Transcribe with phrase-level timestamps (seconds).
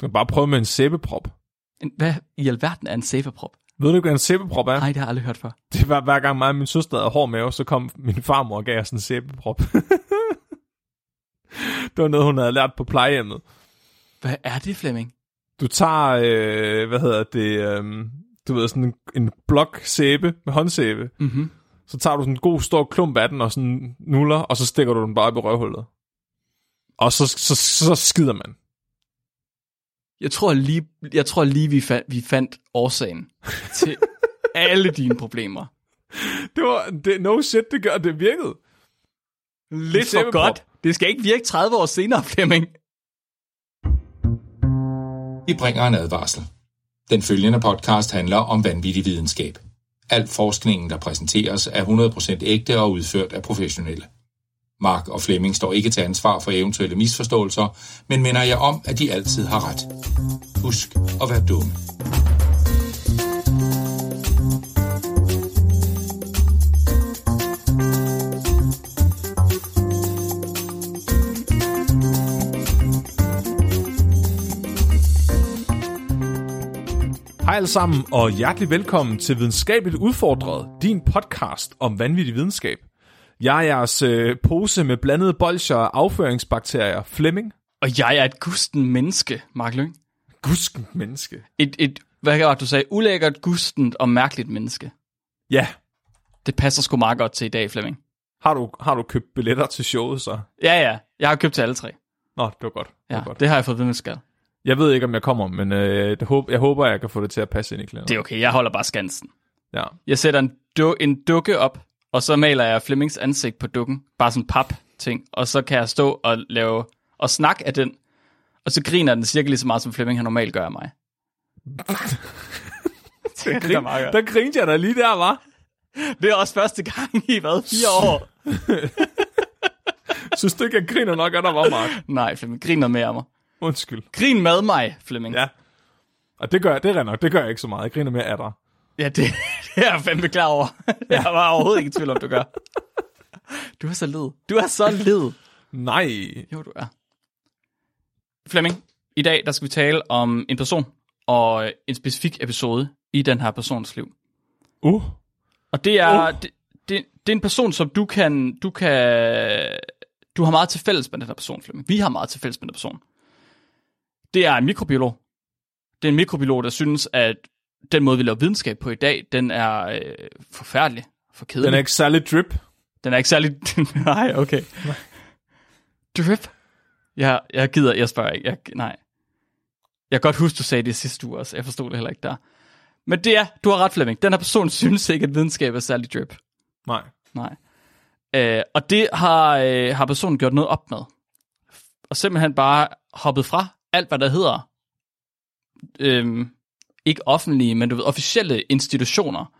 [0.00, 1.28] Du kan bare prøve med en sæbeprop.
[1.80, 3.56] En, hvad i alverden er en sæbeprop?
[3.78, 4.78] Ved du hvad en sæbeprop er?
[4.78, 5.50] Nej, det har jeg aldrig hørt før.
[5.72, 8.56] Det var hver gang mig og min søster havde hård mave, så kom min farmor
[8.56, 9.58] og gav os en sæbeprop.
[11.94, 13.40] det var noget, hun havde lært på plejehjemmet.
[14.20, 15.14] Hvad er det, Flemming?
[15.60, 18.04] Du tager, øh, hvad hedder det, øh,
[18.48, 21.10] du ved, sådan en, en blok sæbe med håndsæbe.
[21.18, 21.50] Mm-hmm.
[21.86, 24.66] Så tager du sådan en god stor klump af den og sådan nuller, og så
[24.66, 25.84] stikker du den bare op i røvhullet.
[26.98, 28.54] Og så, så, så skider man.
[30.20, 33.28] Jeg tror lige, jeg tror lige vi, fandt, vi fandt årsagen
[33.74, 33.96] til
[34.54, 35.66] alle dine problemer.
[36.56, 38.54] Det var, det, no shit, det gør, det virkede.
[39.70, 40.64] Lidt for godt.
[40.84, 42.66] Det skal ikke virke 30 år senere, Flemming.
[45.46, 46.42] Vi bringer en advarsel.
[47.10, 49.58] Den følgende podcast handler om vanvittig videnskab.
[50.10, 54.04] Al forskningen, der præsenteres, er 100% ægte og udført af professionelle.
[54.80, 57.76] Mark og Flemming står ikke til ansvar for eventuelle misforståelser,
[58.08, 59.88] men minder jer om, at de altid har ret.
[60.62, 61.72] Husk at være dumme.
[77.44, 82.89] Hej alle sammen, og hjertelig velkommen til Videnskabeligt Udfordret, din podcast om vanvittig videnskab.
[83.40, 87.52] Jeg er jeres øh, pose med blandede bolcher og afføringsbakterier, Flemming.
[87.82, 89.96] Og jeg er et gusten menneske, Mark Lyng.
[90.42, 91.42] Gusken menneske.
[91.58, 92.84] Et, et, hvad var du sagde?
[92.92, 94.90] Ulækkert, gustent og mærkeligt menneske.
[95.50, 95.66] Ja,
[96.46, 97.98] Det passer sgu meget godt til i dag, Flemming.
[98.42, 100.38] har du, har du købt billetter til showet så?
[100.62, 100.98] Ja, ja.
[101.20, 101.92] Jeg har købt til alle tre.
[102.36, 102.86] Nå, det var godt.
[102.88, 103.40] Det Ja, var godt.
[103.40, 104.18] det har jeg fået ved med skal.
[104.64, 107.20] Jeg ved ikke, om jeg kommer, men øh, det håb, jeg håber, jeg kan få
[107.22, 108.08] det til at passe ind i kalenderen.
[108.08, 109.28] Det er okay, jeg holder bare skansen.
[109.74, 109.84] Ja.
[110.06, 111.78] Jeg sætter en, du, en dukke op,
[112.12, 114.04] og så maler jeg Flemmings ansigt på dukken.
[114.18, 115.24] Bare sådan en pap-ting.
[115.32, 116.84] Og så kan jeg stå og lave
[117.18, 117.94] og snakke af den.
[118.64, 120.90] Og så griner den cirka lige så meget, som Flemming han normalt gør af mig.
[123.46, 124.26] er meget godt.
[124.26, 125.42] Der grinte jeg da lige der, var.
[126.22, 128.28] det er også første gang i, hvad, fire år?
[130.36, 131.90] Synes du ikke, jeg griner nok af dig, var, Mark?
[132.08, 133.22] Nej, Flemming, grin noget mere af mig.
[133.60, 134.02] Undskyld.
[134.12, 135.34] Grin med mig, Flemming.
[135.34, 135.48] Ja.
[136.40, 137.82] Og det gør jeg, det er nok, det gør jeg ikke så meget.
[137.82, 138.52] Jeg griner mere af dig.
[139.00, 139.16] Ja, det,
[139.74, 140.66] det er jeg fandme klar over.
[141.10, 142.42] Jeg var overhovedet ikke i tvivl om, du gør.
[143.82, 144.30] Du er så led.
[144.48, 145.32] Du er så led.
[145.72, 146.06] Nej.
[146.52, 146.86] Jo, du er.
[148.48, 148.84] Flemming,
[149.16, 150.84] i dag der skal vi tale om en person
[151.26, 154.12] og en specifik episode i den her persons liv.
[154.82, 155.02] Uh.
[155.72, 156.40] Og det er, Uh.
[156.42, 156.50] det,
[156.88, 159.78] det, det er en person, som du kan, du kan,
[160.36, 161.88] du har meget til fælles med den her person, Flemming.
[161.88, 162.98] Vi har meget til fælles med den person.
[164.34, 165.20] Det er en mikrobiolog.
[166.02, 167.36] Det er en mikrobiolog, der synes, at
[167.92, 170.00] den måde, vi laver videnskab på i dag, den er øh,
[170.50, 171.66] forfærdelig, for kedelig.
[171.66, 172.54] Den er ikke særlig drip.
[173.04, 173.56] Den er ikke særlig...
[174.04, 174.62] nej, okay.
[176.18, 176.50] Drip?
[177.16, 178.48] Jeg, jeg gider, jeg spørger ikke.
[178.48, 178.96] Jeg, nej.
[180.10, 181.56] Jeg kan godt huske, du sagde det sidste uge også.
[181.56, 182.36] Jeg forstod det heller ikke der.
[183.06, 184.22] Men det er, du har ret, Flemming.
[184.22, 186.36] Den her person synes ikke, at videnskab er særlig drip.
[186.86, 187.02] Nej.
[187.34, 187.56] Nej.
[188.34, 190.98] Øh, og det har, øh, har personen gjort noget op med.
[192.10, 194.68] Og simpelthen bare hoppet fra alt, hvad der hedder,
[196.00, 196.46] øh,
[197.04, 199.52] ikke offentlige, men du ved, officielle institutioner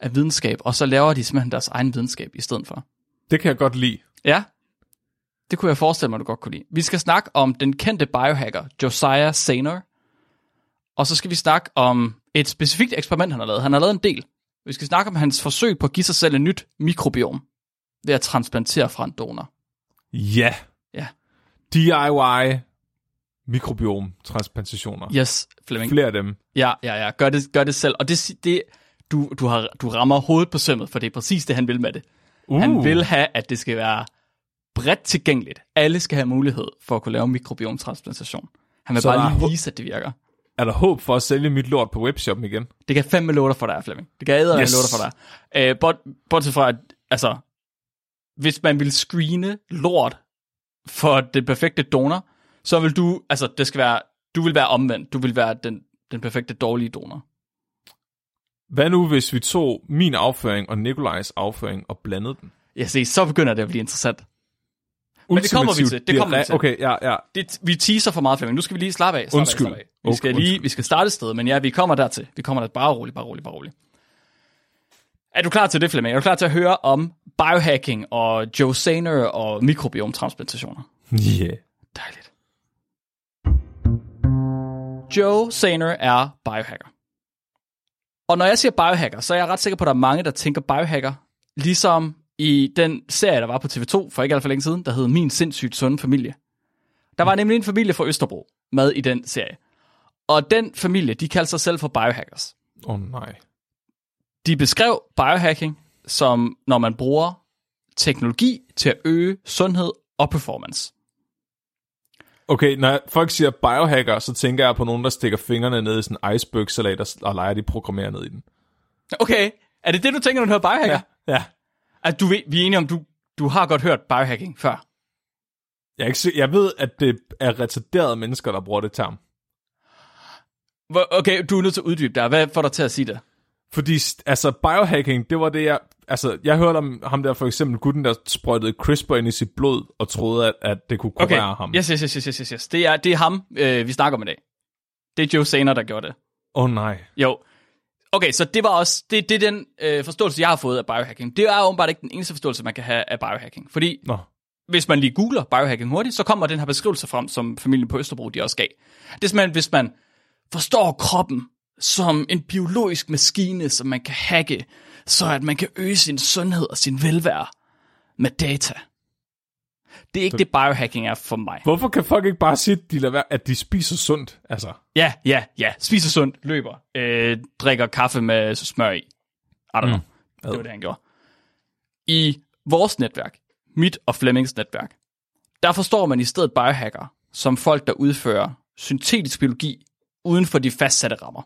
[0.00, 2.84] af videnskab, og så laver de simpelthen deres egen videnskab i stedet for.
[3.30, 3.98] Det kan jeg godt lide.
[4.24, 4.42] Ja,
[5.50, 6.64] det kunne jeg forestille mig, du godt kunne lide.
[6.70, 9.80] Vi skal snakke om den kendte biohacker, Josiah Sainer.
[10.96, 13.62] Og så skal vi snakke om et specifikt eksperiment, han har lavet.
[13.62, 14.24] Han har lavet en del.
[14.66, 17.42] Vi skal snakke om hans forsøg på at give sig selv et nyt mikrobiom
[18.04, 19.52] ved at transplantere fra en donor.
[20.12, 20.54] Ja.
[20.94, 21.06] Ja.
[21.74, 22.60] DIY
[23.50, 25.08] mikrobiom transplantationer.
[25.14, 25.90] Yes, Flemming.
[25.92, 26.36] Flere af dem.
[26.56, 27.10] Ja, ja, ja.
[27.10, 27.94] Gør det, gør det selv.
[27.98, 28.62] Og det, det
[29.10, 31.80] du, du, har, du rammer hovedet på sømmet, for det er præcis det, han vil
[31.80, 32.02] med det.
[32.48, 32.60] Uh.
[32.60, 34.04] Han vil have, at det skal være
[34.74, 35.60] bredt tilgængeligt.
[35.76, 38.48] Alle skal have mulighed for at kunne lave mikrobiomtransplantation.
[38.86, 40.10] Han vil Så bare lige vise, at det virker.
[40.58, 42.66] Er der håb for at sælge mit lort på webshoppen igen?
[42.88, 44.08] Det kan fandme låter for dig, Flemming.
[44.20, 44.72] Det kan jeg æde Yes.
[44.72, 45.70] låter for dig.
[45.70, 45.96] Øh, bort,
[46.30, 46.76] bortset fra, at
[47.10, 47.36] altså,
[48.36, 50.18] hvis man vil screene lort
[50.86, 52.26] for den perfekte donor,
[52.64, 54.00] så vil du, altså det skal være,
[54.34, 55.12] du vil være omvendt.
[55.12, 55.80] Du vil være den,
[56.10, 57.26] den perfekte dårlige donor.
[58.68, 62.52] Hvad nu, hvis vi tog min afføring og Nikolajs afføring og blandede den?
[62.76, 64.24] Jeg ser, så begynder det at blive interessant.
[65.28, 66.54] Men det kommer vi til, det kommer vi til.
[66.54, 67.16] Okay, ja, ja.
[67.34, 68.54] Det, vi teaser for meget, Flemming.
[68.54, 69.30] Nu skal vi lige slappe af.
[69.30, 69.66] Slappe Undskyld.
[69.66, 70.10] Af, slappe af.
[70.10, 72.26] Vi skal Okay, lige, vi skal starte et sted, men ja, vi kommer dertil.
[72.36, 73.76] Vi kommer der bare roligt, bare roligt, bare roligt.
[75.34, 76.12] Er du klar til det, Flemming?
[76.12, 80.82] Er du klar til at høre om biohacking og Joe Sainer og mikrobiomtransplantationer?
[81.12, 81.56] Yeah.
[81.96, 82.29] Dejligt.
[85.16, 86.88] Joe Sainer er biohacker.
[88.28, 90.22] Og når jeg siger biohacker, så er jeg ret sikker på, at der er mange,
[90.22, 91.12] der tænker biohacker,
[91.56, 94.92] ligesom i den serie, der var på TV2 for ikke alt for længe siden, der
[94.92, 96.34] hed Min sindssygt sunde familie.
[97.18, 99.56] Der var nemlig en familie fra Østerbro med i den serie.
[100.28, 102.56] Og den familie, de kaldte sig selv for biohackers.
[102.86, 103.34] Åh oh, nej.
[104.46, 107.44] De beskrev biohacking som, når man bruger
[107.96, 110.92] teknologi til at øge sundhed og performance.
[112.50, 116.02] Okay, når folk siger biohacker, så tænker jeg på nogen, der stikker fingrene ned i
[116.02, 118.42] sådan en iceberg-salat og, og leger de programmerer ned i den.
[119.20, 119.50] Okay,
[119.82, 121.00] er det det, du tænker, når du hører biohacker?
[121.28, 121.32] Ja.
[121.32, 121.44] ja.
[122.04, 123.04] At du ved, vi er enige om, du,
[123.38, 124.86] du har godt hørt biohacking før.
[125.98, 129.18] Jeg, er ikke, jeg ved, at det er retarderede mennesker, der bruger det term.
[131.10, 132.28] Okay, du er nødt til at uddybe der.
[132.28, 133.20] Hvad får dig til at sige det?
[133.72, 135.78] Fordi, altså, biohacking, det var det, jeg...
[136.10, 139.48] Altså, jeg hørte om ham der, for eksempel gutten, der sprøjtede CRISPR ind i sit
[139.56, 141.72] blod, og troede, at, at det kunne kurere Okay, ham.
[141.76, 142.68] yes, yes, yes, yes, yes, yes.
[142.68, 144.36] Det er, det er ham, øh, vi snakker om i dag.
[145.16, 146.14] Det er Joe Saner, der gjorde det.
[146.54, 146.98] Åh oh, nej.
[147.16, 147.38] Jo.
[148.12, 150.86] Okay, så det var også, det, det er den øh, forståelse, jeg har fået af
[150.86, 151.36] biohacking.
[151.36, 153.70] Det er åbenbart ikke den eneste forståelse, man kan have af biohacking.
[153.70, 154.18] Fordi Nå.
[154.68, 157.98] hvis man lige googler biohacking hurtigt, så kommer den her beskrivelse frem, som familien på
[157.98, 158.66] Østerbro, de også gav.
[159.14, 159.92] Det er simpelthen, hvis man
[160.52, 161.42] forstår kroppen
[161.78, 164.64] som en biologisk maskine, som man kan hacke,
[165.10, 167.46] så at man kan øge sin sundhed og sin velvære
[168.16, 168.74] med data.
[170.14, 171.60] Det er ikke det, biohacking er for mig.
[171.62, 174.40] Hvorfor kan folk ikke bare sige, at de, lader være, at de spiser sundt?
[174.50, 175.72] Altså, Ja, ja, ja.
[175.78, 178.98] Spiser sundt, løber, øh, drikker kaffe med smør i.
[178.98, 179.96] I don't know.
[179.96, 180.02] Mm.
[180.42, 181.00] Det var det, han gjorde.
[182.06, 183.38] I vores netværk,
[183.76, 184.96] mit og Flemmings netværk,
[185.62, 189.86] der forstår man i stedet biohacker som folk, der udfører syntetisk biologi
[190.24, 191.42] uden for de fastsatte rammer.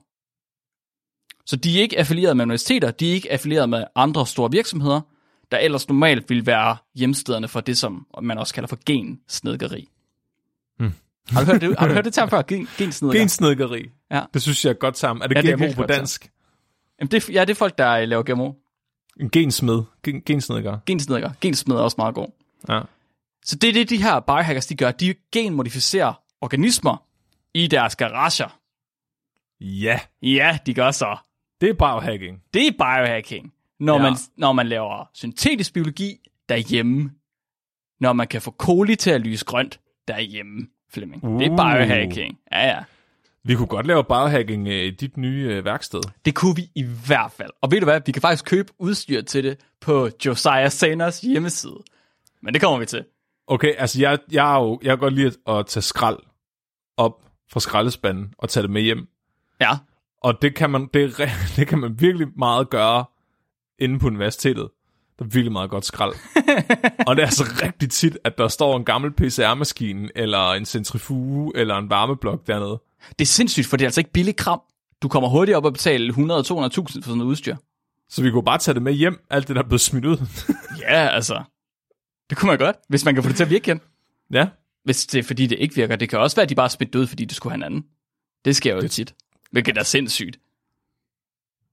[1.47, 5.01] Så de er ikke affilieret med universiteter, de er ikke affilieret med andre store virksomheder,
[5.51, 9.89] der ellers normalt vil være hjemstederne for det, som man også kalder for gensnedgeri.
[10.79, 10.93] Hmm.
[11.29, 12.43] Har du hørt det, har du hørt det term før?
[12.43, 13.19] Gen, gensnedgeri?
[13.19, 13.85] gensnedgeri.
[14.11, 14.23] Ja.
[14.35, 15.21] Det synes jeg er godt term.
[15.23, 16.31] Er det Ja, ja, det er GMO på dansk?
[17.01, 18.53] Jamen det, er- ja, det er folk, der øh, laver GMO.
[19.21, 19.83] En gensmed.
[20.03, 20.79] Gen, gensnedger.
[20.87, 21.31] Gensnedker.
[21.41, 22.29] Gensmed er også meget god.
[22.69, 22.81] Ja.
[23.45, 24.91] Så det er det, de her biohackers, de gør.
[24.91, 27.03] De genmodificerer organismer
[27.55, 28.59] i deres garager.
[29.61, 31.17] Ja, Ja, de gør så.
[31.61, 32.43] Det er biohacking.
[32.55, 33.53] Det er biohacking.
[33.81, 34.03] Når, Ja.
[34.03, 36.17] man, når man laver syntetisk biologi
[36.49, 37.11] derhjemme.
[38.01, 41.23] Når man kan få koli til at lyse grønt derhjemme, Flemming.
[41.23, 41.57] Det er Uh.
[41.57, 42.39] biohacking.
[42.53, 42.79] Ja, ja.
[43.45, 46.01] Vi kunne godt lave biohacking øh, i dit nye øh, værksted.
[46.25, 47.51] Det kunne vi i hvert fald.
[47.61, 51.77] Og ved du hvad, vi kan faktisk købe udstyr til det på Josiah Saners hjemmeside.
[52.43, 53.05] Men det kommer vi til.
[53.47, 56.19] Okay, altså jeg, jeg, er jo, jeg kan godt lide at, at tage skrald
[56.97, 59.09] op fra skraldespanden og tage det med hjem.
[59.61, 59.71] Ja,
[60.25, 61.17] Og det kan man, det,
[61.57, 63.05] det kan man virkelig meget gøre
[63.79, 64.69] inde på universitetet.
[65.19, 66.13] Der er virkelig meget godt skrald.
[67.07, 71.53] og det er altså rigtig tit, at der står en gammel PCR-maskine, eller en centrifuge,
[71.55, 72.81] eller en varmeblok dernede.
[73.19, 74.61] det er sindssygt, for det er altså ikke billig kram.
[75.03, 76.67] Du kommer hurtigt op og betale 100-200.000 for
[77.01, 77.57] sådan noget udstyr.
[78.09, 80.17] Så vi kunne bare tage det med hjem, alt det der er blevet smidt ud.
[80.81, 81.43] Ja, altså.
[82.31, 83.81] Det kunne man godt, hvis man kan få det til at virke igen.
[84.33, 84.49] ja,
[84.85, 85.97] Hvis det er fordi, det ikke virker.
[85.97, 87.63] Det kan også være, at de bare er smidt ud, fordi det skulle have en
[87.63, 87.85] anden.
[88.45, 88.91] Det sker jo det...
[88.91, 89.15] tit.
[89.55, 90.39] Hvilket er sindssygt.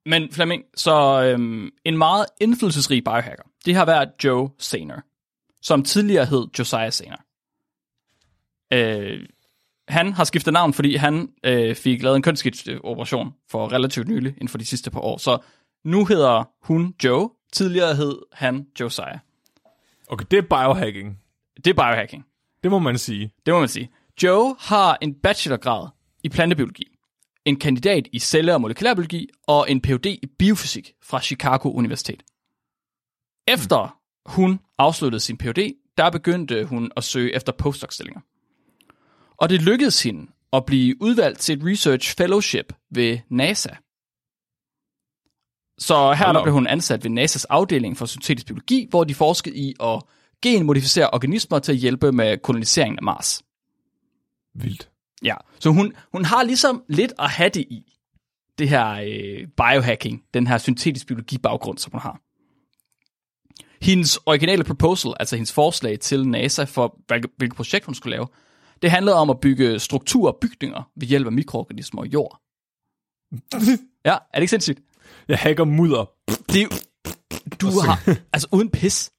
[0.06, 5.02] Men Flemming, så øhm, en meget indflydelsesrig biohacker, det har været Joe Saner,
[5.62, 7.18] som tidligere hed Josiah Saner.
[8.74, 9.26] Øh,
[9.88, 14.48] han har skiftet navn, fordi han øh, fik lavet en kønsskifteoperation for relativt nylig, inden
[14.48, 15.18] for de sidste par år.
[15.18, 15.38] Så
[15.84, 19.20] nu hedder hun Joe, tidligere hed han Josiah.
[20.08, 21.20] okay, det er biohacking.
[21.56, 22.26] Det er biohacking.
[22.64, 23.32] Det må man sige.
[23.46, 23.90] Det må man sige.
[24.24, 25.88] Joe har en bachelorgrad
[26.24, 26.88] i plantebiologi,
[27.46, 30.06] en kandidat i celle- og molekylærbiologi og en Ph.D.
[30.06, 32.24] i biofysik fra Chicago Universitet.
[33.48, 38.22] Efter hun afsluttede sin Ph.D., der begyndte hun at søge efter postdoc-stillinger.
[39.38, 43.70] Og det lykkedes hende at blive udvalgt til et research fellowship ved NASA.
[45.78, 49.56] Så her der blev hun ansat ved NASA's afdeling for syntetisk biologi, hvor de forskede
[49.56, 50.02] i at
[50.42, 53.44] genmodificere organismer til at hjælpe med koloniseringen af Mars.
[54.54, 54.91] Vildt.
[55.24, 57.84] Ja, så hun, hun har ligesom lidt at have det i,
[58.58, 62.22] det her øh, biohacking, den her syntetisk biologi baggrund, som hun har.
[63.82, 68.28] Hendes originale proposal, altså hendes forslag til NASA for, hvilket, hvilket projekt hun skulle lave,
[68.82, 72.42] det handlede om at bygge strukturer og bygninger ved hjælp af mikroorganismer og jord.
[74.06, 74.80] Ja, er det ikke sindssygt?
[75.28, 76.06] Jeg hacker mudder.
[76.54, 76.88] Det
[77.62, 79.12] du har, altså uden pis,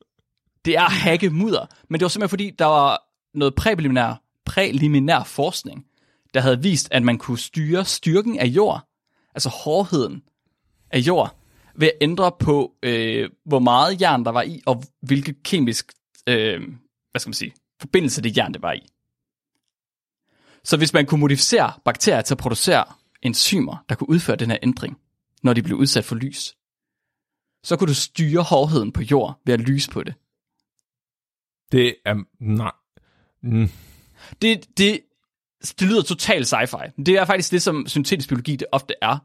[0.65, 1.67] det er hacke mudder.
[1.89, 3.03] Men det var simpelthen fordi, der var
[3.35, 5.87] noget præliminær, præliminær forskning,
[6.35, 8.89] der havde vist, at man kunne styre styrken af jord,
[9.35, 10.23] altså hårdheden
[10.91, 11.39] af jord,
[11.75, 15.93] ved at ændre på, øh, hvor meget jern der var i, og hvilket kemisk,
[16.29, 16.61] øh,
[17.11, 18.89] hvad skal man sige, forbindelse det jern, det var i.
[20.65, 22.85] Så hvis man kunne modificere bakterier til at producere
[23.23, 24.99] enzymer, der kunne udføre den her ændring,
[25.43, 26.57] når de blev udsat for lys,
[27.65, 30.15] så kunne du styre hårdheden på jord ved at lyse på det.
[31.73, 32.25] Det er...
[32.41, 32.73] Nej.
[33.43, 33.69] Mm.
[34.43, 35.01] Det, det,
[35.79, 37.03] det lyder totalt sci-fi.
[37.07, 39.19] Det er faktisk det, som syntetisk biologi det ofte er.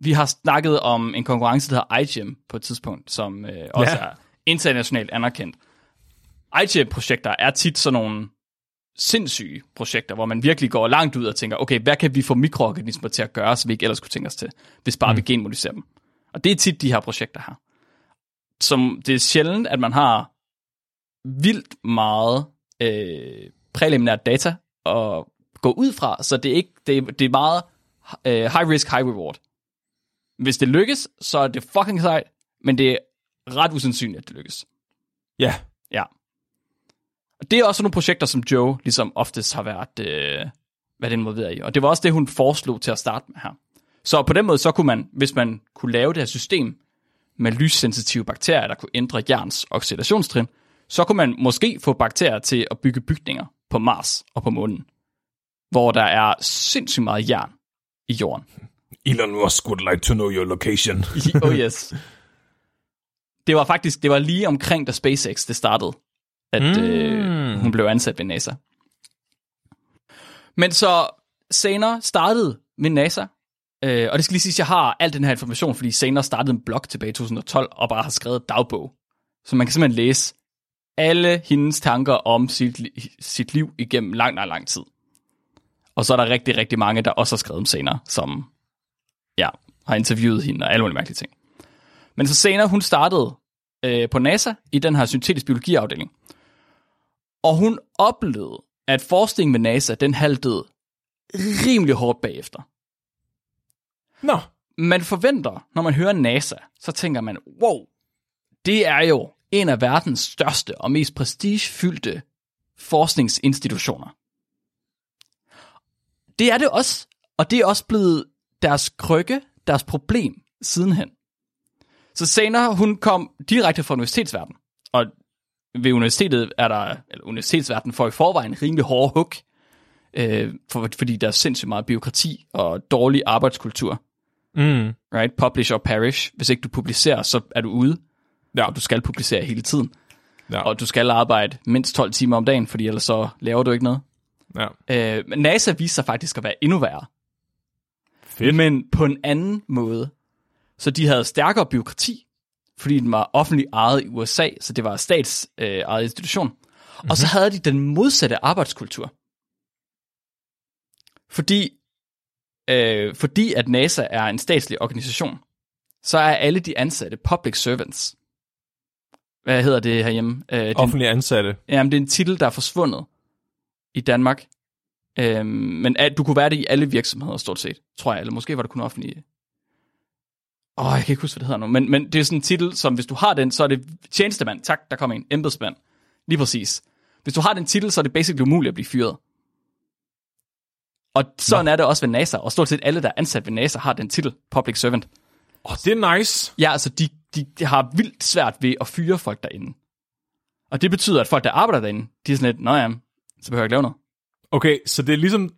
[0.00, 3.92] Vi har snakket om en konkurrence, der hedder iGEM på et tidspunkt, som øh, også
[3.92, 4.04] Ja.
[4.04, 4.10] er
[4.46, 5.56] internationalt anerkendt.
[6.62, 8.28] iGEM-projekter er tit sådan nogle
[8.98, 12.34] sindssyge projekter, hvor man virkelig går langt ud og tænker, okay, hvad kan vi få
[12.34, 14.48] mikroorganismer til at gøre, som vi ikke ellers kunne tænke os til,
[14.82, 15.16] hvis bare mm.
[15.16, 15.82] vi genmodificerer dem.
[16.34, 17.54] Og det er tit de her projekter her.
[18.60, 20.30] Som det er sjældent, at man har
[21.42, 22.46] vildt meget
[22.82, 24.54] øh, preliminært data
[24.86, 25.24] at
[25.64, 27.62] gå ud fra, så det er, ikke, det det er meget
[28.24, 29.38] øh, high risk, high reward.
[30.38, 32.24] Hvis det lykkes, så er det fucking sejt,
[32.64, 32.98] men det er
[33.56, 34.64] ret usandsynligt, at det lykkes.
[35.38, 35.54] Ja.
[35.90, 36.02] Ja.
[37.40, 40.46] Og det er også nogle projekter, som Joe ligesom oftest har været, øh,
[41.00, 41.60] været involveret i.
[41.60, 43.50] Og det var også det, hun foreslog til at starte med her.
[44.04, 46.78] Så på den måde, så kunne man, hvis man kunne lave det her system
[47.36, 50.46] med lyssensitive bakterier, der kunne ændre jerns oxidationstrin,
[50.88, 54.84] så kunne man måske få bakterier til at bygge bygninger på Mars og på månen,
[55.74, 57.50] hvor der er sindssygt meget jern
[58.08, 58.44] i jorden.
[59.06, 61.04] Elon Musk would like to know your location.
[61.44, 61.94] oh yes.
[63.46, 65.92] Det var faktisk, det var lige omkring, da SpaceX det startede,
[66.52, 66.82] at mm.
[66.82, 68.52] øh, hun blev ansat ved NASA.
[70.56, 71.08] Men så
[71.50, 73.26] senere startede med NASA,
[73.84, 76.24] øh, og det skal lige sige, at jeg har al den her information, fordi senere
[76.24, 78.92] startede en blog tilbage i 2012, og bare har skrevet dagbog.
[79.44, 80.34] Så man kan simpelthen læse
[80.96, 82.80] alle hendes tanker om sit,
[83.20, 84.82] sit liv igennem lang, lang, lang tid.
[85.96, 88.44] Og så er der rigtig, rigtig mange, der også har skrevet om senere, som
[89.38, 89.48] ja,
[89.86, 91.32] har interviewet hende og alle mulige mærkelige ting.
[92.16, 93.36] Men så senere, hun startede
[93.84, 96.10] øh, på NASA i den her syntetisk biologiafdeling.
[97.42, 100.64] Og hun oplevede, at forskningen med NASA, den haltede
[101.66, 102.62] rimelig hårdt bagefter.
[104.26, 104.38] Nå.
[104.78, 107.86] Man forventer, når man hører NASA, så tænker man, wow,
[108.64, 112.22] det er jo en af verdens største og mest prestigefyldte
[112.78, 114.16] forskningsinstitutioner.
[116.38, 118.24] Det er det også, og det er også blevet
[118.62, 121.10] deres krykke, deres problem sidenhen.
[122.14, 124.56] Så senere, hun kom direkte fra universitetsverdenen,
[124.92, 125.04] og
[125.78, 129.30] ved universitetet er der, eller universitetsverdenen får i forvejen rimelig hårde hug,
[130.14, 134.02] øh, for, fordi der er sindssygt meget byråkrati og dårlig arbejdskultur.
[134.54, 134.92] Mm.
[135.14, 135.36] Right?
[135.36, 136.32] Publish or perish.
[136.36, 137.96] Hvis ikke du publicerer, så er du ude,
[138.56, 138.66] Ja.
[138.66, 139.92] og du skal publicere hele tiden.
[140.52, 140.60] Ja.
[140.60, 143.84] Og du skal arbejde mindst 12 timer om dagen, fordi ellers så laver du ikke
[143.84, 144.00] noget.
[144.58, 144.68] Ja.
[145.18, 147.06] Øh, men NASA viste sig faktisk at være endnu værre.
[148.22, 148.54] Fedt.
[148.54, 150.10] Men på en anden måde.
[150.78, 152.26] Så de havde stærkere byråkrati,
[152.78, 156.46] fordi den var offentligt ejet i USA, så det var stats øh, ejet institution.
[156.48, 157.10] Mm-hmm.
[157.10, 159.12] Og så havde de den modsatte arbejdskultur.
[161.30, 161.72] Fordi,
[162.70, 165.38] øh, fordi at NASA er en statslig organisation,
[166.02, 168.16] så er alle de ansatte public servants.
[169.44, 170.42] Hvad hedder det herhjemme?
[170.52, 171.56] Øh, det, en- Offentlige ansatte.
[171.68, 173.04] Jamen, det er en titel, der er forsvundet
[173.94, 174.46] i Danmark.
[175.18, 178.20] Øhm, men at, du kunne være det i alle virksomheder, stort set, tror jeg.
[178.20, 179.24] Eller måske var det kun offentlige.
[180.78, 181.66] Åh, jeg kan ikke huske, hvad det hedder nu.
[181.66, 183.86] Men, men det er sådan en titel, som hvis du har den, så er det
[184.10, 184.60] tjenestemand.
[184.60, 185.26] Tak, der kommer en.
[185.30, 185.76] Embedsmand.
[186.28, 186.82] Lige præcis.
[187.22, 189.16] Hvis du har den titel, så er det basically umuligt at blive fyret.
[191.14, 191.70] Og sådan Nå.
[191.70, 192.36] er det også ved NASA.
[192.36, 195.08] Og stort set alle, der er ansat ved NASA, har den titel, public servant.
[195.64, 196.52] Åh, oh, det er nice.
[196.58, 199.74] Ja, altså, de, de, de har vildt svært ved at fyre folk derinde.
[200.70, 202.88] Og det betyder, at folk, der arbejder derinde, de er sådan lidt, nå ja,
[203.44, 203.96] så behøver jeg ikke lave noget.
[204.50, 205.50] Okay, så det er ligesom,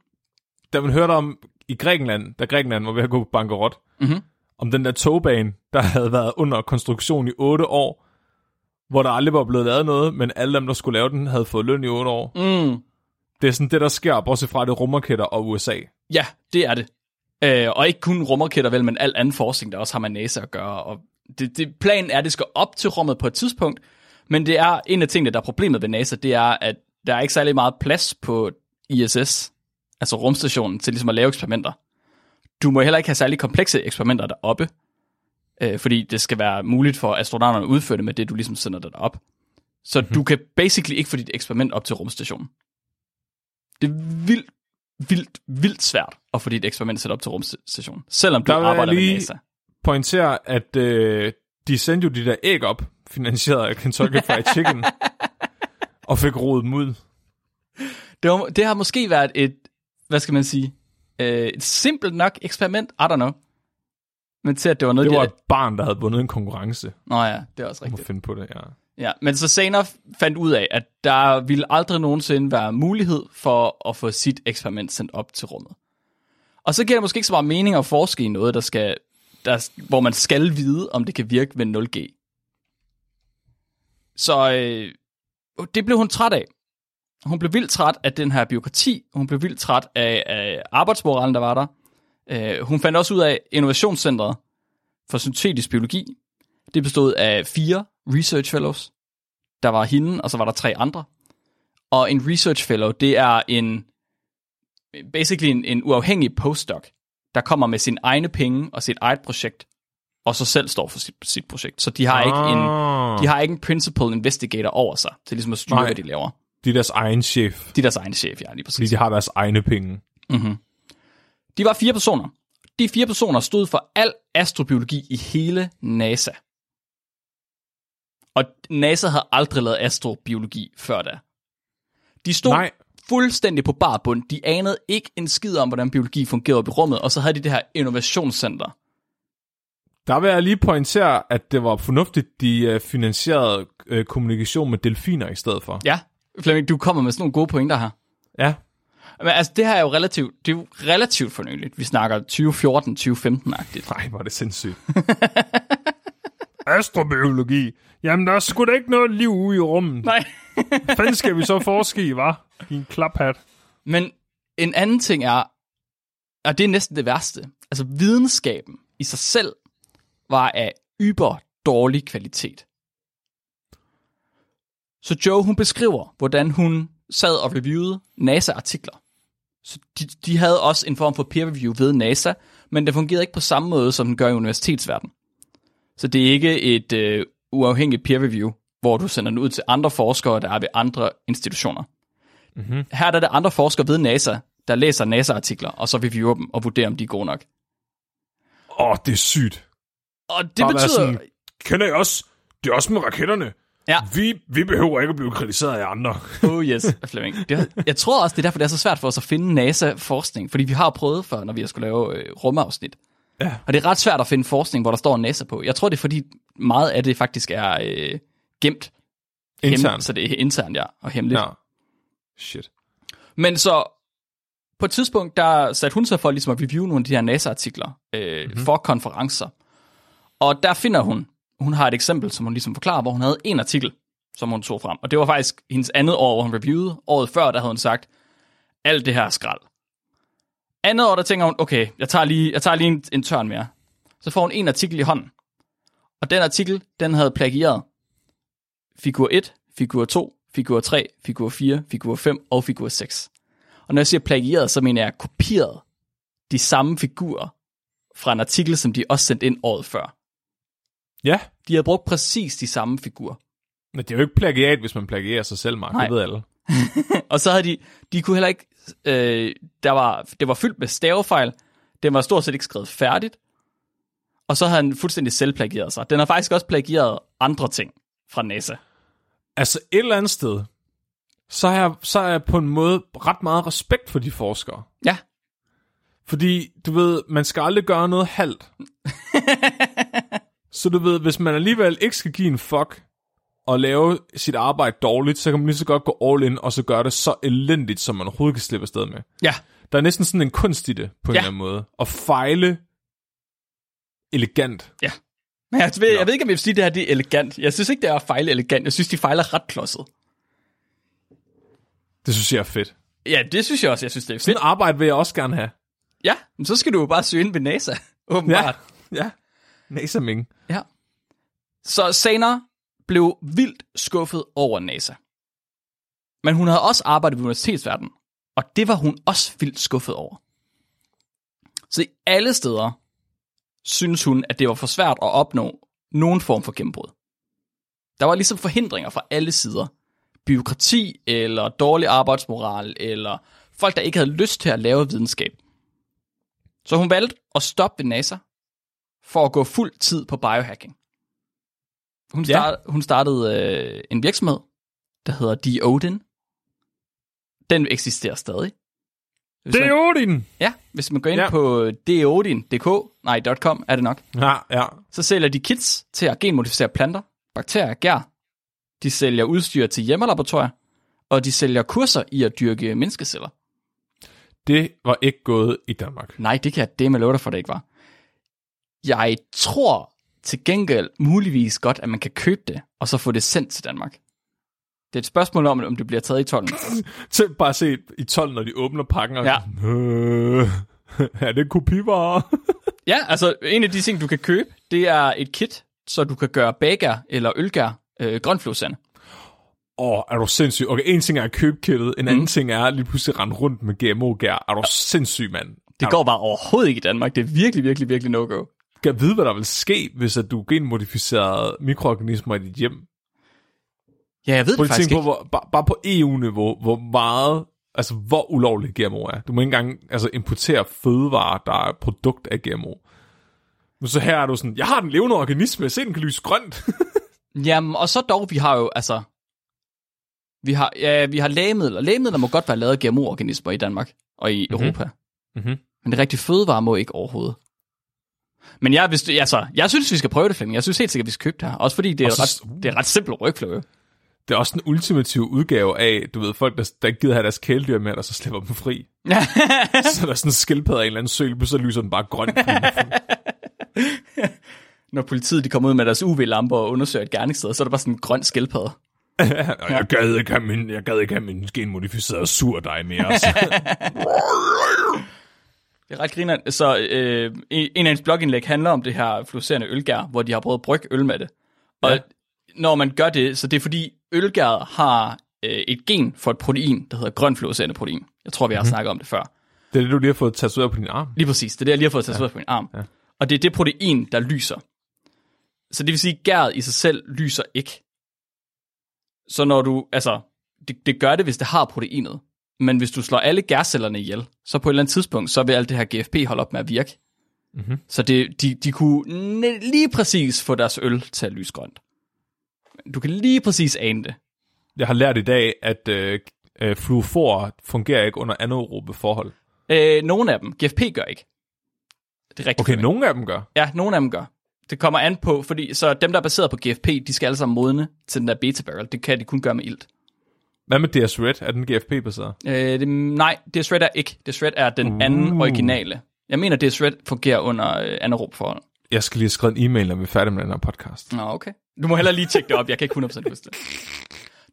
[0.73, 1.39] da man hørte om
[1.69, 4.21] i Grækenland, da Grækenland var ved at gå bankerot, Mhm.
[4.59, 8.07] om den der togbane, der havde været under konstruktion i 8 år,
[8.91, 11.45] hvor der aldrig var blevet lavet noget, men alle dem, der skulle lave den, havde
[11.45, 12.33] fået løn i 8 år.
[12.35, 12.83] Mm.
[13.43, 15.77] Det er sådan det, der sker, bortset fra det rumraketter og USA.
[16.13, 16.87] Ja, det er det.
[17.45, 20.41] Øh, og ikke kun rumraketter vel, men al anden forskning, der også har med NASA
[20.41, 20.83] at gøre.
[20.83, 20.99] Og
[21.39, 23.81] det, det, planen er, at det skal op til rummet på et tidspunkt,
[24.29, 27.15] men det er en af tingene, der er problemet ved NASA, det er, at der
[27.15, 28.51] er ikke særlig meget plads på
[28.89, 29.53] ISS,
[30.01, 31.73] altså rumstationen, til ligesom at lave eksperimenter.
[32.63, 34.69] Du må heller ikke have særlig komplekse eksperimenter deroppe,
[35.63, 38.57] øh, fordi det skal være muligt for astronauterne at udføre det med det, du ligesom
[38.57, 39.19] sender det op.
[39.85, 40.15] Så mm-hmm.
[40.15, 42.49] du kan basically ikke få dit eksperiment op til rumstationen.
[43.83, 43.95] Det er
[44.27, 44.51] vildt,
[45.09, 48.93] vildt, vildt svært at få dit eksperiment sat op til rumstationen, selvom du Der arbejder
[48.93, 49.35] lige- med NASA.
[49.85, 51.33] Pointerer, at øh,
[51.69, 54.85] de sendte jo de der æg op, finansieret af Kentucky Fried Chicken,
[56.07, 56.95] og fik rodet dem ud.
[58.23, 59.57] Det, var, det har måske været et,
[60.09, 60.75] hvad skal man sige,
[61.19, 63.31] øh, et simpelt nok eksperiment, I don't know.
[64.45, 65.29] Men til at det var noget, Det var de...
[65.29, 66.93] et barn, der havde vundet en konkurrence.
[67.07, 68.07] Nå ja, det er også Man må rigtigt.
[68.07, 68.61] finde på det, ja.
[68.99, 69.87] Ja, men så senere
[70.19, 74.93] fandt ud af, at der ville aldrig nogensinde være mulighed for at få sit eksperiment
[74.93, 75.73] sendt op til rummet.
[76.65, 78.97] Og så giver det måske ikke så meget mening at forske i noget, der skal,
[79.45, 82.13] der, hvor man skal vide, om det kan virke ved 0G.
[84.17, 84.95] Så øh,
[85.75, 86.45] det blev hun træt af.
[87.27, 91.35] hun blev vildt træt af den her byråkrati, hun blev vildt træt af, af arbejdsmoralen,
[91.35, 91.67] der var der.
[92.31, 94.37] Øh, hun fandt også ud af Innovationscentret
[95.11, 96.05] for syntetisk biologi.
[96.75, 98.93] Det bestod af fire research fellows.
[99.63, 101.05] Der var hende, og så var der tre andre.
[101.91, 103.85] Og en research fellow, det er en
[105.13, 106.87] basically en, en uafhængig postdoc,
[107.35, 109.67] der kommer med sin egne penge og sit eget projekt,
[110.27, 111.83] og så selv står for sit, sit projekt.
[111.83, 113.23] Så de har, ikke en, Ah.
[113.23, 115.85] de har ikke en principal investigator over sig, til ligesom at styre, Nej.
[115.87, 116.31] hvad de laver.
[116.65, 118.91] De er deres egen chef, De er deres egen chef, ja, lige fordi præcis.
[118.91, 120.01] de har deres egne penge.
[120.31, 120.57] Mm-hmm.
[121.59, 122.29] De var fire personer.
[122.79, 126.31] De fire personer stod for al astrobiologi i hele NASA.
[128.35, 131.19] Og NASA havde aldrig lavet astrobiologi før da.
[132.27, 132.71] De stod Nej.
[133.09, 134.23] fuldstændig på bar bund.
[134.31, 137.35] De anede ikke en skid om, hvordan biologi fungerede oppe i rummet, og så havde
[137.35, 138.77] de det her innovationscenter.
[140.07, 144.79] Der vil jeg lige pointere, at det var fornuftigt, de øh, finansierede øh, kommunikation med
[144.79, 145.81] delfiner i stedet for.
[145.85, 145.99] Ja,
[146.41, 147.91] Flemming, du kommer med sådan nogle gode pointer her.
[148.39, 148.55] Ja.
[149.19, 151.79] Men altså, det her er jo relativt, det er jo relativt fornyeligt.
[151.79, 153.91] Vi snakker 2014-2015-agtigt.
[153.91, 154.77] Nej, hvor er det sindssygt.
[156.67, 157.73] Astrobiologi.
[158.03, 160.05] Jamen, der er sgu da ikke noget liv ude i rummet.
[160.05, 160.25] Nej.
[160.97, 162.47] Hvad skal vi så forske i, var?
[162.71, 163.37] I en klaphat.
[163.87, 164.11] Men
[164.59, 165.43] en anden ting er,
[166.45, 169.53] og det er næsten det værste, altså videnskaben i sig selv
[170.31, 172.67] var af yber dårlig kvalitet.
[175.03, 179.03] Så Joe, hun beskriver, hvordan hun sad og reviewede NASA-artikler.
[179.65, 182.33] Så de, de havde også en form for peer review ved NASA,
[182.71, 185.13] men det fungerede ikke på samme måde, som den gør i universitetsverdenen.
[185.97, 189.63] Så det er ikke et øh, uafhængigt peer review, hvor du sender den ud til
[189.69, 191.83] andre forskere, der er ved andre institutioner.
[192.57, 192.85] Mm-hmm.
[192.93, 194.37] Her er det andre forskere ved NASA,
[194.69, 197.45] der læser NASA-artikler, og så reviewer dem og vurderer, om de er gode nok.
[198.79, 199.66] Åh, oh, det er sygt.
[200.29, 200.89] Og det Bare betyder...
[200.89, 201.19] sådan,
[201.65, 202.25] Kender I også?
[202.65, 203.53] Det er også med raketterne.
[203.89, 203.99] Ja.
[204.15, 206.21] Vi, vi behøver ikke at blive kritiseret af andre.
[206.51, 207.49] Oh yes, Flemming.
[207.49, 209.55] Det, jeg tror også, det er derfor, det er så svært for os at finde
[209.55, 212.97] NASA-forskning, fordi vi har prøvet før, når vi har skulle lave øh, rumafsnit.
[213.41, 213.55] Ja.
[213.67, 215.63] Og det er ret svært at finde forskning, hvor der står NASA på.
[215.63, 216.23] Jeg tror, det er fordi
[216.59, 218.19] meget af det faktisk er øh,
[218.61, 218.93] gemt.
[219.63, 219.83] Internt.
[219.83, 221.41] Hemmeligt, så det er internt, ja, og hemmeligt.
[221.41, 221.47] Ja.
[222.39, 222.71] Shit.
[223.37, 223.85] Men så
[224.79, 227.21] på et tidspunkt, der satte hun sig for ligesom at review nogle af de her
[227.21, 228.47] NASA-artikler øh, Mhm.
[228.51, 228.65] mm-hmm.
[228.65, 229.49] for konferencer.
[230.41, 231.27] Og der finder hun,
[231.61, 233.93] hun har et eksempel, som hun ligesom forklarer, hvor hun havde en artikel,
[234.37, 234.99] som hun tog frem.
[235.03, 237.01] Og det var faktisk hendes andet år, hvor hun reviewede.
[237.07, 238.09] Året før, der havde hun sagt,
[238.85, 239.61] alt det her er skrald.
[240.83, 243.49] Andet år, der tænker hun, okay, jeg tager lige, jeg tager lige en, en tørn
[243.49, 243.67] mere.
[244.21, 245.31] Så får hun en artikel i hånden.
[246.21, 247.83] Og den artikel, den havde plagieret
[248.99, 253.31] figur 1, figur 2, figur 3, figur 4, figur 5 og figur 6.
[253.89, 255.81] Og når jeg siger plagieret, så mener jeg kopieret
[256.51, 257.49] de samme figurer
[258.17, 260.16] fra en artikel, som de også sendte ind året før.
[261.27, 263.35] Ja, De havde brugt præcis de samme figurer.
[263.95, 265.93] men det er jo ikke plagiat, hvis man plagierer sig selv, Mark.
[265.93, 266.03] Nej.
[266.07, 266.43] Det ved alle.
[267.31, 267.77] Og så havde de,
[268.13, 268.67] de kunne heller ikke,
[269.05, 271.53] øh, der var, det var fyldt med stavefejl,
[272.03, 273.37] den var stort set ikke skrevet færdigt,
[274.49, 276.11] og så havde han fuldstændig selvplagieret sig.
[276.11, 277.93] Den har faktisk også plagieret andre ting
[278.31, 278.75] fra NASA.
[279.57, 280.65] Altså et eller andet sted,
[281.51, 284.83] så har jeg, så er jeg på en måde ret meget respekt for de forskere.
[285.05, 285.17] Ja,
[286.27, 288.71] Fordi, du ved, man skal aldrig gøre noget halvt.
[290.77, 293.03] så du ved, hvis man alligevel ikke skal give en fuck
[293.67, 296.73] og lave sit arbejde dårligt, så kan man lige så godt gå all in, og
[296.73, 299.19] så gøre det så elendigt, som man overhovedet kan slippe afsted med.
[299.43, 299.55] ja,
[299.93, 301.41] Der er næsten sådan en kunst i det, på en Ja.
[301.41, 301.85] eller anden måde.
[301.99, 302.79] At fejle
[304.33, 304.93] elegant.
[305.03, 305.11] ja.
[305.73, 307.11] Men jeg ved, jeg ved ikke, om jeg vil sige, at det her det er
[307.13, 307.59] elegant.
[307.59, 308.85] Jeg synes ikke, det er at fejle elegant.
[308.85, 310.05] Jeg synes, de fejler ret klodset.
[312.27, 312.95] Det synes jeg er fedt.
[313.27, 314.05] Ja, det synes jeg også.
[314.07, 314.43] Jeg synes, det er fedt.
[314.43, 315.71] Sådan arbejde vil jeg også gerne have.
[316.25, 317.95] Ja, men så skal du jo bare søge ind ved NASA,
[318.29, 318.79] åbenbart.
[319.15, 319.31] ja.
[319.91, 320.49] NASA Ming.
[320.71, 320.83] Ja.
[321.85, 322.61] Så Saner
[323.07, 325.15] blev vildt skuffet over NASA.
[326.45, 328.11] Men hun havde også arbejdet i universitetsverdenen,
[328.57, 330.43] og det var hun også vildt skuffet over.
[331.91, 333.01] Så i alle steder
[333.85, 337.11] synes hun, at det var for svært at opnå nogen form for gennembrud.
[338.21, 339.87] Der var ligesom forhindringer fra alle sider.
[340.47, 343.39] Byråkrati, eller dårlig arbejdsmoral, eller
[343.73, 345.53] folk, der ikke havde lyst til at lave videnskab.
[346.85, 348.37] Så hun valgte at stoppe ved NASA,
[349.27, 350.97] for at gå fuld tid på biohacking.
[352.33, 352.53] Hun, Ja.
[352.53, 353.61] start, hun startede
[353.97, 354.59] øh, en virksomhed,
[355.27, 356.23] der hedder Deodin.
[357.71, 358.73] Den eksisterer stadig.
[359.65, 360.47] Hvis Det er Odin!
[360.61, 361.45] ja, hvis man går ind Ja.
[361.45, 361.51] ja.
[361.51, 362.87] på deodin.dk,
[363.25, 364.85] nej, .com er det nok, Ja, ja.
[365.11, 367.21] så sælger de kits til at genmodificere planter,
[367.55, 368.31] bakterier, gær.
[369.03, 370.69] De sælger udstyr til hjemmelaboratorier,
[371.29, 373.49] og de sælger kurser i at dyrke menneskeceller.
[374.67, 376.39] Det var ikke gået i Danmark.
[376.39, 377.85] Nej, det kan jeg det med love dig for, det ikke var.
[379.07, 383.43] Jeg tror til gengæld muligvis godt, at man kan købe det, og så få det
[383.43, 384.13] sendt til Danmark.
[385.13, 386.77] Det er et spørgsmål om, om det bliver taget i tolden.
[387.31, 389.37] Så bare se i 12, når de åbner pakken.
[389.37, 389.57] Og Ja.
[389.89, 390.69] øh,
[391.49, 392.41] er det kopivarer?
[393.13, 396.35] ja, altså en af de ting, du kan købe, det er et kit, så du
[396.35, 398.97] kan gøre bager eller ølgær øh, grønflåsande.
[399.99, 400.89] Åh, oh, er du sindssyg?
[400.89, 403.83] Okay, en ting er at købe kittet, en anden ting er lige pludselig rende rundt
[403.83, 404.65] med GMO-gær.
[404.69, 405.69] Er du sindssyg, mand?
[406.01, 407.37] Det går bare overhovedet ikke i Danmark.
[407.37, 408.65] Det er virkelig, virkelig, virkelig no-go.
[409.03, 412.93] Kan vide, hvad der vil ske, hvis at du genmodificerede mikroorganismer i dit hjem?
[414.47, 415.23] Ja, jeg ved Prøv det faktisk på, ikke.
[415.23, 419.41] hvor, bare, bare på EU-niveau, hvor meget, altså hvor ulovligt GMO er.
[419.41, 422.95] Du må ikke engang altså, importere fødevarer, der er produkt af GMO.
[424.01, 426.43] Men så her er du sådan, jeg har den levende organisme, se den kan lyse
[426.43, 426.85] grønt.
[427.69, 429.23] Jamen, og så dog, vi har jo, altså...
[430.63, 432.01] Vi har, ja, vi har lægemidler.
[432.01, 434.81] Lægemidler må godt være lavet af GMO-organismer i Danmark og i Mhm.
[434.83, 435.09] Europa.
[435.57, 435.77] Mhm.
[436.05, 437.55] Men det rigtige fødevare må ikke overhovedet.
[438.81, 440.75] Men jeg, hvis, det- altså, jeg synes, vi skal prøve det, Flemming.
[440.75, 441.77] Jeg synes helt sikkert, vi skal købe det her.
[441.77, 443.81] Også fordi det er, så- ret, det er ret simpelt workflow.
[444.49, 447.59] Det er også en ultimativ udgave af, du ved, folk, der, der gider have deres
[447.59, 449.07] kæledyr med, og så slipper dem fri.
[450.15, 452.25] så er der sådan en skildpadde af en eller anden søl, så lyser den bare
[452.31, 452.59] grønt.
[455.13, 457.91] Når politiet de kommer ud med deres UV-lamper og undersøger et gerningssted, så er der
[457.91, 458.91] bare sådan en grøn skildpadde.
[459.91, 463.33] jeg gad ikke have min, jeg gad ikke have min genmodificerede surdej mere.
[466.09, 466.71] Det er ret griner.
[466.71, 470.61] Så øh, en af hans blogindlæg handler om det her fluorescerende ølgær, hvor de har
[470.61, 471.49] prøvet at brygge øl med det.
[472.03, 472.19] Og Ja.
[472.75, 476.59] når man gør det, så det er fordi ølgæret har øh, et gen for et
[476.59, 478.25] protein, der hedder grøn fluorescerende protein.
[478.45, 478.89] Jeg tror, vi har mm-hmm.
[478.91, 479.53] snakket om det før.
[479.93, 481.29] det er det, du lige har fået tatoveret på din arm.
[481.37, 481.77] Lige præcis.
[481.77, 482.53] Det er det, jeg lige har fået tatoveret ja.
[482.53, 482.89] på min arm.
[482.95, 483.03] Ja.
[483.41, 484.77] Og det er det protein, der lyser.
[485.93, 488.03] Så det vil sige, at gæret i sig selv lyser ikke.
[489.49, 490.41] Så når du, altså,
[490.89, 492.41] det, det gør det, hvis det har proteinet.
[492.81, 495.73] Men hvis du slår alle gærcellerne ihjel, så på et eller andet tidspunkt, så vil
[495.73, 497.19] alt det her GFP holde op med at virke.
[497.75, 497.99] Mm-hmm.
[498.09, 499.23] Så det, de, de kunne
[499.61, 501.99] ne- lige præcis få deres øl til at lyse grønt.
[503.15, 504.35] Du kan lige præcis ane det.
[504.97, 506.41] Jeg har lært i dag, at øh,
[506.81, 509.53] øh, fluofor fungerer ikke under anaerobe forhold.
[509.89, 510.73] Øh, nogle af dem.
[510.73, 511.47] GFP gør ikke.
[512.51, 512.81] Det er rigtigt.
[512.81, 513.71] Okay, nogle af dem gør.
[513.77, 514.45] Ja, nogle af dem gør.
[514.91, 517.57] Det kommer an på, fordi så dem, der er baseret på GFP, de skal alle
[517.57, 519.09] sammen modne til den der beta barrel.
[519.13, 520.07] Det kan de kun gøre med ilt.
[520.87, 521.55] Hvad med DS Red?
[521.63, 522.55] Er den GFP-baseret?
[522.67, 524.39] Øh, det, nej, DS Red er ikke.
[524.51, 525.59] DS Red er den anden Uh.
[525.61, 526.21] originale.
[526.49, 528.83] Jeg mener, DS Red fungerer under øh, anaerob forhold.
[529.11, 531.33] Jeg skal lige skrevet en e-mail, når vi er færdige med den her podcast.
[531.33, 531.73] Nå, okay.
[532.03, 532.89] Du må heller lige tjekke det op.
[532.89, 533.77] Jeg kan ikke 100% huske det.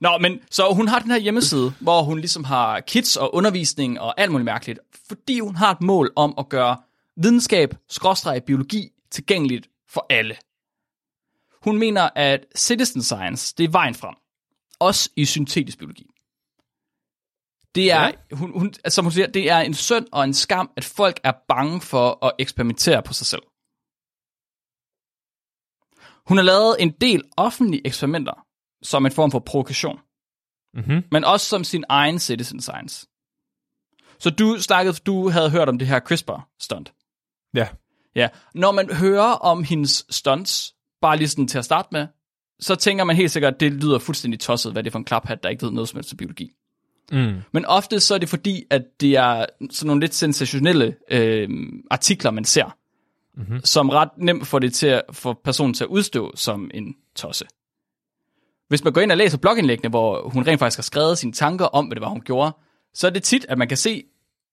[0.02, 4.00] Nå, men så hun har den her hjemmeside, hvor hun ligesom har kits og undervisning
[4.00, 6.78] og alt muligt mærkeligt, fordi hun har et mål om at gøre
[7.18, 10.36] videnskab, skråstreg, biologi tilgængeligt for alle.
[11.64, 14.16] Hun mener, at citizen science, det er vejen frem.
[14.88, 16.06] Også i syntetisk biologi.
[17.76, 18.12] Det er, Ja.
[18.36, 21.20] hun, hun, altså, som hun siger, det er en synd og en skam, at folk
[21.24, 23.42] er bange for at eksperimentere på sig selv.
[26.28, 28.46] Hun har lavet en del offentlige eksperimenter
[28.84, 30.00] som en form for provokation,
[30.76, 31.04] Mm-hmm.
[31.12, 33.08] men også som sin egen citizen science.
[34.20, 36.94] Så du snakkede, du havde hørt om det her CRISPR-stunt.
[37.54, 37.70] Ja.
[38.16, 42.08] Ja, når man hører om hendes stunts, bare lige sådan til at starte med,
[42.64, 45.06] så tænker man helt sikkert, at det lyder fuldstændig tosset, hvad det er for en
[45.06, 46.52] klaphat, der ikke ved noget som helst biologi.
[47.12, 47.36] Mm.
[47.52, 51.50] Men ofte så er det fordi, at det er sådan nogle lidt sensationelle øh,
[51.92, 52.78] artikler, man ser,
[53.38, 53.60] mm-hmm.
[53.64, 57.46] som ret nemt får det til at, for personen til at udstå som en tosse.
[58.68, 61.66] Hvis man går ind og læser blogindlæggene, hvor hun rent faktisk har skrevet sine tanker
[61.66, 62.56] om, hvad det var, hun gjorde,
[62.94, 64.04] så er det tit, at man kan se,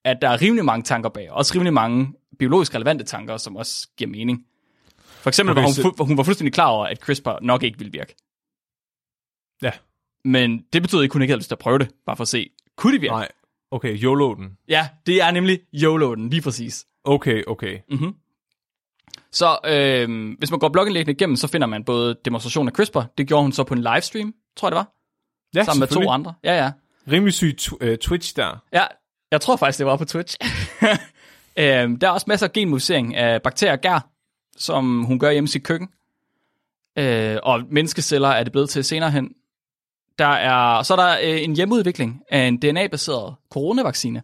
[0.05, 3.88] at der er rimelig mange tanker bag, også rimelig mange biologisk relevante tanker, som også
[3.96, 4.44] giver mening.
[5.20, 7.78] For eksempel Okay, var hun, fu- hun var fuldstændig klar over, at CRISPR nok ikke
[7.78, 8.14] ville virke.
[9.62, 9.70] Ja.
[10.24, 12.22] Men det betyder ikke, at hun ikke havde lyst til at prøve det, bare for
[12.22, 13.12] at se, kunne det virke?
[13.12, 13.28] Nej.
[13.70, 14.56] Okay, YOLO den.
[14.68, 16.87] Ja, det er nemlig YOLO'en, lige præcis.
[17.04, 17.78] Okay, okay.
[19.33, 23.28] Så øh, hvis man går blogindlæggene igennem, så finder man både demonstration af CRISPR, det
[23.28, 24.92] gjorde hun så på en livestream, tror jeg det var,
[25.54, 26.35] Ja, sammen med to andre.
[26.44, 26.72] Ja, ja.
[27.12, 28.62] Rimelig syg tw- øh, Twitch der.
[28.72, 28.85] Ja,
[29.30, 30.37] jeg tror faktisk, det var på Twitch.
[31.59, 34.09] øhm, der er også masser af genmodificering af bakterier og gær,
[34.56, 35.88] som hun gør hjemme i sit køkken.
[36.98, 39.34] Øh, og menneskeceller er det blevet til senere hen.
[40.18, 44.22] Der er, så er der øh, en hjemmeudvikling af en DNA-baseret coronavaccine,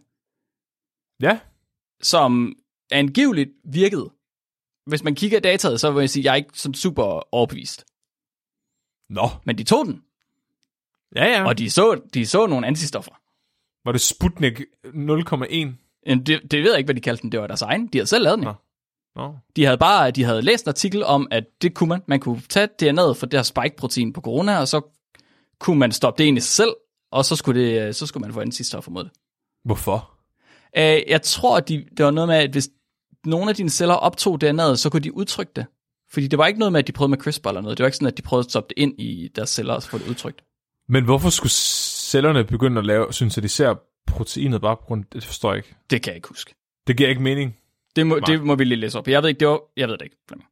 [1.21, 1.39] Ja.
[2.01, 2.55] som
[2.91, 4.09] angiveligt virkede.
[4.85, 7.33] Hvis man kigger i dataet, så vil jeg sige, at jeg er ikke sådan super
[7.33, 7.85] overbevist.
[9.09, 9.29] Nå.
[9.45, 10.03] Men de tog den,
[11.15, 11.47] Ja, ja.
[11.47, 13.11] og de så, de så nogle antistoffer.
[13.85, 15.55] Var det Sputnik 0,1?
[16.07, 17.31] Øh, Det, det ved jeg ikke, hvad de kaldte den.
[17.31, 17.87] Det var deres egen.
[17.87, 18.45] De havde selv lavet den.
[18.45, 18.53] Nå.
[19.17, 19.35] Nå.
[19.55, 22.01] De havde bare de havde læst en artikel om, at det kunne man.
[22.07, 24.81] Man kunne tage DNA'et fra det her spike-protein på corona, og så
[25.59, 26.73] kunne man stoppe det ind i sig selv,
[27.11, 29.11] og så skulle, det, så skulle man få antistoffer mod det.
[29.65, 30.11] Hvorfor?
[30.77, 32.69] Øh, jeg tror, at de, det var noget med, at hvis
[33.25, 35.65] nogle af dine celler optog DNA'et, så kunne de udtrykke det.
[36.11, 37.77] Fordi det var ikke noget med, at de prøvede med CRISPR eller noget.
[37.77, 39.83] Det var ikke sådan, at de prøvede at stoppe det ind i deres celler og
[39.83, 40.41] få det udtrykt.
[40.89, 43.75] Men hvorfor skulle cellerne begynde at lave, syntetisere
[44.07, 45.75] proteinet bare på grund det forstår jeg ikke.
[45.89, 46.55] Det kan jeg ikke huske.
[46.87, 47.55] Det giver ikke mening.
[47.97, 49.07] Det må, det må vi lige læse op.
[49.07, 50.17] Jeg ved ikke, det var, jeg ved det ikke.
[50.27, 50.49] Flemming.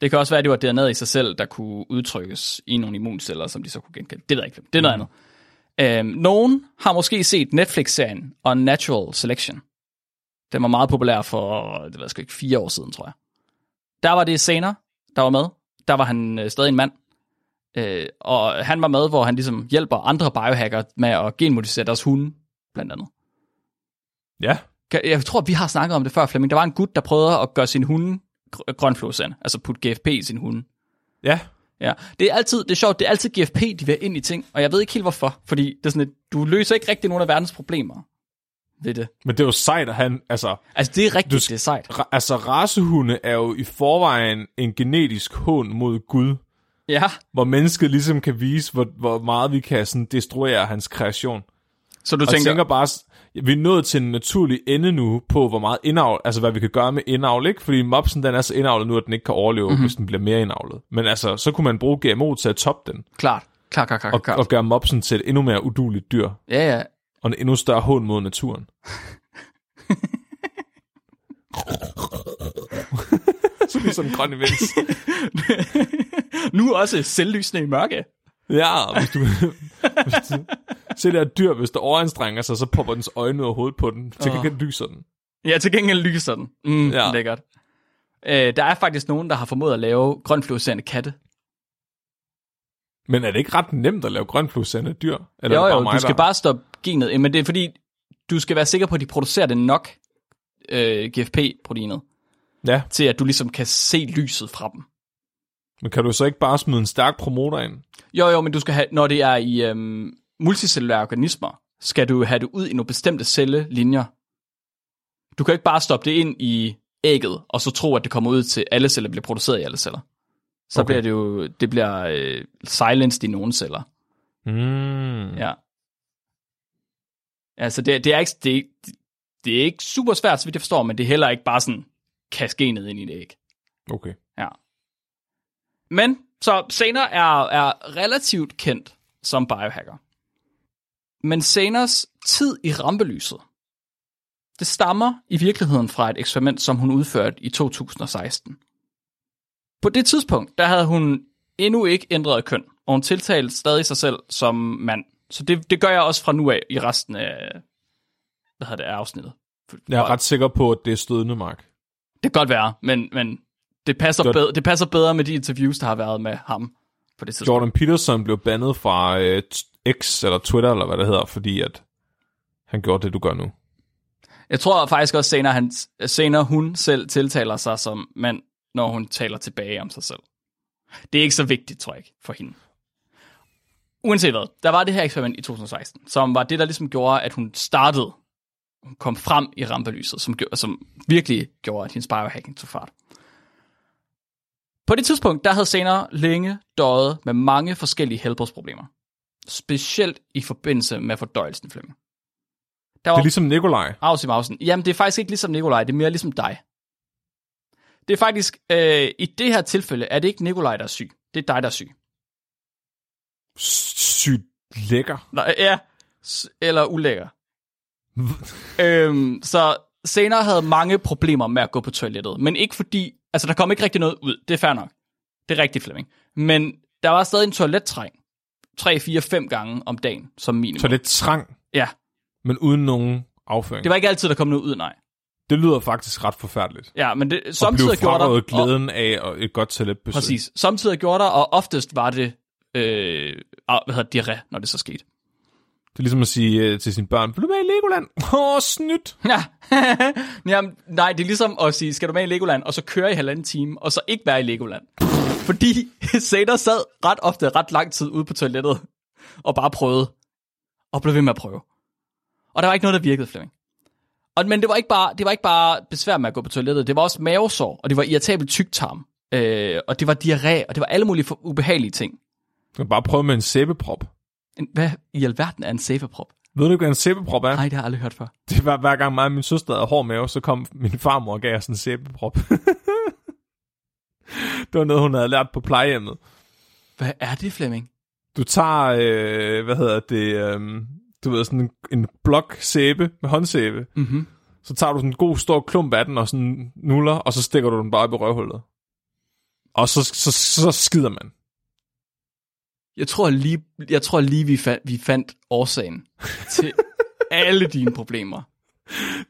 [0.00, 2.76] Det kan også være, at det var DNA'et i sig selv, der kunne udtrykkes i
[2.76, 4.24] nogle immunceller, som de så kunne genkende.
[4.28, 4.62] Det ved jeg ikke.
[4.72, 5.06] Det er noget mm.
[5.80, 6.08] andet.
[6.08, 9.62] Øhm, nogen har måske set Netflix-serien Unnatural Selection.
[10.52, 13.12] Den var meget populær for, det jeg sgu ikke, fire år siden, tror jeg.
[14.02, 14.74] Der var det Saner,
[15.16, 15.44] der var med.
[15.88, 16.92] Der var han øh, stadig en mand.
[17.76, 22.02] Øh, og han var med, hvor han ligesom hjælper andre biohacker med at genmodificere deres
[22.02, 22.34] hunde,
[22.74, 23.08] blandt andet.
[24.40, 24.58] Ja.
[25.04, 26.50] Jeg tror, vi har snakket om det før, Flemming.
[26.50, 28.18] Der var en gut, der prøvede at gøre sin hunde
[28.56, 30.62] gr- grønflåsand, altså putte GFP i sin hunde.
[31.24, 31.38] Ja.
[31.80, 34.20] Ja, det er altid, det er sjovt, det er altid GFP, de vil ind i
[34.20, 36.90] ting, og jeg ved ikke helt hvorfor, fordi det er sådan, et, du løser ikke
[36.90, 37.94] rigtig nogen af verdens problemer
[38.84, 39.08] ved det.
[39.24, 41.56] Men det er jo sejt, at han, altså, Altså, det er rigtigt, Du det er
[41.56, 41.88] sejt.
[42.12, 46.34] altså racehunde er jo i forvejen en genetisk hån mod Gud,
[46.88, 47.02] Ja,
[47.32, 51.42] hvor mennesket ligesom kan vise, hvor, hvor meget vi kan sådan destruere hans kreation.
[52.04, 52.86] så du Og tænker, tænker bare,
[53.34, 56.60] vi er nået til en naturlig ende nu på, hvor meget indavl, altså hvad vi
[56.60, 57.62] kan gøre med indavl, ikke?
[57.62, 59.72] Fordi mopsen, den er så indavlet nu, at den ikke kan overleve, Mhm.
[59.72, 59.82] mm-hmm.
[59.82, 60.80] hvis den bliver mere indavlet.
[60.90, 64.14] Men altså, så kunne man bruge GMO til at toppe den, klart, klart, klart, klart,
[64.14, 64.38] og, klart.
[64.38, 66.82] og gøre mopsen til et endnu mere uduligt dyr, Ja, ja,
[67.22, 68.66] og en endnu større hån mod naturen.
[73.68, 74.62] så ligesom en grøn events.
[76.58, 78.04] nu også selvlysende i mørke.
[78.52, 79.18] Ja, hvis du,
[80.04, 83.76] hvis du det her dyr, hvis der overanstrenger sig, så popper dens øjne af hovedet
[83.76, 84.10] på den.
[84.10, 84.96] Til gengæld lyser den.
[85.44, 86.48] Ja, til gengæld lyser den.
[86.64, 87.12] Mm, Ja.
[87.12, 87.40] Lækkert.
[88.26, 91.12] Øh, der er faktisk nogen, der har formået at lave grønfluorescerende katte.
[93.08, 95.18] Men er det ikke ret nemt at lave grønfluescende dyr?
[95.42, 97.20] Eller Jo, det bare jo, mig, du skal der- bare stoppe genet.
[97.20, 97.68] Men det er fordi,
[98.30, 99.88] du skal være sikker på, at de producerer det nok
[100.68, 102.00] øh, GFP-proteinet,
[102.66, 104.82] Ja, til at du ligesom kan se lyset fra dem.
[105.82, 107.80] Men kan du så ikke bare smide en stærk promoter ind?
[108.14, 112.24] Jo, jo, men du skal have, når det er i øhm, multicellulære organismer, skal du
[112.24, 114.04] have det ud i nogle bestemte cellelinjer.
[115.38, 118.30] Du kan ikke bare stoppe det ind i ægget, og så tro, at det kommer
[118.30, 120.00] ud til alle celler, bliver produceret i alle celler.
[120.70, 120.86] Så Okay.
[120.86, 123.82] bliver det jo, det bliver øh, silenced i nogle celler.
[124.46, 125.36] Mm.
[125.36, 125.52] Ja.
[127.56, 128.66] Altså, det, det, er ikke, det,
[129.44, 131.60] det er ikke super svært, så vidt jeg forstår, men det er heller ikke bare
[131.60, 131.84] sådan
[132.32, 133.36] kaskenet ind i et æg.
[133.90, 134.14] Okay.
[135.92, 139.96] Men, så Saner er, er relativt kendt som biohacker.
[141.26, 143.38] Men Saners tid i rampelyset,
[144.58, 148.58] det stammer i virkeligheden fra et eksperiment, som hun udførte i 2016.
[149.82, 151.24] På det tidspunkt, der havde hun
[151.58, 155.04] endnu ikke ændret køn, og hun tiltalte stadig sig selv som mand.
[155.30, 157.62] Så det, det gør jeg også fra nu af i resten af
[158.56, 159.32] hvad hedder det, af afsnittet.
[159.88, 161.58] Jeg er ret sikker på, at det er stødende, Mark.
[162.14, 163.38] Det kan godt være, men, men
[163.86, 164.34] det, passer Godt.
[164.34, 166.72] bedre, det passer bedre med de interviews, der har været med ham
[167.18, 167.48] på det tidspunkt.
[167.48, 169.42] Jordan Peterson blev bandet fra øh,
[170.00, 171.82] X eller Twitter, eller hvad det hedder, fordi at
[172.66, 173.52] han gjorde det, du gør nu.
[174.50, 175.72] Jeg tror faktisk også senere, han,
[176.06, 178.42] senere hun selv tiltaler sig som mand,
[178.74, 180.20] når hun taler tilbage om sig selv.
[181.12, 182.54] Det er ikke så vigtigt, tror jeg ikke, for hende.
[184.04, 187.22] Uanset hvad, der var det her eksperiment i 2016, som var det, der ligesom gjorde,
[187.22, 188.12] at hun startede,
[188.82, 192.90] hun kom frem i rampelyset, som, som virkelig gjorde, at hendes biohacking tog fart.
[194.92, 198.84] På det tidspunkt, der havde senere længe døjet med mange forskellige helbredsproblemer.
[199.48, 201.96] Specielt i forbindelse med fordøjelsen, Flemming.
[203.04, 203.94] Der Det er ligesom Nikolaj.
[204.00, 204.58] Aus i mausen.
[204.60, 206.60] Jamen, det er faktisk ikke ligesom Nikolaj, det er mere ligesom dig.
[208.08, 211.10] Det er faktisk, øh, i det her tilfælde, er det ikke Nikolaj, der er syg.
[211.34, 211.92] Det er dig, der er syg.
[213.58, 214.46] Sygt
[214.90, 215.28] lækker.
[215.32, 215.78] Nej, ja,
[216.60, 217.28] eller ulækker.
[218.86, 223.46] øhm, så senere havde mange problemer med at gå på toilettet, men ikke fordi, altså
[223.48, 224.88] der kom ikke rigtig noget ud, det er fair nok.
[225.48, 226.08] Det er rigtigt, Flemming.
[226.36, 228.12] Men der var stadig en toilettræng,
[228.78, 230.78] 3, 4, 5 gange om dagen, som minimum.
[230.80, 231.88] Så lidt trang, Ja,
[232.44, 233.84] men uden nogen afføring.
[233.84, 234.94] det var ikke altid, der kom noget ud, nej.
[235.50, 236.92] Det lyder faktisk ret forfærdeligt.
[236.96, 238.24] Ja, men det, samtidig gjorde der...
[238.30, 240.12] og- glæden af og et godt toiletbesøg.
[240.14, 240.52] Præcis.
[240.56, 242.32] Samtidig gjorde der, og oftest var det,
[242.76, 243.36] øh,
[243.86, 245.04] hvad hedder diarré, når det så skete.
[245.92, 248.06] Det er ligesom at sige øh, til sine børn, vil du med i Legoland?
[248.38, 249.16] Åh, oh, snydt.
[249.24, 249.44] Ja.
[250.52, 253.12] Jamen, nej, det er ligesom at sige, skal du med i Legoland, og så køre
[253.12, 254.82] i halvanden time, og så ikke være i Legoland.
[255.46, 258.80] Fordi Sader sad ret ofte ret lang tid ude på toilettet,
[259.42, 260.10] og bare prøvede,
[260.92, 261.60] og blev ved med at prøve.
[262.54, 263.52] Og der var ikke noget, der virkede, Flemming.
[264.36, 266.48] Og, men det var, ikke bare, det var ikke bare besvær med at gå på
[266.48, 270.64] toilettet, det var også mavesår, og det var irritabel tyktarm, øh, og det var diarré,
[270.68, 272.12] og det var alle mulige for- ubehagelige ting.
[272.72, 274.04] Du kan bare prøve med en sæbeprop.
[274.58, 276.32] En, hvad i alverden er en sæbeprop?
[276.54, 277.54] Ved du ikke, hvad en sæbeprop er?
[277.54, 278.26] Nej, det har jeg aldrig hørt før.
[278.48, 281.32] Det var hver gang mig og min søster havde hård mave, så kom min farmor
[281.32, 282.34] og gav os en sæbeprop.
[284.72, 286.16] det var noget, hun havde lært på plejehjemmet.
[286.98, 287.90] Hvad er det, Flemming?
[288.36, 290.82] Du tager, øh, hvad hedder det, øh,
[291.24, 293.86] du ved, sådan en, en blok sæbe med håndsæbe.
[293.96, 294.26] Mm-hmm.
[294.62, 297.42] Så tager du sådan en god stor klump af den og sådan nuller, og så
[297.42, 298.60] stikker du den bare op i røvhullet.
[299.74, 301.32] Og så, så, så skider man.
[302.96, 306.06] Jeg tror lige, jeg tror lige vi, fandt, vi fandt årsagen
[306.54, 306.72] til
[307.30, 308.42] alle dine problemer.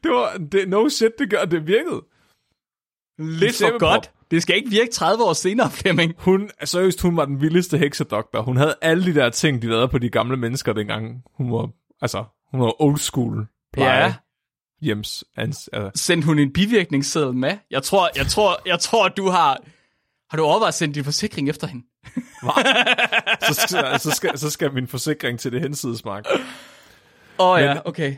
[0.03, 2.01] Det var, det, no shit, det gør, det virkede.
[3.17, 4.11] Lidt for godt.
[4.31, 6.13] Det skal ikke virke 30 år senere, Flemming.
[6.17, 8.41] Hun, seriøst, hun var den vildeste heksedoktor.
[8.41, 11.23] Hun havde alle de der ting, de lavede på de gamle mennesker dengang.
[11.37, 11.69] Hun var,
[12.01, 14.03] altså, hun var old school pleje.
[14.03, 14.13] Ja.
[14.81, 16.03] Hjems, ans, altså.
[16.03, 17.57] Sendte hun en bivirkningsseddel med?
[17.71, 19.57] Jeg tror, jeg tror, jeg tror, du har...
[20.29, 21.85] Har du overvejet at sende din forsikring efter hende?
[23.41, 26.25] Så, skal, så, skal, så skal min forsikring til det hensidesmark.
[27.39, 28.15] Åh oh, ja, okay.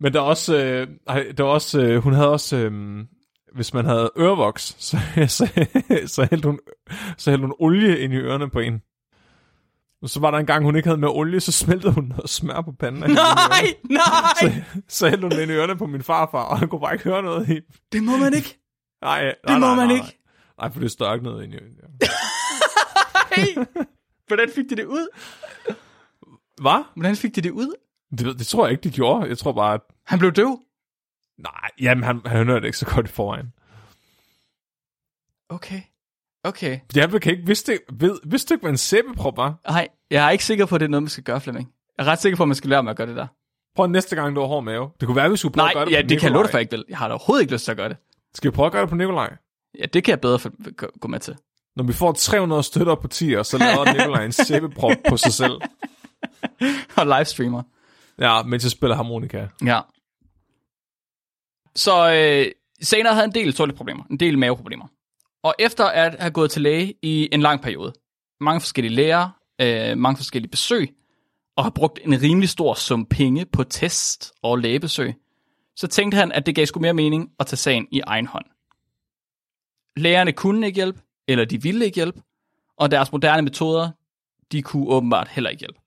[0.00, 3.04] Men der er også, øh, der var også øh, hun havde også, øh,
[3.54, 5.46] hvis man havde ørevoks, så, så,
[6.06, 6.58] så, hældte hun,
[7.16, 8.82] så hældte hun olie ind i ørerne på en.
[10.02, 12.30] Og så var der en gang, hun ikke havde med olie, så smeltede hun noget
[12.30, 13.02] smør på panden.
[13.02, 13.08] af.
[13.08, 14.02] Nej, nej!
[14.40, 14.52] Så,
[14.88, 17.22] så hældte hun ind i ørerne på min farfar, og han kunne bare ikke høre
[17.22, 17.60] noget i.
[17.92, 18.58] Det må man ikke.
[19.02, 20.18] Nej, nej, Det må nej, man nej, ikke.
[20.60, 22.32] Nej, for det noget ind i ørerne.
[23.36, 23.66] Nej.
[24.26, 25.08] Hvordan fik de det ud?
[26.60, 26.84] Hvad?
[26.94, 27.74] Hvordan fik de det ud?
[28.18, 29.28] Det, det tror jeg ikke, de gjorde.
[29.28, 30.60] Jeg tror bare, at Han blev døv.
[31.38, 33.52] nej, jamen, han, han hørte det ikke så godt i forvejen.
[35.48, 35.80] Okay.
[36.44, 36.80] Okay.
[36.94, 39.54] Jeg kan ikke vidste, ved, vidste du ikke, hvad en sæbeprop var?
[39.68, 41.72] Nej, jeg er ikke sikker på, at det er noget, man skal gøre, Flemming.
[41.98, 43.26] Jeg er ret sikker på, at man skal lære med at gøre det der.
[43.76, 44.90] Prøv næste gang, du har hård mave.
[45.00, 46.22] Det kunne være, at vi skulle prøve Nej, at gøre det ja, på det kan
[46.22, 46.32] jeg Nikolaj.
[46.36, 46.84] love dig for, jeg ikke vil.
[46.88, 47.96] Jeg har da overhovedet ikke lyst til at gøre det.
[48.34, 49.36] Skal vi prøve at gøre det på Nikolaj?
[49.78, 51.36] Ja, det kan jeg bedre for, gå med til.
[51.76, 55.60] Når vi får 300 støtter på 10, så laver Nikolaj en sæbeprop på sig selv.
[56.96, 57.62] Og livestreamer.
[58.18, 59.46] Ja, mens jeg spiller harmonika.
[59.64, 59.80] Ja.
[61.74, 64.86] Så øh, senere havde en del toiletproblemer, en del maveproblemer.
[65.42, 67.92] Og efter at have gået til læge i en lang periode,
[68.40, 69.28] mange forskellige læger,
[69.60, 70.94] øh, mange forskellige besøg,
[71.56, 75.14] og har brugt en rimelig stor sum penge på test og lægebesøg,
[75.76, 78.44] så tænkte han, at det gav sgu mere mening at tage sagen i egen hånd.
[79.96, 82.22] Lægerne kunne ikke hjælpe, eller de ville ikke hjælpe,
[82.76, 83.90] og deres moderne metoder,
[84.52, 85.80] de kunne åbenbart heller ikke hjælpe.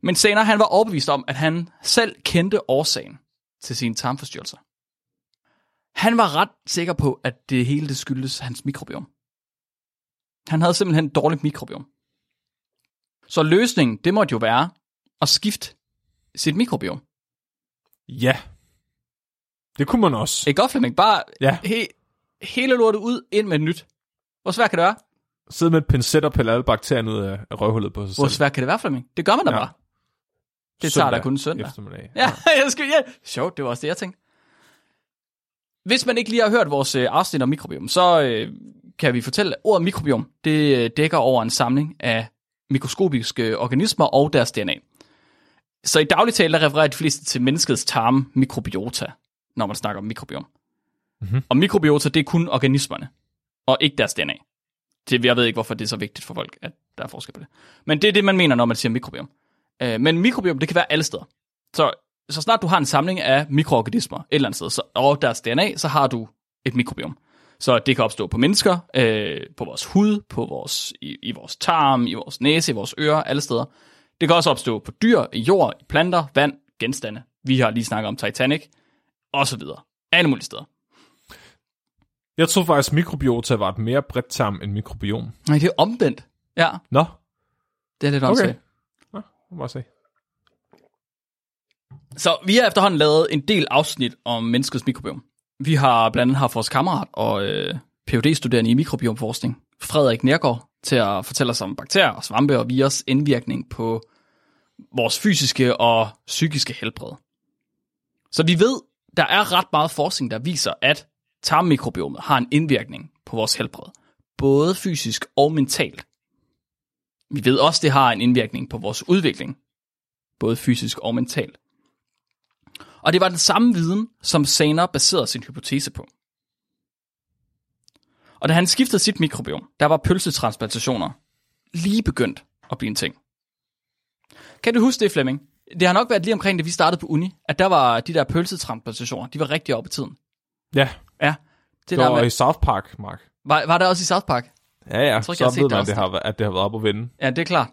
[0.00, 3.18] Men senere han var overbevist om, at han selv kendte årsagen
[3.60, 4.56] til sine tarmforstyrrelser.
[5.94, 9.10] Han var ret sikker på, at det hele det skyldes hans mikrobiom.
[10.48, 11.86] Han havde simpelthen et dårligt mikrobiom.
[13.28, 14.70] Så løsningen, det måtte jo være
[15.20, 15.74] at skifte
[16.36, 17.02] sit mikrobiom.
[18.08, 18.36] Ja.
[19.78, 20.50] Det kunne man også.
[20.50, 20.96] Ikke godt, Flemming?
[20.96, 21.58] Bare Ja.
[21.64, 21.86] he,
[22.42, 23.86] hele lortet ud, ind med nyt.
[24.42, 24.94] Hvor svært kan det være?
[25.50, 28.36] Sidde med et pincet og pille alle bakterierne ud af røvhullet på sig Hvor selv.
[28.36, 29.06] svært kan det være, Flemming?
[29.16, 29.58] Det gør man da Ja.
[29.58, 29.68] bare.
[30.82, 31.66] Det tager da kun søndag.
[31.66, 32.10] Eftermiddag.
[32.16, 32.26] Ja,
[32.62, 33.12] jeg skal, ja.
[33.24, 34.18] Sjovt, det var også det, jeg tænkte.
[35.84, 38.52] Hvis man ikke lige har hørt vores øh, afsnit om mikrobiom, så øh,
[38.98, 42.26] kan vi fortælle, at ordet mikrobiom, det øh, dækker over en samling af
[42.70, 44.74] mikroskopiske organismer og deres DNA.
[45.84, 49.06] Så i daglig tale refererer de fleste til menneskets tarm mikrobiota,
[49.56, 50.46] når man snakker om mikrobiom.
[51.20, 51.42] Mhm.
[51.48, 53.08] Og mikrobiota, det er kun organismerne,
[53.66, 54.34] og ikke deres DNA.
[55.10, 57.32] Det, jeg ved ikke, hvorfor det er så vigtigt for folk, at der er forskel
[57.32, 57.48] på det.
[57.86, 59.30] Men det er det, man mener, når man siger mikrobiom.
[59.82, 61.28] Øh, men mikrobiom, det kan være alle steder.
[61.76, 61.90] Så,
[62.30, 65.40] så snart du har en samling af mikroorganismer et eller andet sted, så, og deres
[65.40, 66.28] DNA, så har du
[66.64, 67.18] et mikrobiom.
[67.60, 71.56] Så det kan opstå på mennesker, øh, på vores hud, på vores, i, i vores
[71.56, 73.64] tarm, i vores næse, i vores ører, alle steder.
[74.20, 77.22] Det kan også opstå på dyr, i jord, i planter, vand, genstande.
[77.44, 78.62] Vi har lige snakket om Titanic,
[79.32, 79.80] og så videre.
[80.12, 80.64] Alle mulige steder.
[82.42, 85.30] Jeg tror faktisk, mikrobiota var et mere bredt term end mikrobiom.
[85.48, 86.26] Nej, det er omvendt.
[86.56, 87.04] Ja, Nå,
[88.00, 88.30] det er lidt okay.
[88.30, 88.58] åndssvagt.
[89.12, 89.84] Nå, må bare se.
[92.16, 95.24] Så vi har efterhånden lavet en del afsnit om menneskets mikrobiom.
[95.60, 97.74] Vi har blandt andet haft vores kammerat og øh,
[98.06, 102.68] phd studerende i mikrobiomforskning, Frederik Nergård, til at fortælle os om bakterier og svampe og
[102.68, 104.02] virus indvirkning på
[104.96, 107.12] vores fysiske og psykiske helbred.
[108.32, 108.80] Så vi ved,
[109.16, 111.06] der er ret meget forskning, der viser, at
[111.42, 113.90] tarmmikrobiomet har en indvirkning på vores helbred.
[114.36, 116.06] Både fysisk og mentalt.
[117.30, 119.58] Vi ved også, det har en indvirkning på vores udvikling.
[120.38, 121.58] Både fysisk og mentalt.
[123.02, 126.06] Og det var den samme viden, som Saner baserede sin hypotese på.
[128.40, 131.10] Og da han skiftede sit mikrobiom, der var pølsetransplantationer
[131.74, 133.14] lige begyndt at blive en ting.
[134.62, 135.42] Kan du huske det, Flemming?
[135.80, 138.14] Det har nok været lige omkring det, vi startede på uni, at der var de
[138.14, 140.16] der pølsetransplantationer, de var rigtig oppe i tiden.
[140.74, 140.88] Ja,
[141.82, 143.20] det det der var med, i South Park, Mark.
[143.44, 144.50] var, var der også i South Park?
[144.90, 145.96] Ja, ja, tror så jeg ved det man, det afsnit.
[145.96, 147.08] har, at det har været op at vinde.
[147.22, 147.68] Ja, det er klart.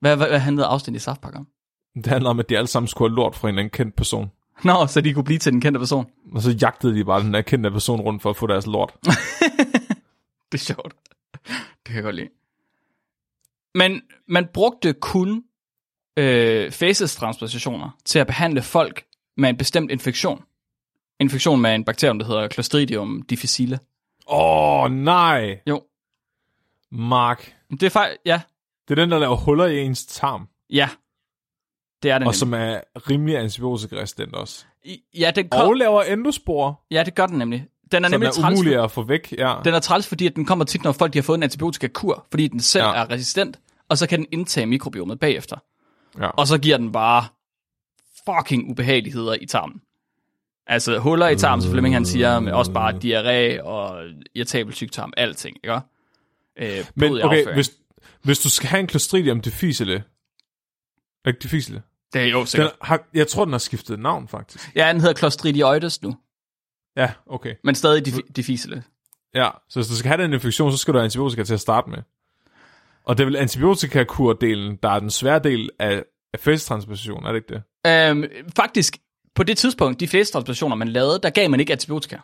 [0.00, 1.46] Hvad, hvad, hvad handlede afsnit i South Park om?
[1.94, 4.30] Det handler om, at de alle sammen skulle have lort fra en anden kendt person.
[4.64, 6.06] Nå, så de kunne blive til den kendte person.
[6.34, 8.94] Og så jagtede de bare den der kendte person rundt for at få deres lort.
[10.52, 10.94] Det er sjovt.
[11.46, 12.28] Det kan jeg godt lide.
[13.74, 15.44] Men man brugte kun
[16.16, 19.04] øh, faces-transplantationer til at behandle folk
[19.36, 20.42] med en bestemt infektion.
[21.22, 23.78] Infektion med en bakterium, der hedder Clostridium difficile.
[24.26, 25.60] Åh, oh, nej.
[25.68, 25.82] Jo,
[26.90, 27.54] Mark.
[27.70, 28.20] det er faktisk...
[28.26, 28.40] Ja,
[28.88, 30.88] Det er den, der laver huller i ens tarm, ja.
[32.02, 32.34] Det er det og nemlig.
[32.38, 34.64] som er rimelig antibiotikaresistent også.
[34.84, 37.66] I- Ja, den kom, Og laver endospor, ja, det gør den nemlig.
[37.92, 39.34] Den er som nemlig er træls, umulig at få væk.
[39.38, 39.54] Ja.
[39.64, 42.26] Den er træls, fordi at den kommer tit, når folk de har fået en antibiotikakur,
[42.30, 42.94] fordi den selv ja.
[42.94, 45.56] er resistent, og så kan den indtage mikrobiomet bagefter.
[46.18, 46.26] Ja.
[46.28, 47.24] Og så giver den bare
[48.28, 49.80] fucking ubehageligheder i tarmen.
[50.66, 54.04] Altså huller i tarmen, som Flemming han siger, men også bare diarré og
[54.34, 55.80] irritabel tyktarm, alting, ikke?
[56.58, 57.54] Øh, Men okay, afføring.
[57.54, 57.70] hvis,
[58.22, 60.04] hvis du skal have en Clostridium difficile,
[61.26, 61.82] ikke difficile,
[62.12, 62.72] Det er jo den sikkert.
[62.82, 64.70] har, jeg tror, den har skiftet navn, faktisk.
[64.76, 66.16] Ja, den hedder Clostridioides nu,
[66.96, 67.54] Ja, okay.
[67.64, 68.82] men stadig dif- difficile.
[69.34, 71.60] Ja, så hvis du skal have den infektion, så skal du have antibiotika til at
[71.60, 71.98] starte med.
[73.04, 77.54] Og det er vel antibiotikakurdelen, der er den svære del af, af er det ikke
[77.54, 77.62] det?
[77.86, 78.24] Øhm,
[78.56, 78.96] faktisk,
[79.34, 82.16] på det tidspunkt, de fleste transplantationer, man lavede, der gav man ikke antibiotika.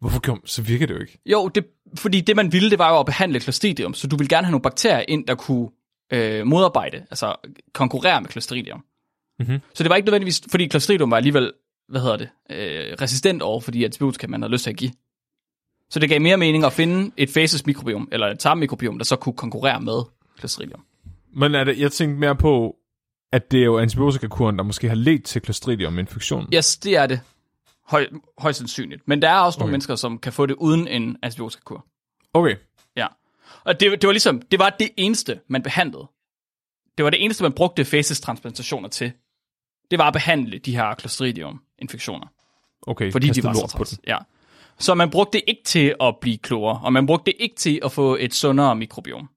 [0.00, 1.18] Hvorfor kom, så virker det jo ikke.
[1.26, 4.28] Jo, det, fordi det man ville, det var jo at behandle Clostridium, så du ville
[4.28, 5.68] gerne have nogle bakterier ind, der kunne
[6.12, 7.34] øh, modarbejde, altså
[7.72, 8.84] konkurrere med Clostridium.
[9.38, 9.58] Mhm.
[9.74, 11.52] Så det var ikke nødvendigvis, fordi Clostridium var alligevel,
[11.88, 14.92] hvad hedder det, øh, resistent over for de antibiotika, man havde lyst til at give.
[15.90, 19.16] Så det gav mere mening at finde et faces mikrobiom, eller et tarmmikrobiom, der så
[19.16, 20.02] kunne konkurrere med
[20.38, 20.84] Clostridium.
[21.34, 22.76] Men er det, jeg tænkte mere på,
[23.32, 26.48] at det er jo antibiotikakuren, der måske har ledt til Clostridium-infektionen.
[26.54, 27.20] Yes, det er det.
[27.88, 28.06] Høj,
[28.38, 29.02] højst sandsynligt.
[29.08, 29.72] Men der er også nogle Okay.
[29.72, 31.86] mennesker, som kan få det uden en antibiotikakur.
[32.34, 32.56] Okay.
[32.96, 33.06] Ja.
[33.64, 36.08] Og det, det var ligesom, det var det eneste, man behandlede.
[36.98, 39.12] Det var det eneste, man brugte faces-transplantationer til.
[39.90, 42.26] Det var at behandle de her Clostridium-infektioner.
[42.86, 44.00] Okay, Fordi de var så lort på træls.
[44.06, 44.18] Ja.
[44.78, 47.80] Så man brugte det ikke til at blive klogere, og man brugte det ikke til
[47.84, 49.28] at få et sundere mikrobiom.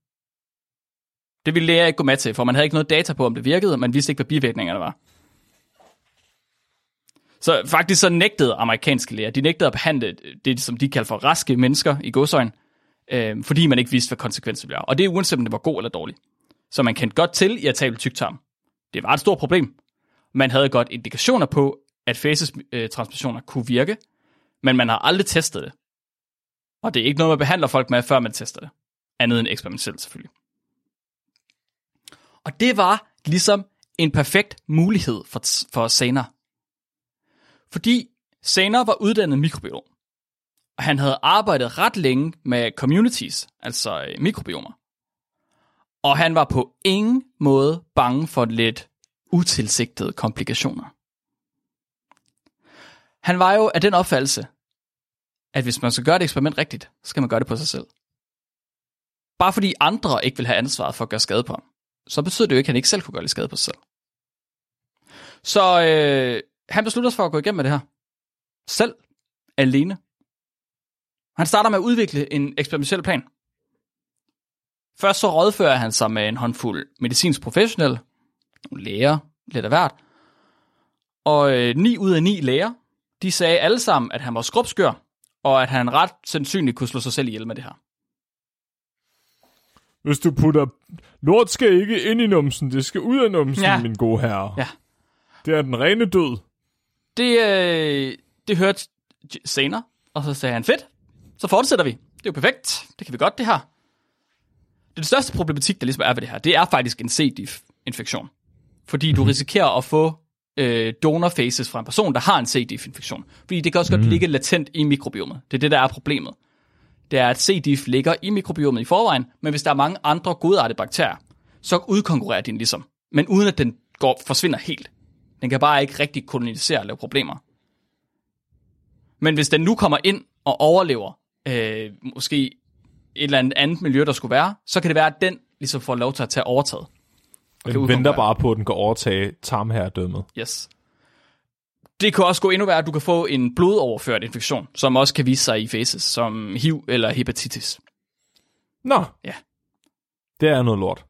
[1.45, 3.35] Det ville læger ikke gå med til, for man havde ikke noget data på, om
[3.35, 4.97] det virkede, og man vidste ikke, hvad bivirkningerne var.
[7.41, 10.15] Så faktisk så nægtede amerikanske læger, de nægtede at behandle
[10.45, 12.51] det, som de kalder for raske mennesker i godsøjen,
[13.11, 14.85] øh, fordi man ikke vidste, hvad konsekvensen ville være.
[14.85, 16.15] Og det er uanset om det var god eller dårlig.
[16.71, 18.39] Så man kendte godt til irritabel tyktarm.
[18.93, 19.75] Det var et stort problem.
[20.33, 23.97] Man havde godt indikationer på, at faces-transplantationer kunne virke,
[24.63, 25.71] men man har aldrig testet det.
[26.83, 28.69] Og det er ikke noget, man behandler folk med, før man tester det.
[29.19, 30.29] Andet end eksperimentelt selvfølgelig.
[32.45, 33.65] Og det var ligesom
[33.97, 35.41] en perfekt mulighed for,
[35.73, 36.23] for Saner.
[37.71, 38.09] Fordi
[38.41, 39.85] Saner var uddannet mikrobiolog.
[40.77, 44.71] Og han havde arbejdet ret længe med communities, altså øh, mikrobiomer.
[46.03, 48.89] Og han var på ingen måde bange for lidt
[49.31, 50.95] utilsigtede komplikationer.
[53.23, 54.47] Han var jo af den opfattelse,
[55.53, 57.67] at hvis man skal gøre et eksperiment rigtigt, så skal man gøre det på sig
[57.67, 57.87] selv.
[59.39, 61.63] Bare fordi andre ikke vil have ansvaret for at gøre skade på ham,
[62.07, 63.65] så betyder det jo ikke, at han ikke selv kunne gøre lidt skade på sig
[63.65, 63.77] selv.
[65.43, 67.79] Så øh, han beslutter sig for at gå igennem med det her.
[68.67, 68.95] Selv.
[69.57, 69.97] Alene.
[71.37, 73.23] Han starter med at udvikle en eksperimentel plan.
[74.99, 77.99] Først så rådfører han sig med en håndfuld medicinsk professionelle,
[78.71, 79.95] nogle læger, lidt af hvert.
[81.25, 82.73] Og øh, 9 ud af 9 læger,
[83.21, 84.93] de sagde alle sammen, at han var skrubskør,
[85.43, 87.81] og at han ret sandsynligt kunne slå sig selv ihjel med det her.
[90.03, 90.65] Hvis du putter...
[91.21, 93.81] Lort skal ikke ind i numsen, det skal ud af numsen, Ja.
[93.81, 94.53] min gode herre.
[94.57, 94.67] Ja.
[95.45, 96.37] Det er den rene død.
[97.17, 98.13] Det, øh,
[98.47, 98.87] det hørte
[99.45, 99.83] senere,
[100.13, 100.87] og så sagde han, fedt,
[101.37, 101.91] så fortsætter vi.
[101.91, 103.59] Det er jo perfekt, det kan vi godt det her.
[104.97, 107.33] Det største problematik, der ligesom er ved det her, det er faktisk en C.
[107.37, 108.29] diff-infektion.
[108.87, 110.13] Fordi du risikerer at få
[110.57, 112.67] øh, donorfaces fra en person, der har en C.
[112.67, 113.23] diff-infektion.
[113.39, 115.41] Fordi det kan også godt ligge latent i mikrobiomet.
[115.51, 116.33] Det er det, der er problemet.
[117.11, 117.61] Det er, at C.
[117.61, 121.15] diff ligger i mikrobiomet i forvejen, men hvis der er mange andre godartede bakterier,
[121.61, 122.83] så udkonkurrerer den ligesom.
[123.11, 124.91] Men uden at den går, forsvinder helt.
[125.41, 127.43] Den kan bare ikke rigtig kolonisere og lave problemer.
[129.19, 132.53] Men hvis den nu kommer ind og overlever øh, måske et
[133.15, 135.95] eller andet andet miljø, der skulle være, så kan det være, at den ligesom får
[135.95, 136.85] lov til at tage overtaget.
[137.65, 140.23] Den venter bare på, at den kan overtage tarmherredømmet.
[140.37, 140.69] Yes.
[142.01, 145.13] Det kan også gå endnu værre, at du kan få en blodoverført infektion, som også
[145.13, 147.79] kan vise sig i faces, som HIV eller hepatitis.
[148.83, 149.05] Nå.
[149.23, 149.33] Ja.
[150.39, 151.05] Det er noget lort.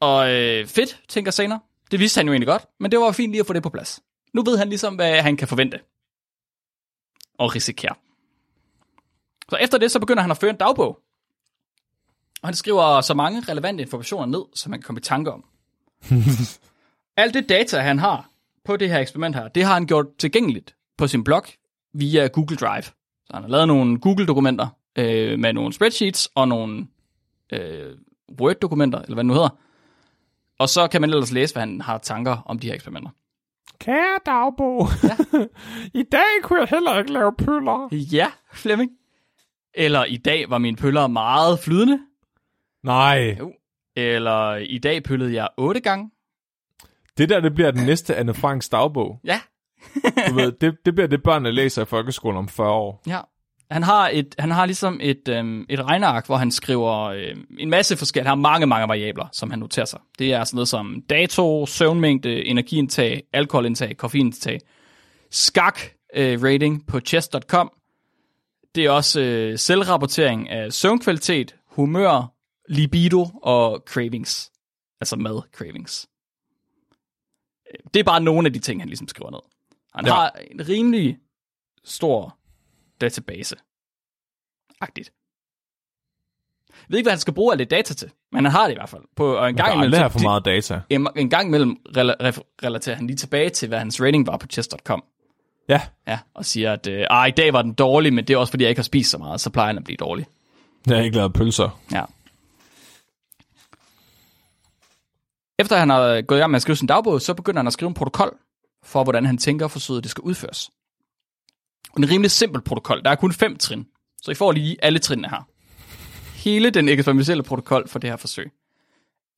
[0.00, 1.60] Og øh, fedt, tænker senere.
[1.90, 3.70] Det vidste han jo egentlig godt, men det var fint lige at få det på
[3.70, 4.00] plads.
[4.34, 5.80] Nu ved han ligesom, hvad han kan forvente.
[7.38, 7.94] Og risikere.
[9.48, 10.98] Så efter det, så begynder han at føre en dagbog.
[12.42, 15.44] Og han skriver så mange relevante informationer ned, som man kan komme i tanke om.
[17.16, 18.30] Alt det data, han har
[18.68, 21.44] på det her eksperiment her, det har han gjort tilgængeligt på sin blog
[21.94, 22.82] via Google Drive.
[23.24, 24.66] Så han har lavet nogle Google-dokumenter
[24.98, 26.86] øh, med nogle spreadsheets og nogle
[27.52, 27.94] øh,
[28.40, 29.58] Word-dokumenter, eller hvad det nu hedder.
[30.58, 33.10] Og så kan man ellers læse, hvad han har tanker om de her eksperimenter.
[33.80, 35.16] Kære dagbog, ja.
[36.00, 37.88] i dag kunne jeg heller ikke lave pøller.
[37.92, 38.90] Ja, Flemming.
[39.74, 41.98] Eller i dag var mine pøller meget flydende.
[42.82, 43.52] Nej, Jo.
[43.96, 46.10] Eller i dag pøllede jeg otte gange.
[47.18, 49.20] Det der det bliver den næste Anne Franks dagbog.
[49.24, 49.40] Ja.
[50.28, 53.02] Du ved, det, det bliver det, børnene læser i folkeskolen om 40 år.
[53.06, 53.20] Ja.
[53.70, 57.70] Han har, et, han har ligesom et, øhm, et regneark, hvor han skriver øhm, en
[57.70, 60.00] masse forskellige, han har mange, mange variabler, som han noterer sig.
[60.18, 64.60] Det er sådan noget som dato, søvnmængde, energiindtag, alkoholindtag, koffeinindtag,
[65.30, 65.80] skak
[66.14, 67.70] øh, rating på chess.com.
[68.74, 72.34] Det er også øh, selvrapportering af søvnkvalitet, humør,
[72.68, 74.50] libido og cravings.
[75.00, 76.08] Altså mad cravings.
[77.74, 79.40] Øh, Det er bare nogle af de ting, han ligesom skriver ned.
[79.94, 80.12] Han Ja.
[80.14, 81.18] har en rimelig
[81.84, 82.36] stor
[83.00, 83.56] database.
[84.80, 85.12] Agtigt.
[86.70, 88.72] Jeg ved ikke, hvad han skal bruge alle det data til, men han har det
[88.72, 89.02] i hvert fald.
[89.16, 90.80] På, og en gang imellem, aldrig for meget data.
[90.90, 94.46] en, en gang imellem rela- relaterer han lige tilbage til, hvad hans rating var på
[94.46, 95.04] chess.com.
[95.68, 98.38] Ja, Ja, og siger, at øh, ah, i dag var den dårlig, men det er
[98.38, 100.26] også, fordi jeg ikke har spist så meget, så plejer han at blive dårlig.
[100.86, 101.80] jeg har ikke lavet pølser.
[101.92, 102.04] Ja.
[105.58, 107.72] Efter han har gået i gang med at skrive sin dagbog, så begynder han at
[107.72, 108.38] skrive en protokol
[108.82, 110.70] for, hvordan han tænker, forsøget det skal udføres.
[111.96, 113.02] En rimelig simpel protokol.
[113.04, 113.86] Der er kun fem trin,
[114.22, 115.48] så I får lige alle trinene her.
[116.44, 118.52] Hele den eksperimentelle protokol for det her forsøg.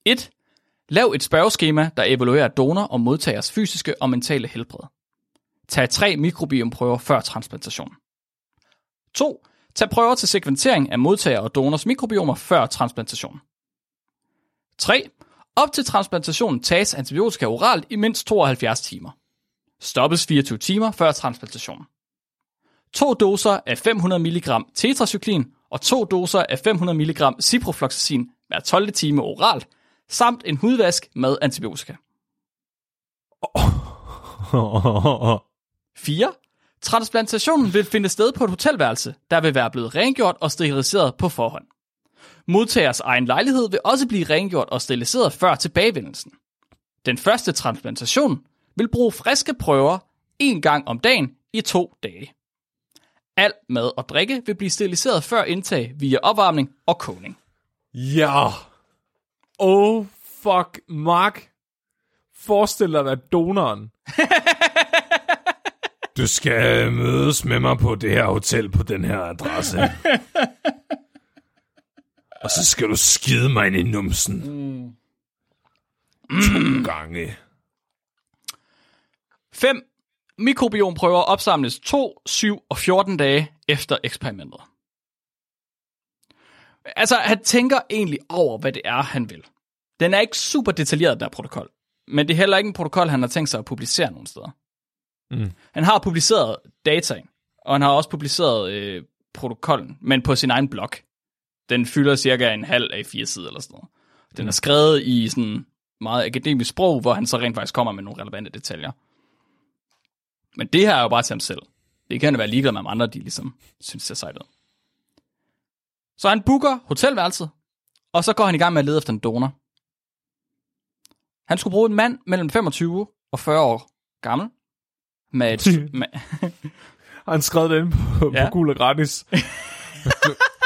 [0.05, 0.31] 1.
[0.89, 4.89] Lav et spørgeskema, der evaluerer donor og modtagers fysiske og mentale helbred.
[5.68, 7.95] Tag tre mikrobiomprøver før transplantation.
[9.14, 9.47] 2.
[9.75, 13.41] Tag prøver til sekventering af modtager og donors mikrobiomer før transplantation.
[14.79, 15.11] 3.
[15.57, 19.11] Op til transplantationen tages antibiotika oralt i mindst 72 timer.
[19.80, 21.86] Stoppes 24 timer før transplantationen.
[22.92, 28.92] To doser af 500 mg tetracyklin og to doser af 500 mg ciprofloxacin hver 12.
[28.92, 29.68] time oralt,
[30.09, 31.92] samt en hudvask med antibiotika.
[35.96, 36.32] 4.
[36.82, 41.28] Transplantationen vil finde sted på et hotelværelse, der vil være blevet rengjort og steriliseret på
[41.28, 41.64] forhånd.
[42.51, 46.32] Modtagers egen lejlighed vil også blive rengjort og steriliseret før tilbagevendelsen.
[47.07, 48.40] Den første transplantation
[48.76, 49.98] vil bruge friske prøver
[50.38, 52.32] en gang om dagen i to dage.
[53.36, 57.38] Al mad og drikke vil blive steriliseret før indtag via opvarmning og kogning.
[57.94, 58.48] ja.
[59.59, 60.07] Oh,
[60.42, 61.51] fuck, Mark.
[62.36, 63.90] Forestil dig at være donoren.
[66.16, 69.78] Du skal mødes med mig på det her hotel på den her adresse.
[72.41, 74.36] Og så skal du skide mig ind i numsen.
[74.51, 74.95] Mm.
[76.30, 77.36] To gange.
[79.53, 79.82] 5.
[80.38, 84.61] Mikrobiomprøver opsamles 2, 7 og 14 dage efter eksperimentet.
[86.97, 89.45] Altså, han tænker egentlig over, hvad det er, han vil.
[90.01, 91.70] Den er ikke super detaljeret, den her protokol.
[92.09, 94.51] Men det er heller ikke en protokol, han har tænkt sig at publicere nogen steder.
[95.30, 95.53] Mm.
[95.72, 97.22] Han har publiceret data,
[97.59, 100.91] og han har også publiceret øh, protokollen, men på sin egen blog.
[101.71, 103.89] Den fylder cirka en halv af fire sider eller sådan noget.
[104.37, 105.66] Den er skrevet i sådan
[106.01, 108.93] meget akademisk sprog, hvor han så rent faktisk kommer med nogle relevante detaljer.
[110.57, 111.62] Men det her er jo bare til ham selv.
[112.11, 114.39] Det kan han være ligeglad med, om andre de ligesom synes, det er sejt.
[116.16, 117.51] Så han booker hotelværelset,
[118.12, 119.55] og så går han i gang med at lede efter en donor.
[121.49, 123.91] Han skulle bruge en mand mellem 25 og 40 år
[124.23, 124.49] gammel,
[125.33, 126.07] med et, med,
[127.33, 128.45] han skrevet det ind på, ja.
[128.45, 129.27] På Gula Gratis?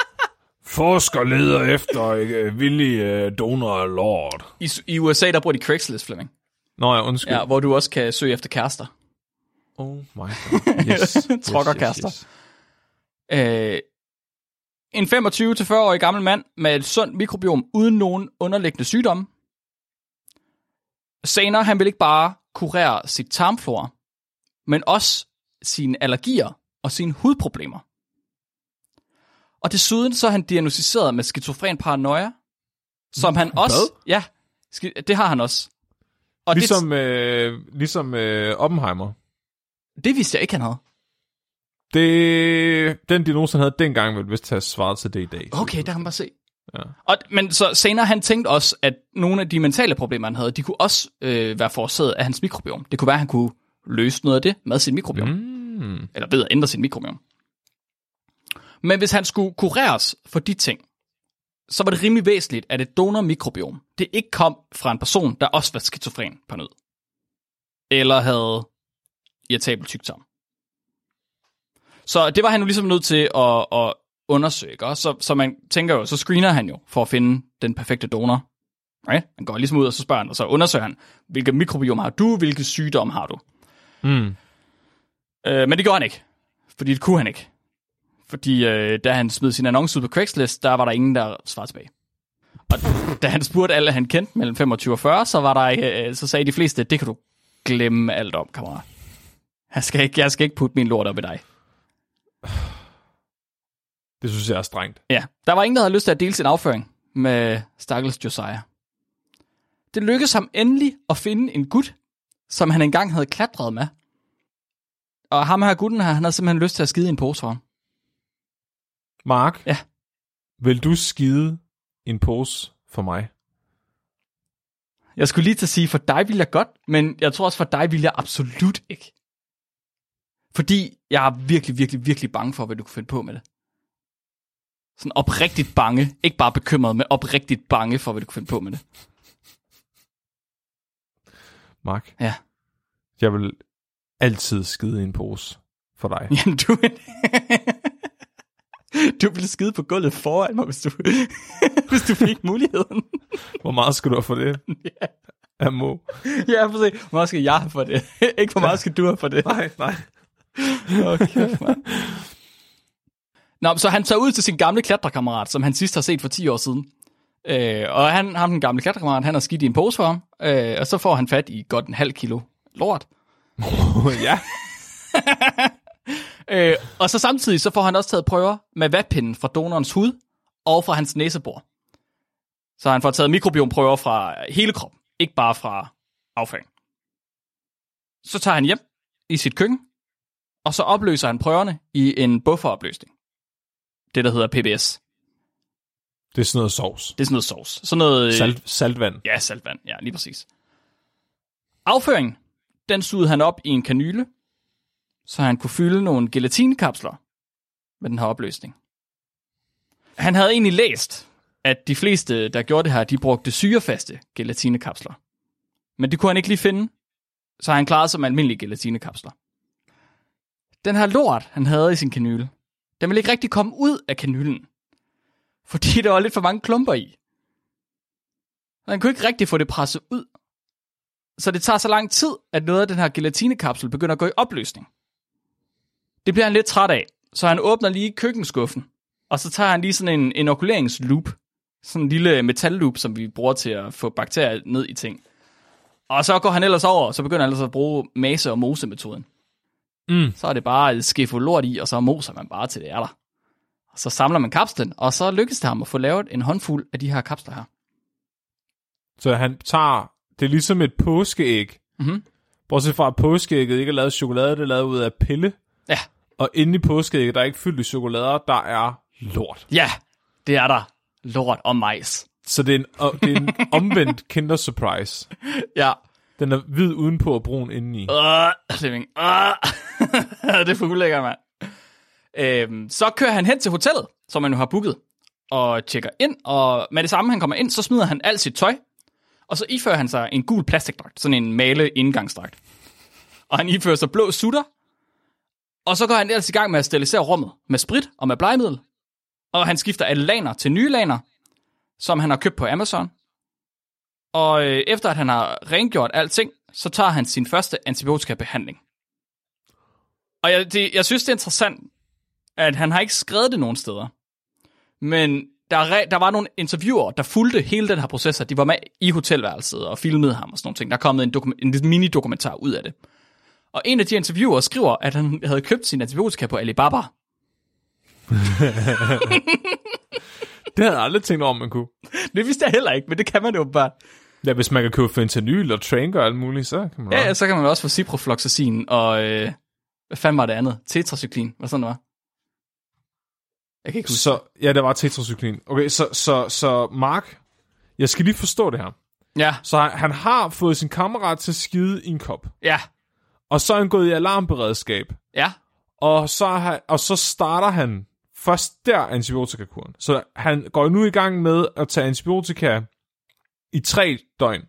[0.75, 4.55] Forsker leder efter øh, villig øh, donor lord.
[4.61, 6.31] i, I USA, der bruger de Craigslist, Flemming.
[6.79, 7.35] Nå ja, undskyld.
[7.35, 8.87] Ja, hvor du også kan søge efter kærester.
[9.79, 10.85] Oh my god.
[10.93, 11.29] Yes.
[11.43, 12.27] Trokkerkaster.
[13.33, 13.79] Øh,
[14.95, 19.27] en 25-40-årig gammel mand med et sundt mikrobiom uden nogen underliggende sygdomme.
[21.25, 23.89] Senere, han vil ikke bare kurere sit tarmflora,
[24.67, 25.27] men også
[25.63, 27.79] sine allergier og sine hudproblemer.
[29.65, 32.31] Og desuden så er han diagnostiseret med skizofren paranoia,
[33.13, 33.77] som han også...
[33.77, 34.15] Hvad?
[34.15, 34.23] Ja,
[35.03, 35.71] det har han også.
[36.47, 39.13] Og Ligesom, øh, ligesom øh, Oppenheimer.
[39.97, 40.77] det, det vidste jeg ikke, han havde.
[41.95, 45.49] Det, den diagnose, han havde dengang, ville vist have svaret til det i dag.
[45.53, 46.31] Okay, der kan man bare se.
[46.75, 46.83] Ja.
[47.05, 50.51] Og, men så senere han tænkte også, at nogle af de mentale problemer, han havde,
[50.51, 52.85] de kunne også øh, være forårsaget af hans mikrobiom.
[52.91, 53.51] Det kunne være, at han kunne
[53.87, 55.29] løse noget af det med sit mikrobiom.
[55.29, 56.09] Mm.
[56.15, 57.21] Eller ved at ændre sit mikrobiom.
[58.85, 60.81] Men hvis han skulle kureres for de ting,
[61.69, 65.47] så var det rimelig væsentligt, at et donormikrobiom, det ikke kom fra en person, der
[65.47, 66.69] også var skizofren på nød.
[67.91, 68.69] Eller havde
[69.51, 70.23] irritabel tyktarm.
[72.07, 73.95] Så det var han jo ligesom nødt til at, at
[74.29, 74.95] undersøge, ikke?
[74.95, 78.51] Så, så man tænker jo, så screener han jo for at finde den perfekte donor.
[79.09, 79.27] Right?
[79.39, 80.97] Han går ligesom ud, og så spørger han, og så undersøger han,
[81.29, 83.39] hvilke mikrobiom har du, hvilke sygdomme har du.
[84.03, 84.37] Mm.
[85.47, 86.23] Øh, men det gjorde han ikke,
[86.77, 87.51] fordi det kunne han ikke.
[88.29, 91.37] Fordi øh, da han smed sin annonce ud på Craigslist, der var der ingen, der
[91.45, 91.89] svarede tilbage.
[92.73, 92.79] Og
[93.23, 96.27] da han spurgte alle, han kendte mellem 25 og 40, så, var der, øh, så
[96.27, 97.17] sagde de fleste, det kan du
[97.65, 98.85] glemme alt om, kammerat.
[99.75, 101.41] Jeg skal ikke, jeg skal ikke putte min lort op i dig.
[104.23, 105.03] Det synes jeg er strengt.
[105.11, 108.59] Ja, der var ingen, der havde lyst til at dele sin afføring med Stakkels Josiah.
[109.95, 111.95] Det lykkedes ham endelig at finde en gut,
[112.51, 113.87] som han engang havde klatret med.
[115.31, 117.41] Og ham her gutten her, han havde simpelthen lyst til at skide i en pose
[117.41, 117.59] for ham.
[119.25, 119.67] Mark?
[119.67, 119.77] Ja.
[120.59, 121.59] Vil du skide
[122.07, 123.29] en pose for mig?
[125.17, 127.57] Jeg skulle lige til at sige, for dig vil jeg godt, men jeg tror også,
[127.57, 129.13] for dig vil jeg absolut ikke.
[130.55, 133.43] Fordi jeg er virkelig, virkelig, virkelig bange for, hvad du kunne finde på med det.
[134.99, 136.17] Sådan oprigtigt bange.
[136.23, 138.87] Ikke bare bekymret, men oprigtigt bange for, hvad du kunne finde på med det.
[141.83, 142.15] Mark?
[142.21, 142.35] Ja.
[143.21, 143.53] Jeg vil
[144.21, 145.59] altid skide i en pose
[145.97, 146.29] for dig.
[146.47, 146.77] Jamen, du...
[149.23, 150.91] du ville skide på gulvet foran mig, hvis du,
[151.91, 153.03] hvis du fik muligheden.
[153.61, 154.61] Hvor meget skal du have for det?
[154.85, 155.07] ja.
[155.61, 155.97] Amo.
[156.49, 156.99] ja, for se.
[157.11, 158.05] Hvor meget skal jeg have for det?
[158.39, 159.45] Ikke hvor meget skal du have for det?
[159.45, 159.95] Nej, nej.
[161.05, 161.85] Okay, man.
[163.61, 166.29] Nå, så han tager ud til sin gamle klatrekammerat, som han sidst har set for
[166.29, 166.87] 10 år siden.
[167.49, 170.23] Øh, og han, ham, den gamle klatrekammerat, han har skidt i en pose for ham,
[170.43, 172.41] øh, og så får han fat i godt en halv kilo
[172.75, 173.07] lort.
[174.23, 174.39] ja.
[176.51, 180.21] Øh, og så samtidig så får han også taget prøver med vatpinden fra donorens hud
[180.65, 181.65] og fra hans næsebor.
[182.79, 185.95] Så han får taget mikrobiomprøver fra hele kroppen, ikke bare fra
[186.37, 186.67] afføring.
[188.25, 188.79] Så tager han hjem
[189.29, 189.81] i sit køkken,
[190.65, 193.13] og så opløser han prøverne i en bufferopløsning.
[194.15, 195.01] Det, der hedder PBS.
[196.35, 197.09] Det er sådan noget sovs.
[197.09, 197.89] Det er sådan noget sovs.
[197.89, 198.27] Sådan noget...
[198.27, 199.15] øh, Salt, saltvand.
[199.25, 199.79] Ja, saltvand.
[199.87, 200.47] Ja, lige præcis.
[201.87, 202.37] Afføringen,
[202.89, 204.27] den sugede han op i en kanyle,
[205.27, 207.21] så han kunne fylde nogle gelatinekapsler
[208.01, 208.75] med den her opløsning.
[210.19, 211.29] Han havde egentlig læst,
[211.65, 215.13] at de fleste, der gjorde det her, de brugte syrefaste gelatinekapsler.
[215.99, 216.89] Men det kunne han ikke lige finde,
[217.61, 219.31] så han klarede sig med almindelige gelatinekapsler.
[220.85, 222.49] Den her lort, han havde i sin kanyle,
[223.01, 224.67] den ville ikke rigtig komme ud af kanylen,
[225.65, 227.17] fordi der var lidt for mange klumper i.
[228.87, 230.25] Og han kunne ikke rigtig få det presset ud.
[231.39, 234.27] Så det tager så lang tid, at noget af den her gelatinekapsel begynder at gå
[234.27, 234.89] i opløsning.
[236.27, 238.85] Det bliver han lidt træt af, så han åbner lige køkkenskuffen,
[239.31, 241.29] og så tager han lige sådan en inokuleringsloop,
[241.83, 245.21] sådan en lille metalloop, som vi bruger til at få bakterier ned i ting.
[246.09, 248.59] Og så går han ellers over, og så begynder han ellers at bruge mase- og
[248.59, 249.25] mose-metoden.
[250.09, 250.33] Mm.
[250.37, 252.91] Så er det bare et skefo lort i, og så moser man bare til det
[252.91, 253.17] er der.
[253.93, 256.87] Og så samler man kapslen, og så lykkes det ham at få lavet en håndfuld
[256.93, 257.65] af de her kapsler her.
[259.19, 260.11] Så han tager...
[260.41, 261.79] Det er ligesom et påskeæg.
[261.99, 262.25] Mhm.
[262.69, 265.53] Bortset fra, at påskeægget ikke er lavet af chokolade, det er lavet ud af pille.
[265.89, 265.99] Ja,
[266.39, 269.67] Og inde i påskeægget, der er ikke fyldt i chokolader, der er lort.
[269.73, 269.91] ja,
[270.47, 270.89] det er der.
[271.25, 272.27] Lort og majs.
[272.47, 275.29] Så det er en, og det er en omvendt kinder surprise.
[275.77, 275.93] Ja.
[276.39, 278.03] Den er hvid udenpå og brun indeni.
[278.03, 279.05] Øh, Flemming.
[279.19, 279.53] Øh.
[280.59, 281.39] det er for ulækker, mand.
[282.39, 284.97] Øhm, så kører han hen til hotellet, som han nu har booket,
[285.51, 288.55] og tjekker ind, og med det samme, han kommer ind, så smider han alt sit
[288.55, 288.77] tøj,
[289.49, 292.55] og så ifører han sig en gul plastikdragt, sådan en male indgangsdragt.
[293.49, 294.63] Og han ifører sig blå sutter,
[295.85, 298.37] og så går han ellers i gang med at sterilisere rummet med sprit og med
[298.37, 298.79] blegemiddel,
[299.53, 301.19] og han skifter alle laner til nye laner,
[301.99, 303.11] som han har købt på Amazon.
[304.33, 308.79] Og øh, efter at han har rengjort alting, så tager han sin første antibiotikabehandling.
[310.43, 311.81] Og jeg, det, jeg synes, det er interessant,
[312.57, 314.07] at han har ikke skrevet det nogen steder.
[315.01, 318.65] Men der, der var nogle interviewer, der fulgte hele den her proces, og de var
[318.65, 320.77] med i hotelværelset og filmede ham og sådan noget.
[320.77, 320.91] ting.
[320.91, 322.95] Der er kommet en, en mini-dokumentar ud af det.
[323.75, 326.97] Og en af de interviewer skriver, at han havde købt sin antibiotika på Alibaba.
[330.77, 331.87] Det havde jeg aldrig tænkt over, man kunne.
[332.37, 333.91] Det vidste jeg heller ikke, men det kan man jo bare.
[334.47, 337.19] Ja, hvis man kan købe fentanyl og trank og alt muligt, så kan man Ja,
[337.27, 339.25] ja, så kan man også få ciprofloxacin og...
[339.25, 339.53] Øh,
[340.09, 340.79] hvad fanden var det andet?
[340.87, 341.99] Tetracyklin, hvad sådan det var?
[343.85, 344.21] Jeg kan ikke huske.
[344.23, 345.61] Så, ja, det var tetracyklin.
[345.67, 347.39] Okay, så, så, så Mark,
[347.99, 348.97] jeg skal lige forstå det her.
[349.39, 352.47] Ja, Så han, han har fået sin kammerat til at skide i en kop.
[352.63, 352.81] ja,
[353.55, 355.07] Og så er han gået i alarmberedskab.
[355.35, 355.53] ja,
[356.01, 359.95] Og så, han, og så starter han først der antibiotikakuren.
[359.99, 362.81] Så han går nu i gang med at tage antibiotika
[363.73, 364.63] i tre døgn.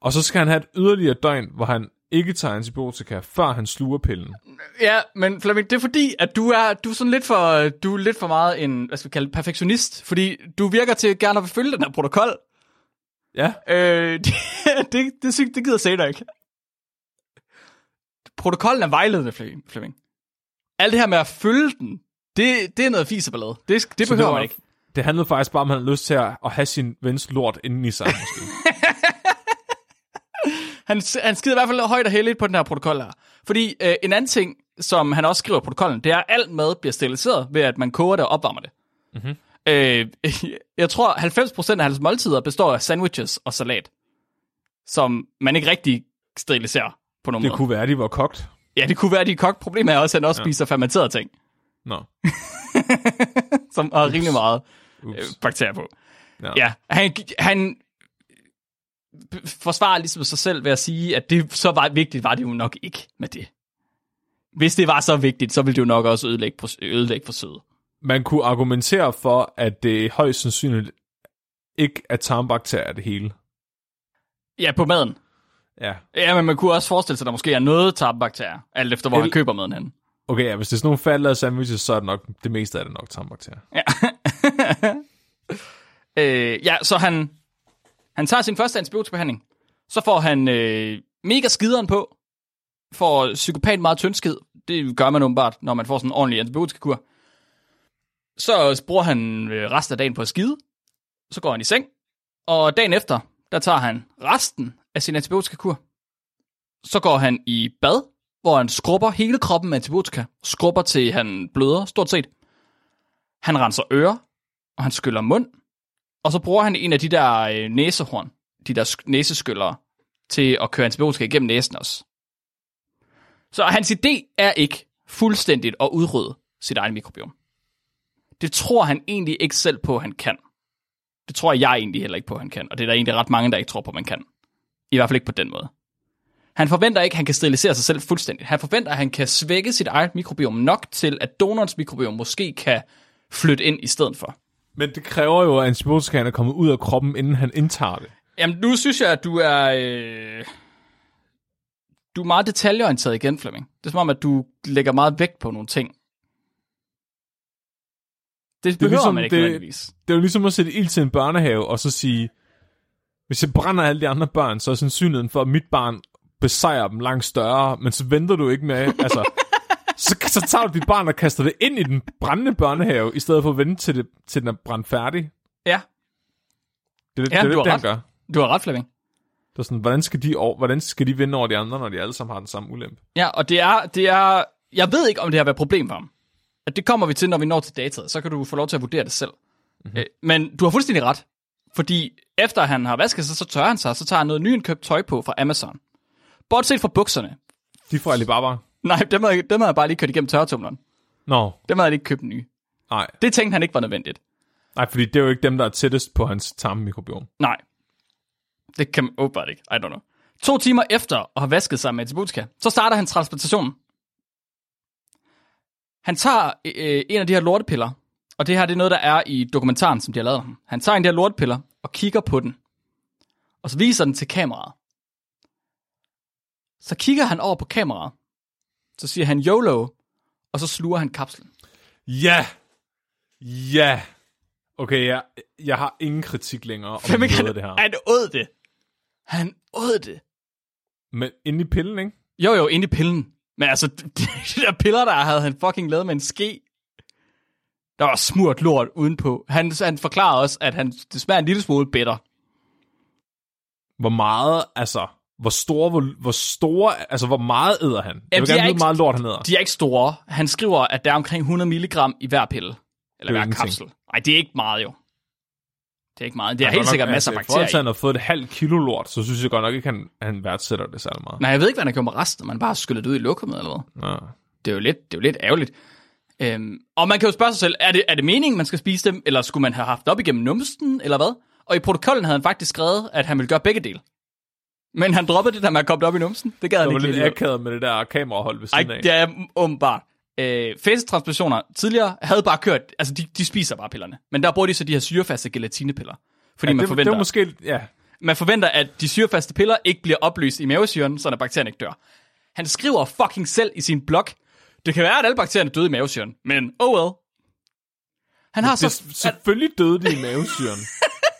[0.00, 3.66] Og så skal han have et yderligere døgn, hvor han ikke tager antibiotika, før han
[3.66, 4.34] sluger pillen.
[4.80, 7.94] Ja, men Flemming, det er fordi, at du er, du er sådan lidt for, du
[7.94, 10.04] er lidt for meget en, hvad skal vi kalde det, perfektionist.
[10.04, 12.36] Fordi du virker til gerne at følge den her protokol.
[13.34, 13.52] Ja.
[13.68, 14.34] Øh, det,
[14.92, 16.24] det, det, det, gider jeg dig ikke.
[18.40, 19.96] Protokollen er vejledende, Flemming-.
[20.78, 22.00] Alt det her med at følge den,
[22.36, 23.54] det, det er noget fiseballade.
[23.68, 24.56] Det, det Så behøver var- man ikke.
[24.96, 27.30] Det handlede faktisk bare om, at han havde lyst til at, at have sin vens
[27.30, 28.40] lort inden i sig, måske.
[30.86, 33.10] Han, han skider i hvert fald højt og heldigt på den her protokol her.
[33.46, 36.50] Fordi øh, en anden ting, som han også skriver i protokollen, det er, at alt
[36.50, 38.70] mad bliver steriliseret ved, at man koger det og opvarmer det.
[39.14, 39.34] Mm-hmm.
[39.68, 40.06] Øh,
[40.78, 41.12] jeg tror,
[41.72, 43.90] 90% af hans måltider består af sandwiches og salat,
[44.86, 46.04] som man ikke rigtig
[46.38, 47.56] steriliserer på nogen Det måde.
[47.56, 48.48] kunne være, at de var kogt.
[48.76, 49.60] Ja, det kunne være, de er kogt.
[49.60, 50.44] Problemet er også, at han også ja.
[50.44, 51.30] spiser fermenterede ting,
[51.84, 51.96] Nå,
[53.74, 54.62] som har rimelig meget
[55.02, 55.38] øh, ups.
[55.40, 55.88] bakterier på.
[56.42, 56.52] Ja.
[56.56, 57.76] Ja, han, han
[59.46, 62.48] forsvarer ligesom sig selv ved at sige, at det så var vigtigt var det jo
[62.52, 63.48] nok ikke med det.
[64.52, 67.60] Hvis det var så vigtigt, så ville det jo nok også ødelægge, ødelægge forsøget.
[68.02, 70.90] Man kunne argumentere for, at det højst sandsynligt
[71.78, 73.32] ikke er tarmbakterier det hele.
[74.58, 75.16] Ja, på maden.
[75.80, 75.94] Ja.
[76.16, 79.08] Ja, men man kunne også forestille sig, at der måske er noget tarmbakterier, alt efter
[79.08, 79.92] hvor El- han køber maden hen.
[80.28, 82.78] Okay, ja, hvis det er sådan nogle faldede sandwiches, så er det nok, det meste
[82.78, 83.60] af det nok tarmbakterier.
[86.18, 87.30] Øh, ja, så han,
[88.16, 89.42] han tager sin første antibiotikabehandling.
[89.88, 92.16] Så får han øh, mega skideren på.
[92.94, 94.36] Får psykopat meget tyndskid.
[94.68, 97.02] Det gør man åbenbart, når man får sådan en ordentlig antibiotikakur.
[98.38, 100.56] Så bruger han øh, resten af dagen på at skide.
[101.30, 101.84] Så går han i seng.
[102.46, 103.18] Og dagen efter,
[103.52, 105.80] der tager han resten af sin antibiotikakur.
[106.84, 108.02] Så går han i bad,
[108.42, 110.24] hvor han skrubber hele kroppen med antibiotika.
[110.42, 112.26] Skrubber til han bløder, stort set.
[113.42, 114.16] Han renser ører,
[114.76, 115.46] og han skyller mund.
[116.24, 118.30] Og så bruger han en af de der øh, næsehorn,
[118.66, 119.76] de der næseskyllere,
[120.30, 122.04] til at køre antibiotika igennem næsen også.
[123.52, 127.36] Så hans idé er ikke fuldstændigt at udrydde sit eget mikrobiom.
[128.40, 130.36] Det tror han egentlig ikke selv på, han kan.
[131.28, 132.68] Det tror jeg egentlig heller ikke på, han kan.
[132.70, 134.24] Og det er der egentlig ret mange, der ikke tror på, man kan.
[134.90, 135.68] I hvert fald ikke på den måde.
[136.56, 138.48] Han forventer ikke, at han kan sterilisere sig selv fuldstændigt.
[138.48, 142.52] Han forventer, at han kan svække sit eget mikrobiom nok til, at donorens mikrobiom måske
[142.52, 142.82] kan
[143.30, 144.36] flytte ind i stedet for.
[144.76, 148.10] Men det kræver jo, at antibiotikaen er kommet ud af kroppen, inden han indtager det.
[148.38, 149.72] Jamen, nu synes jeg, at du er...
[149.76, 150.44] Øh...
[152.16, 153.68] Du er meget detaljeorienteret igen, Flemming.
[153.80, 155.88] Det er som om, at du lægger meget vægt på nogle ting.
[158.64, 159.90] Det, det behøver ligesom man ikke det- nødvendigvis.
[160.08, 162.28] Det er jo ligesom at sætte ild til en børnehave, og så sige,
[163.30, 166.00] hvis jeg brænder alle de andre børn, så er sandsynligheden for, at mit barn
[166.40, 169.30] besejrer dem langt større, men så venter du ikke med, altså,
[169.96, 173.20] så, så tager du dit barn og kaster det ind i den brændende børnehave, i
[173.20, 175.30] stedet for at vente til, det, til den er brændt færdig.
[175.66, 175.80] Ja,
[177.16, 177.82] Det er det, Ja, det, er du det har ret.
[177.82, 177.98] gør.
[178.34, 178.86] du har ret, Flemming.
[179.52, 181.88] Det er sådan, hvordan skal, de over, hvordan skal de vinde over de andre, når
[181.88, 182.96] de alle sammen har den samme ulempe?
[183.16, 184.44] Ja, og det er, det er...
[184.72, 186.10] Jeg ved ikke, om det har været et problem for ham.
[186.66, 188.10] At Det kommer vi til, når vi når til dataet.
[188.10, 189.30] Så kan du få lov til at vurdere det selv.
[189.84, 190.02] Mm-hmm.
[190.22, 191.24] Men du har fuldstændig ret.
[191.74, 194.82] Fordi efter han har vasket sig, så tørrer han sig, så tager han noget nyindkøbt
[194.82, 195.80] tøj på fra Amazon.
[196.48, 197.36] Bortset fra bukserne.
[197.90, 198.56] De får Alibaba.
[198.82, 200.78] Nej, dem har, dem har jeg bare lige kørt igennem tørretumleren.
[201.26, 202.44] Nå, Dem havde jeg ikke købt nye.
[202.90, 203.06] nej.
[203.22, 204.20] Det tænkte han ikke var nødvendigt.
[204.76, 207.26] Nej, fordi det er jo ikke dem, der er tættest på hans tarmmikrobiom.
[207.38, 207.56] Nej.
[208.78, 209.62] Det kan man åbenbart ikke.
[209.70, 210.00] I don't know.
[210.42, 213.72] To timer efter at have vasket sig med antibiotika, så starter han transplantationen.
[216.04, 217.90] Han tager øh, en af de her lortepiller,
[218.40, 220.58] og det her det er noget, der er i dokumentaren, som de har lavet ham.
[220.66, 222.56] Han tager en af de her lortepiller og kigger på den,
[223.62, 224.72] og så viser den til kameraet.
[226.80, 228.12] Så kigger han over på kameraet,
[228.98, 229.88] så siger han YOLO,
[230.52, 231.50] og så sluger han kapslen.
[232.06, 232.46] Ja!
[233.74, 234.02] Ja!
[234.78, 235.22] Okay, jeg,
[235.58, 237.80] jeg har ingen kritik længere om noget han, det her.
[237.80, 238.48] han åd det.
[239.26, 240.20] Han åd det.
[241.12, 242.12] Men inde i pillen, ikke?
[242.38, 243.32] Jo, jo, inde i pillen.
[243.58, 243.86] Men altså,
[244.56, 246.60] de der piller, der havde han fucking lavet med en ske.
[248.00, 249.44] Der var smurt lort udenpå.
[249.48, 252.16] Han, han forklarer også, at han, det smager en lille smule bitter.
[254.02, 255.06] Hvor meget, altså,
[255.38, 258.14] hvor store, hvor, hvor store, altså, hvor meget æder han?
[258.16, 259.38] Jeg Jamen, vil de er gerne vide, hvor meget lort han æder.
[259.38, 260.14] De er ikke store.
[260.28, 262.74] Han skriver, at der er omkring 100 milligram i hver pille.
[263.20, 263.60] Eller er hver ingenting.
[263.66, 263.86] kapsel.
[263.86, 264.92] Nej, det er ikke meget jo.
[266.14, 266.58] Det er ikke meget.
[266.58, 267.78] Det er Han helt godt nok- sikkert masser af altså, at bakterier.
[267.78, 270.44] han har fået et halvt kilo lort, så synes jeg godt nok ikke, han, han
[270.44, 271.40] værdsætter det særlig meget.
[271.40, 272.46] Nej, jeg ved ikke, hvad han har gjort med resten.
[272.46, 274.08] Man bare skyllet det ud i lokummet eller hvad.
[274.10, 274.16] Ja.
[274.64, 275.70] Det er jo lidt, det er jo lidt ærgerligt.
[276.42, 278.78] Øhm, og man kan jo spørge sig selv, er det, er det meningen, man skal
[278.78, 281.34] spise dem, eller skulle man have haft det op igennem numsten, eller hvad?
[281.66, 284.00] Og i protokollen havde han faktisk skrevet, at han ville gøre begge dele.
[284.94, 286.54] Men han droppede det der med at komme op i numsen.
[286.62, 288.96] Det gad han Det var ikke lidt akavet med det der kamerahold ved Ej, siden
[288.96, 289.02] af.
[289.02, 290.02] det er åbenbart.
[290.40, 294.18] Øh, facetransplantationer tidligere havde bare kørt, altså de, de spiser bare pillerne.
[294.32, 296.14] Men der bruger de så de her syrefaste gelatinepiller.
[296.58, 297.80] Fordi ja, man det, forventer, det var måske, ja,
[298.20, 301.98] man forventer, at de syrefaste piller ikke bliver opløst i mavesyren, så bakterien ikke dør.
[302.56, 304.24] Han skriver fucking selv i sin blog,
[304.86, 307.10] det kan være, at alle bakterierne døde i mavesyren, men oh well.
[308.54, 309.02] Han har Det, så...
[309.14, 310.78] selvfølgelig døde de i mavesyren.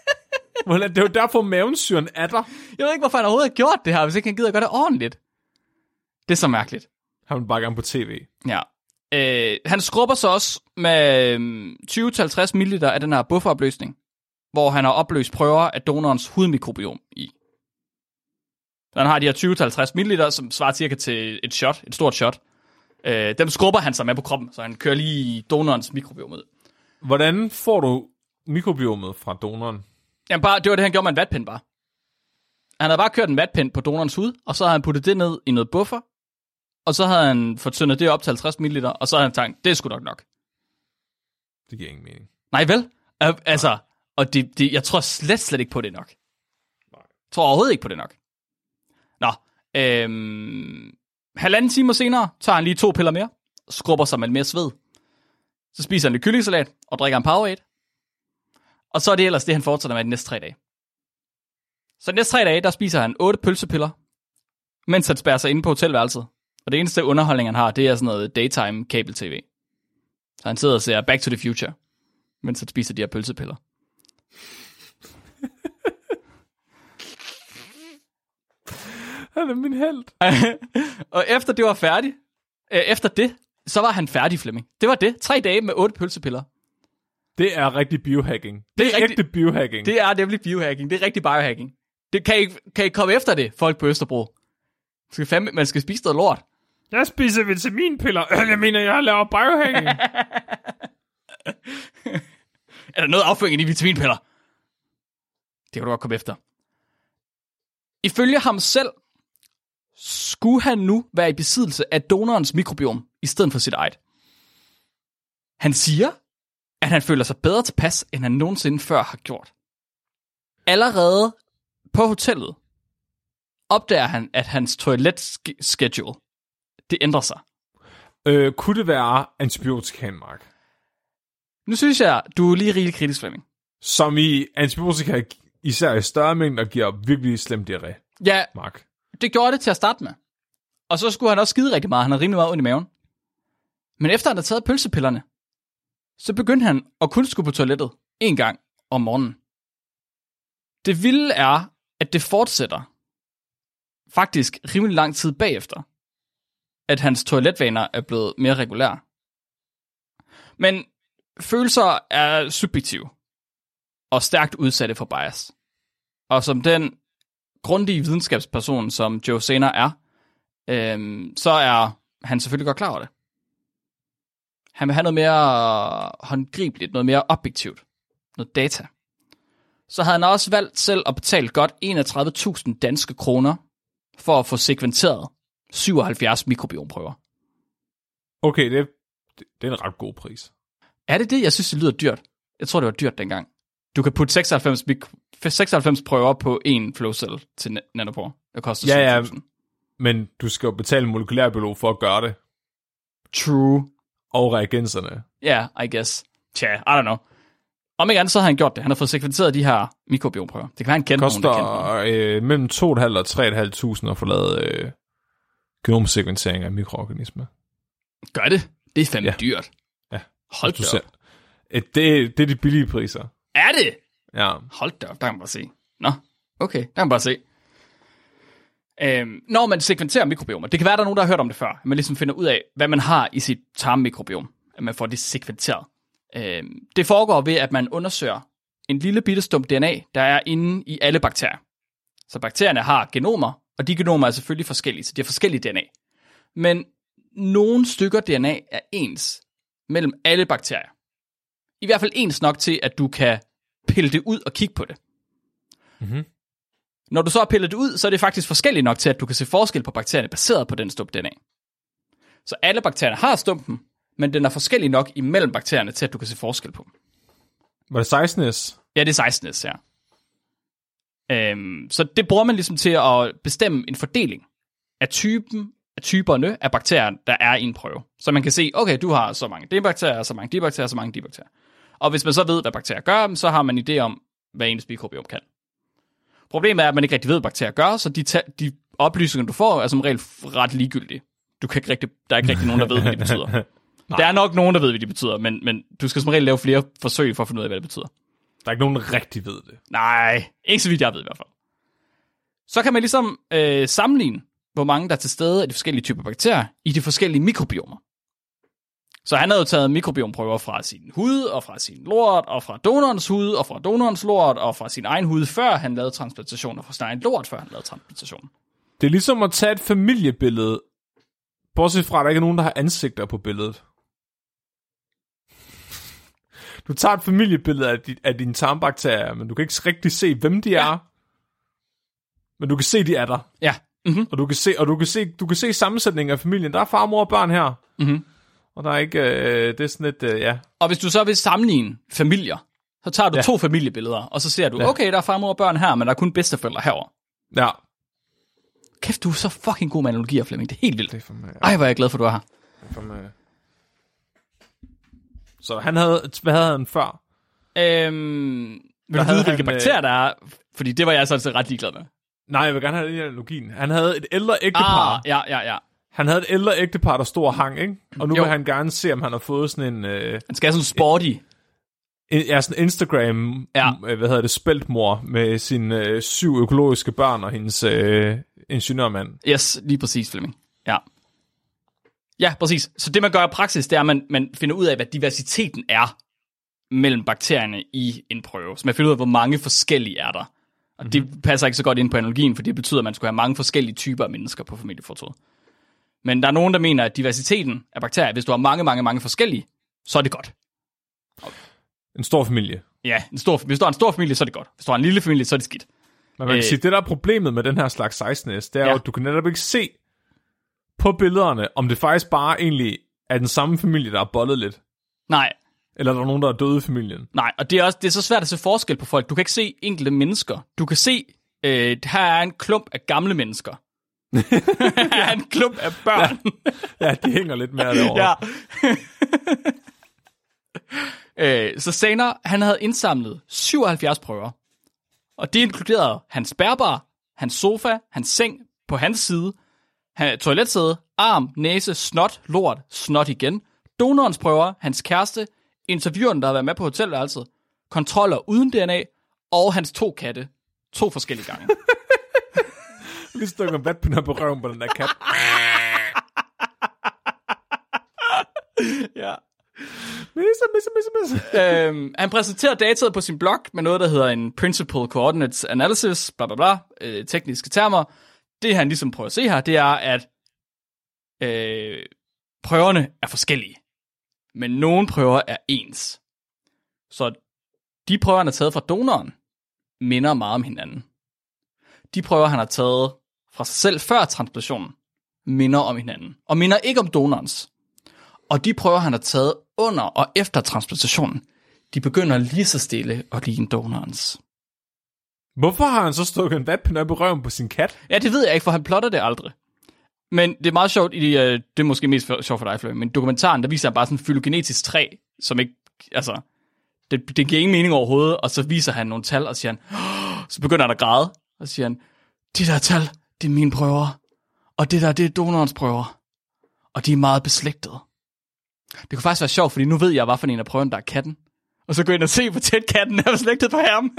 [0.66, 2.42] Hvordan- det er jo derfor, mavesyren er der.
[2.78, 4.54] Jeg ved ikke, hvorfor han overhovedet har gjort det her, hvis ikke han gider at
[4.54, 5.18] gøre det ordentligt.
[6.28, 6.86] Det er så mærkeligt.
[7.26, 8.20] Han vil bare gerne på tv.
[8.48, 8.60] Ja.
[9.14, 13.96] Øh, han skrubber så også med øhm, 20-50 ml af den her bufferopløsning,
[14.52, 17.30] hvor han har opløst prøver af donorens hudmikrobiom i.
[18.96, 22.40] Han har de her 20-50 ml, som svarer cirka til et shot, et stort shot.
[23.04, 26.42] Øh, dem skrubber han sig med på kroppen, så han kører lige donorens mikrobiom ud.
[27.02, 28.08] Hvordan får du
[28.46, 29.84] mikrobiomet fra donoren?
[30.30, 31.60] Jamen bare, det var det, han gjorde med en vatpind bare.
[32.80, 35.16] Han havde bare kørt en vatpind på donorens hud, og så havde han puttet det
[35.16, 36.00] ned i noget buffer,
[36.86, 39.32] og så havde han fået tyndet det op til 50 ml, og så havde han
[39.32, 40.24] tænkt, det er sgu nok nok.
[41.70, 42.30] Det giver ingen mening.
[42.52, 42.90] Nej vel?
[43.46, 43.78] Altså,
[44.16, 46.14] og det, det, jeg tror slet, slet ikke på det nok.
[46.92, 48.14] Jeg tror overhovedet ikke på det nok.
[49.20, 49.32] Nå,
[49.76, 50.98] øhm,
[51.36, 53.28] halvanden time senere tager han lige to piller mere,
[53.68, 54.70] skrubber sig med mere sved.
[55.74, 57.62] Så spiser han lidt kyllingesalat og drikker en Powerade.
[58.94, 60.56] Og så er det ellers det, han fortsætter med de næste tre dage.
[62.00, 63.88] Så de næste tre dage, der spiser han otte pølsepiller,
[64.90, 66.26] mens han spærrer sig inde på hotelværelset.
[66.66, 69.40] Og det eneste underholdning, han har, det er sådan noget daytime kabel-tv.
[70.38, 71.72] Så han sidder og ser Back to the Future,
[72.42, 73.54] mens han spiser de her pølsepiller.
[79.32, 80.04] Han er min held.
[81.16, 82.16] og efter det var færdigt,
[82.72, 84.66] øh, efter det, så var han færdig, Flemming.
[84.80, 85.16] Det var det.
[85.20, 86.42] Tre dage med otte pølsepiller.
[87.38, 88.56] Det er rigtig biohacking.
[88.56, 89.86] Det, Det er rigtig- ægte biohacking.
[89.86, 90.90] Det er nemlig biohacking.
[90.90, 91.72] Det er rigtig biohacking.
[92.12, 94.18] Det kan I, kan I komme efter det, folk på Østerbro?
[94.18, 96.42] Man skal, fandme, man skal spise noget lort.
[96.92, 98.24] Jeg spiser vitaminpiller.
[98.50, 99.86] Jeg mener, jeg laver biohacking.
[102.94, 104.16] Er der noget afføring i de vitaminpiller?
[105.64, 106.34] Det kan du godt komme efter.
[108.02, 108.88] Ifølge ham selv,
[110.02, 113.98] skulle han nu være i besiddelse af donorens mikrobiom, i stedet for sit eget.
[115.60, 116.10] Han siger,
[116.82, 119.52] at han føler sig bedre tilpas, end han nogensinde før har gjort.
[120.66, 121.36] Allerede
[121.92, 122.54] på hotellet
[123.68, 126.14] opdager han, at hans toilet-schedule,
[126.90, 127.40] det ændrer sig.
[128.26, 130.50] øh, kunne det være antibiotika, Mark?
[131.66, 133.44] Nu synes jeg, du er lige rigtig kritisk, Flemming.
[133.82, 135.22] Som i antibiotika,
[135.62, 138.86] især i større mængder, giver virkelig slem diarré, Ja, Mark
[139.20, 140.14] det gjorde det til at starte med.
[140.90, 142.04] Og så skulle han også skide rigtig meget.
[142.04, 142.86] Han havde rimelig meget ondt i maven.
[144.02, 145.22] Men efter han havde taget pølsepillerne,
[146.18, 147.90] så begyndte han at kun skulle på toilettet
[148.20, 149.34] en gang om morgenen.
[150.86, 151.56] Det vilde er,
[152.00, 152.80] at det fortsætter
[154.18, 155.82] faktisk rimelig lang tid bagefter,
[156.92, 159.00] at hans toiletvaner er blevet mere regulære.
[160.56, 160.74] Men
[161.40, 163.08] følelser er subjektive
[164.10, 165.52] og stærkt udsatte for bias.
[166.30, 166.98] Og som den
[167.62, 169.90] grundige videnskabsperson, som Joe Saner er,
[170.68, 173.08] øhm, så er han selvfølgelig godt klar over det.
[174.74, 177.84] Han vil have noget mere håndgribeligt, noget mere objektivt,
[178.36, 178.86] noget data.
[179.88, 183.56] Så havde han også valgt selv at betale godt 31.000 danske kroner
[184.18, 185.28] for at få sekventeret
[185.72, 187.12] 77 mikrobiomprøver.
[188.42, 188.88] Okay, det,
[189.38, 190.52] det, det er en ret god pris.
[191.08, 191.42] Er det det?
[191.42, 192.22] Jeg synes, det lyder dyrt.
[192.60, 193.48] Jeg tror, det var dyrt dengang.
[193.96, 195.10] Du kan putte 96, mik-
[195.48, 198.32] 96 prøver på en flowcell til na- nanopore.
[198.54, 199.20] Det koster Ja, ja.
[199.22, 199.96] 7.000.
[199.98, 202.34] Men du skal jo betale en molekylærbiolog for at gøre det.
[203.34, 203.88] True.
[204.32, 205.22] Og reagenserne.
[205.42, 206.24] Ja, yeah, I guess.
[206.54, 207.16] Tja, I don't know.
[207.98, 208.82] Om ikke andet, så har han gjort det.
[208.84, 210.66] Han har fået sekventeret de her mikrobiomprøver.
[210.66, 211.86] Det kan være, han kendte nogen, der kendte nogen.
[211.86, 214.90] koster øh, mellem 2.500 og 3.500 at få lavet øh,
[215.86, 217.46] genomsekventering af mikroorganismer.
[218.32, 218.68] Gør det?
[218.96, 219.34] Det er fandme Ja.
[219.40, 219.70] dyrt.
[220.12, 220.20] Ja,
[220.60, 220.98] Hold Du da ser.
[220.98, 221.04] op.
[221.70, 223.24] Øh, Det, det er de billige priser.
[223.54, 223.96] Er det?
[224.34, 224.52] Ja.
[224.72, 225.70] Hold da op, der kan man bare se.
[226.00, 226.12] Nå,
[226.60, 227.38] okay, der kan man bare se.
[229.02, 231.48] Øhm, når man sekventerer mikrobiomer, det kan være, der er nogen, der har hørt om
[231.48, 234.82] det før, at man ligesom finder ud af, hvad man har i sit tarmmikrobiom, at
[234.82, 235.86] man får det sekventeret.
[236.36, 238.40] Øhm, det foregår ved, at man undersøger
[238.88, 241.58] en lille bitte stump DNA, der er inde i alle bakterier.
[242.28, 245.82] Så bakterierne har genomer, og de genomer er selvfølgelig forskellige, så de har forskellige DNA.
[246.56, 246.84] Men
[247.36, 249.40] nogle stykker DNA er ens
[249.88, 250.88] mellem alle bakterier.
[251.80, 253.38] I hvert fald ens nok til, at du kan
[253.88, 254.96] pille det ud og kigge på det.
[256.00, 256.24] Mhm.
[257.10, 259.20] Når du så har pillet det ud, så er det faktisk forskelligt nok til, at
[259.20, 261.30] du kan se forskel på bakterierne baseret på den stump DNA.
[262.46, 263.80] Så alle bakterierne har stumpen,
[264.18, 266.92] men den er forskellig nok imellem bakterierne til, at du kan se forskel på dem.
[267.90, 268.78] Var det 16S?
[268.96, 269.72] Ja, det er 16 ja.
[271.30, 274.42] Øhm, så det bruger man ligesom til at bestemme en fordeling
[275.00, 278.02] af typen af typerne af bakterier, der er i en prøve.
[278.18, 281.20] Så man kan se, okay, du har så mange D-bakterier, så mange D-bakterier, så mange
[281.20, 281.48] D-bakterier.
[282.00, 284.22] Og hvis man så ved, hvad bakterier gør, så har man en idé om,
[284.54, 285.40] hvad ens mikrobiom kan.
[286.50, 289.46] Problemet er, at man ikke rigtig ved, hvad bakterier gør, så de, ta- de oplysninger,
[289.46, 291.22] du får, er som regel ret ligegyldige.
[291.62, 293.46] Du kan ikke rigtig, der er ikke rigtig nogen, der ved, hvad de betyder.
[294.18, 296.42] der er nok nogen, der ved, hvad de betyder, men, men du skal som regel
[296.42, 298.06] lave flere forsøg for at finde ud af, hvad det betyder.
[298.64, 299.78] Der er ikke nogen, der rigtig ved det.
[299.90, 301.48] Nej, ikke så vidt jeg ved i hvert fald.
[302.68, 304.42] Så kan man ligesom øh, sammenligne,
[304.74, 307.96] hvor mange der er til stede af de forskellige typer bakterier i de forskellige mikrobiomer.
[309.30, 312.76] Så han havde jo taget mikrobiomprøver fra sin hud, og fra sin lort, og fra
[312.76, 316.78] donorens hud, og fra donorens lort, og fra sin egen hud, før han lavede transplantation,
[316.78, 318.50] og fra sin egen lort, før han lavede transplantation.
[319.00, 320.82] Det er ligesom at tage et familiebillede,
[321.74, 323.84] bortset fra, at der ikke er nogen, der har ansigter på billedet.
[326.88, 330.34] Du tager et familiebillede af, dit, af dine tarmbakterier, men du kan ikke rigtig se,
[330.34, 330.98] hvem de er.
[332.60, 333.38] Men du kan se, de er der.
[333.62, 333.74] Ja.
[334.06, 334.26] Mm-hmm.
[334.32, 336.72] Og du kan se, og du kan se, du kan se sammensætningen af familien.
[336.72, 337.74] Der er far, mor og børn her.
[337.98, 338.24] Mm-hmm.
[338.76, 340.58] Og der er ikke, øh, det er sådan lidt, øh, ja.
[340.78, 342.66] Og hvis du så vil sammenligne familier,
[343.04, 343.38] så tager du Ja.
[343.38, 343.42] ja.
[343.42, 344.82] to familiebilleder, og så ser du, Ja.
[344.82, 344.88] ja.
[344.90, 347.12] okay, der er far, mor og børn her, men der er kun bedsteforældre herover.
[347.56, 347.68] Ja.
[349.02, 350.70] Kæft, du er så fucking god med analogier, Flemming.
[350.70, 351.12] Det er helt vildt.
[351.12, 352.40] Det er for mig, Ej, hvor er jeg glad for, du er her.
[352.90, 353.18] for mig.
[355.60, 357.20] Så han havde, hvad havde han før?
[357.78, 360.32] Øhm, vil du vide, hvilke øh, bakterier der er?
[360.74, 362.00] Fordi det var jeg sådan set ret ligeglad med.
[362.48, 363.70] Nej, jeg vil gerne have den analogien.
[363.70, 365.16] Han havde et ældre ægtepar.
[365.16, 365.78] Ah, ja, ja, ja.
[366.10, 367.96] Han havde et ældre ægtepar, der stod og hang, ikke?
[368.18, 368.42] Og nu Jo.
[368.42, 370.84] vil han gerne se, om han har fået sådan en, øh, Han skal have sådan
[370.84, 371.32] sporty.
[372.30, 373.90] en ja, sådan Instagram, Ja.
[374.06, 378.36] øh, hvad hedder det, spæltmor med sine øh, syv økologiske børn og hendes øh,
[378.68, 379.28] ingeniørmand.
[379.48, 380.56] Yes, lige præcis, Flemming.
[380.86, 380.96] Ja.
[382.40, 382.90] Ja, præcis.
[382.98, 385.06] Så det, man gør i praksis, det er, at man, man finder ud af, hvad
[385.06, 386.16] diversiteten er
[386.90, 388.76] mellem bakterierne i en prøve.
[388.78, 390.44] Så man finder ud af, hvor mange forskellige er der.
[390.98, 391.10] Og mm-hmm.
[391.10, 393.36] det passer ikke så godt ind på analogien, for det betyder, at man skulle have
[393.36, 395.32] mange forskellige typer af mennesker på familiefotoet.
[396.24, 399.02] Men der er nogen, der mener, at diversiteten af bakterier, hvis du har mange, mange,
[399.02, 399.66] mange forskellige,
[400.04, 400.52] så er det godt.
[402.18, 402.82] En stor familie.
[403.04, 404.68] Ja, en stor, hvis du har en stor familie, så er det godt.
[404.76, 405.86] Hvis du har en lille familie, så er det skidt.
[406.38, 406.62] Men man kan Øh.
[406.64, 408.88] sige, det der er problemet med den her slags 16S, det er Ja.
[408.90, 409.88] jo, at du kan netop ikke se
[410.98, 412.98] på billederne, om det faktisk bare egentlig
[413.30, 414.80] er den samme familie, der er bollet lidt.
[415.28, 415.52] Nej,
[415.96, 417.28] Eller er der nogen, der er døde i familien.
[417.34, 419.28] Nej, og det er også det er så svært at se forskel på folk.
[419.30, 420.58] Du kan ikke se enkelte mennesker.
[420.78, 421.24] Du kan se,
[421.64, 423.74] øh, her er en klump af gamle mennesker.
[425.12, 426.38] Er en klump af børn.
[427.00, 428.36] Ja, de hænger lidt mere derovre.
[431.36, 431.68] ja.
[431.68, 434.50] øh, så Saner, han havde indsamlet 77 prøver.
[435.38, 437.06] Og det inkluderede hans bærbar,
[437.36, 438.58] hans sofa, hans seng
[438.88, 439.52] på hans side,
[440.40, 443.62] toiletsæde, arm, næse, snot, lort, snot igen,
[444.00, 445.46] donorens prøver, hans kæreste,
[445.88, 447.46] intervieweren, der har været med på hotelværelset,
[447.90, 449.02] kontroller uden DNA,
[449.50, 450.48] og hans to katte.
[450.92, 451.66] To forskellige gange.
[453.34, 455.10] Lige en vatpinder på røven på den der kat.
[459.16, 459.34] ja.
[460.36, 461.60] Misse, misse, misse, misse.
[461.60, 466.32] øhm, han præsenterer dataet på sin blog med noget, der hedder en Principal Coordinates Analysis,
[466.36, 468.04] bla bla bla, øh, tekniske termer.
[468.62, 470.28] Det han ligesom prøver at se her, det er, at
[471.42, 472.06] øh,
[472.62, 473.76] prøverne er forskellige,
[474.54, 476.20] men nogle prøver er ens.
[477.10, 477.32] Så
[478.08, 479.34] de prøver, han har taget fra donoren,
[480.00, 481.04] minder meget om hinanden.
[482.14, 483.12] De prøver, han har taget
[483.54, 484.88] fra sig selv før transplantationen,
[485.46, 487.70] minder om hinanden, og minder ikke om donorens.
[488.50, 491.42] Og de prøver, han har taget under og efter transplantationen,
[491.94, 494.40] de begynder lige så stille at ligne donorens.
[495.56, 497.98] Hvorfor har han så stukket en vatpind op i røven på sin kat?
[498.10, 499.52] Ja, det ved jeg ikke, for han plotter det aldrig.
[500.32, 502.80] Men det er meget sjovt, i, øh, det er måske mest for, sjovt for dig,
[502.80, 505.06] Fløy, men dokumentaren, der viser han bare sådan en fylogenetisk træ,
[505.42, 505.74] som ikke,
[506.12, 506.40] altså,
[507.10, 509.80] det, det giver ingen mening overhovedet, og så viser han nogle tal, og siger han,
[509.92, 512.00] "Åh," så begynder han at græde, og siger han,
[512.58, 513.10] de der tal,
[513.40, 514.20] det er mine prøver,
[514.76, 516.20] og det der, det er donorens prøver,
[516.94, 517.98] og de er meget beslægtede.
[518.92, 520.96] Det kunne faktisk være sjovt, fordi nu ved jeg, hvad for en af prøverne, der
[520.96, 521.36] er katten.
[521.88, 524.18] Og så gå ind og se, hvor tæt katten er beslægtet på ham.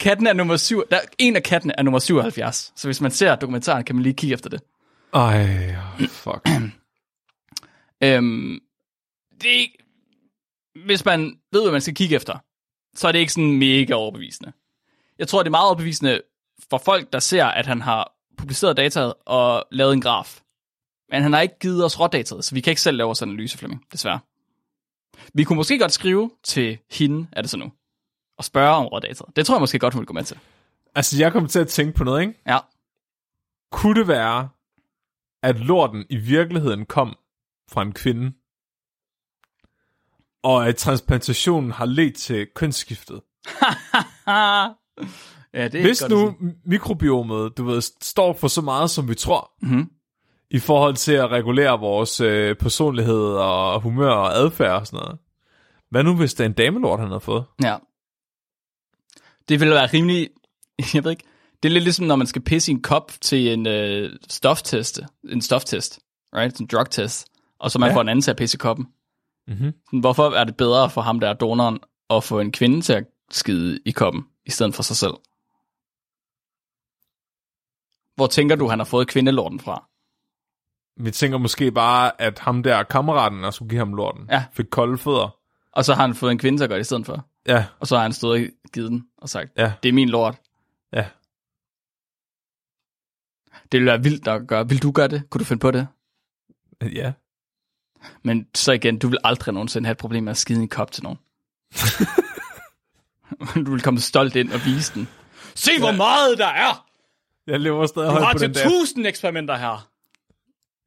[0.00, 0.82] katten er nummer 7.
[0.90, 2.72] Der, en af kattene er nummer 77.
[2.76, 4.60] Så hvis man ser dokumentaren, kan man lige kigge efter det.
[5.14, 5.74] Ej,
[6.08, 6.48] fuck.
[8.02, 8.60] Øhm,
[9.40, 9.78] det er ikke,
[10.86, 12.38] hvis man ved, hvad man skal kigge efter,
[12.94, 14.52] så er det ikke sådan mega overbevisende.
[15.18, 16.20] Jeg tror, det er meget overbevisende
[16.70, 20.40] for folk, der ser, at han har publiceret dataet og lavet en graf.
[21.10, 23.58] Men han har ikke givet os rådataet, så vi kan ikke selv lave vores analyse,
[23.58, 24.20] Flemming, desværre.
[25.34, 27.72] Vi kunne måske godt skrive til hende, er det så nu,
[28.38, 29.36] og spørge om rådataet.
[29.36, 30.38] Det tror jeg måske godt, hun vil gå med til.
[30.94, 32.34] Altså, jeg kommer til at tænke på noget, ikke?
[32.46, 32.58] Ja.
[33.72, 34.48] Kunne det være,
[35.42, 37.16] at lorten i virkeligheden kom
[37.70, 38.32] fra en kvinde,
[40.42, 43.20] og at transplantationen har ledt til kønsskiftet?
[45.54, 46.34] ja, det er Hvis godt nu
[46.64, 49.90] mikrobiomet, du ved, står for så meget, som vi tror, Mhm.
[50.50, 55.18] i forhold til at regulere vores øh, personlighed og humør og adfærd og sådan noget,
[55.90, 57.44] Hvad nu, hvis det er en damelort, han har fået?
[57.64, 57.76] Ja.
[59.48, 60.28] Det ville være rimelig...
[60.94, 61.24] Jeg ved ikke.
[61.62, 65.00] Det er lidt ligesom, når man skal pisse i en kop til en øh, stoftest.
[65.28, 65.98] En stoftest.
[66.36, 66.60] Right?
[66.60, 67.28] En drugtest.
[67.58, 67.96] Og så man Ja.
[67.96, 68.86] får en anden til at pisse i koppen.
[69.48, 69.72] Mhm.
[69.86, 71.78] Sådan, Hvorfor er det bedre for ham, der er donoren,
[72.10, 75.14] at få en kvinde til at skide i koppen, i stedet for sig selv?
[78.14, 79.88] Hvor tænker du, han har fået kvindelorten fra?
[80.96, 84.44] Vi tænker måske bare, at ham der kammeraten, der skulle give ham lorten, Ja.
[84.52, 85.38] fik kolde fødder.
[85.72, 87.26] Og så har han fået en kvinde til at gøre det i stedet for.
[87.46, 90.08] Ja, Og så har han stået og givet den og sagt, ja, det er min
[90.08, 90.36] lort.
[90.92, 91.08] ja.
[93.72, 94.68] Det ville være vildt at gøre.
[94.68, 95.30] Vil du gøre det?
[95.30, 95.88] Kunne du finde på det?
[96.82, 97.12] Ja.
[98.22, 100.92] Men så igen, du vil aldrig nogensinde have et problem med at skide en kop
[100.92, 101.18] til nogen.
[103.66, 105.08] du vil komme stolt ind og vise den.
[105.54, 106.86] Se, hvor meget der er!
[107.46, 108.68] Jeg lever stadig Du højt har på til den der.
[108.68, 109.88] tusind eksperimenter her.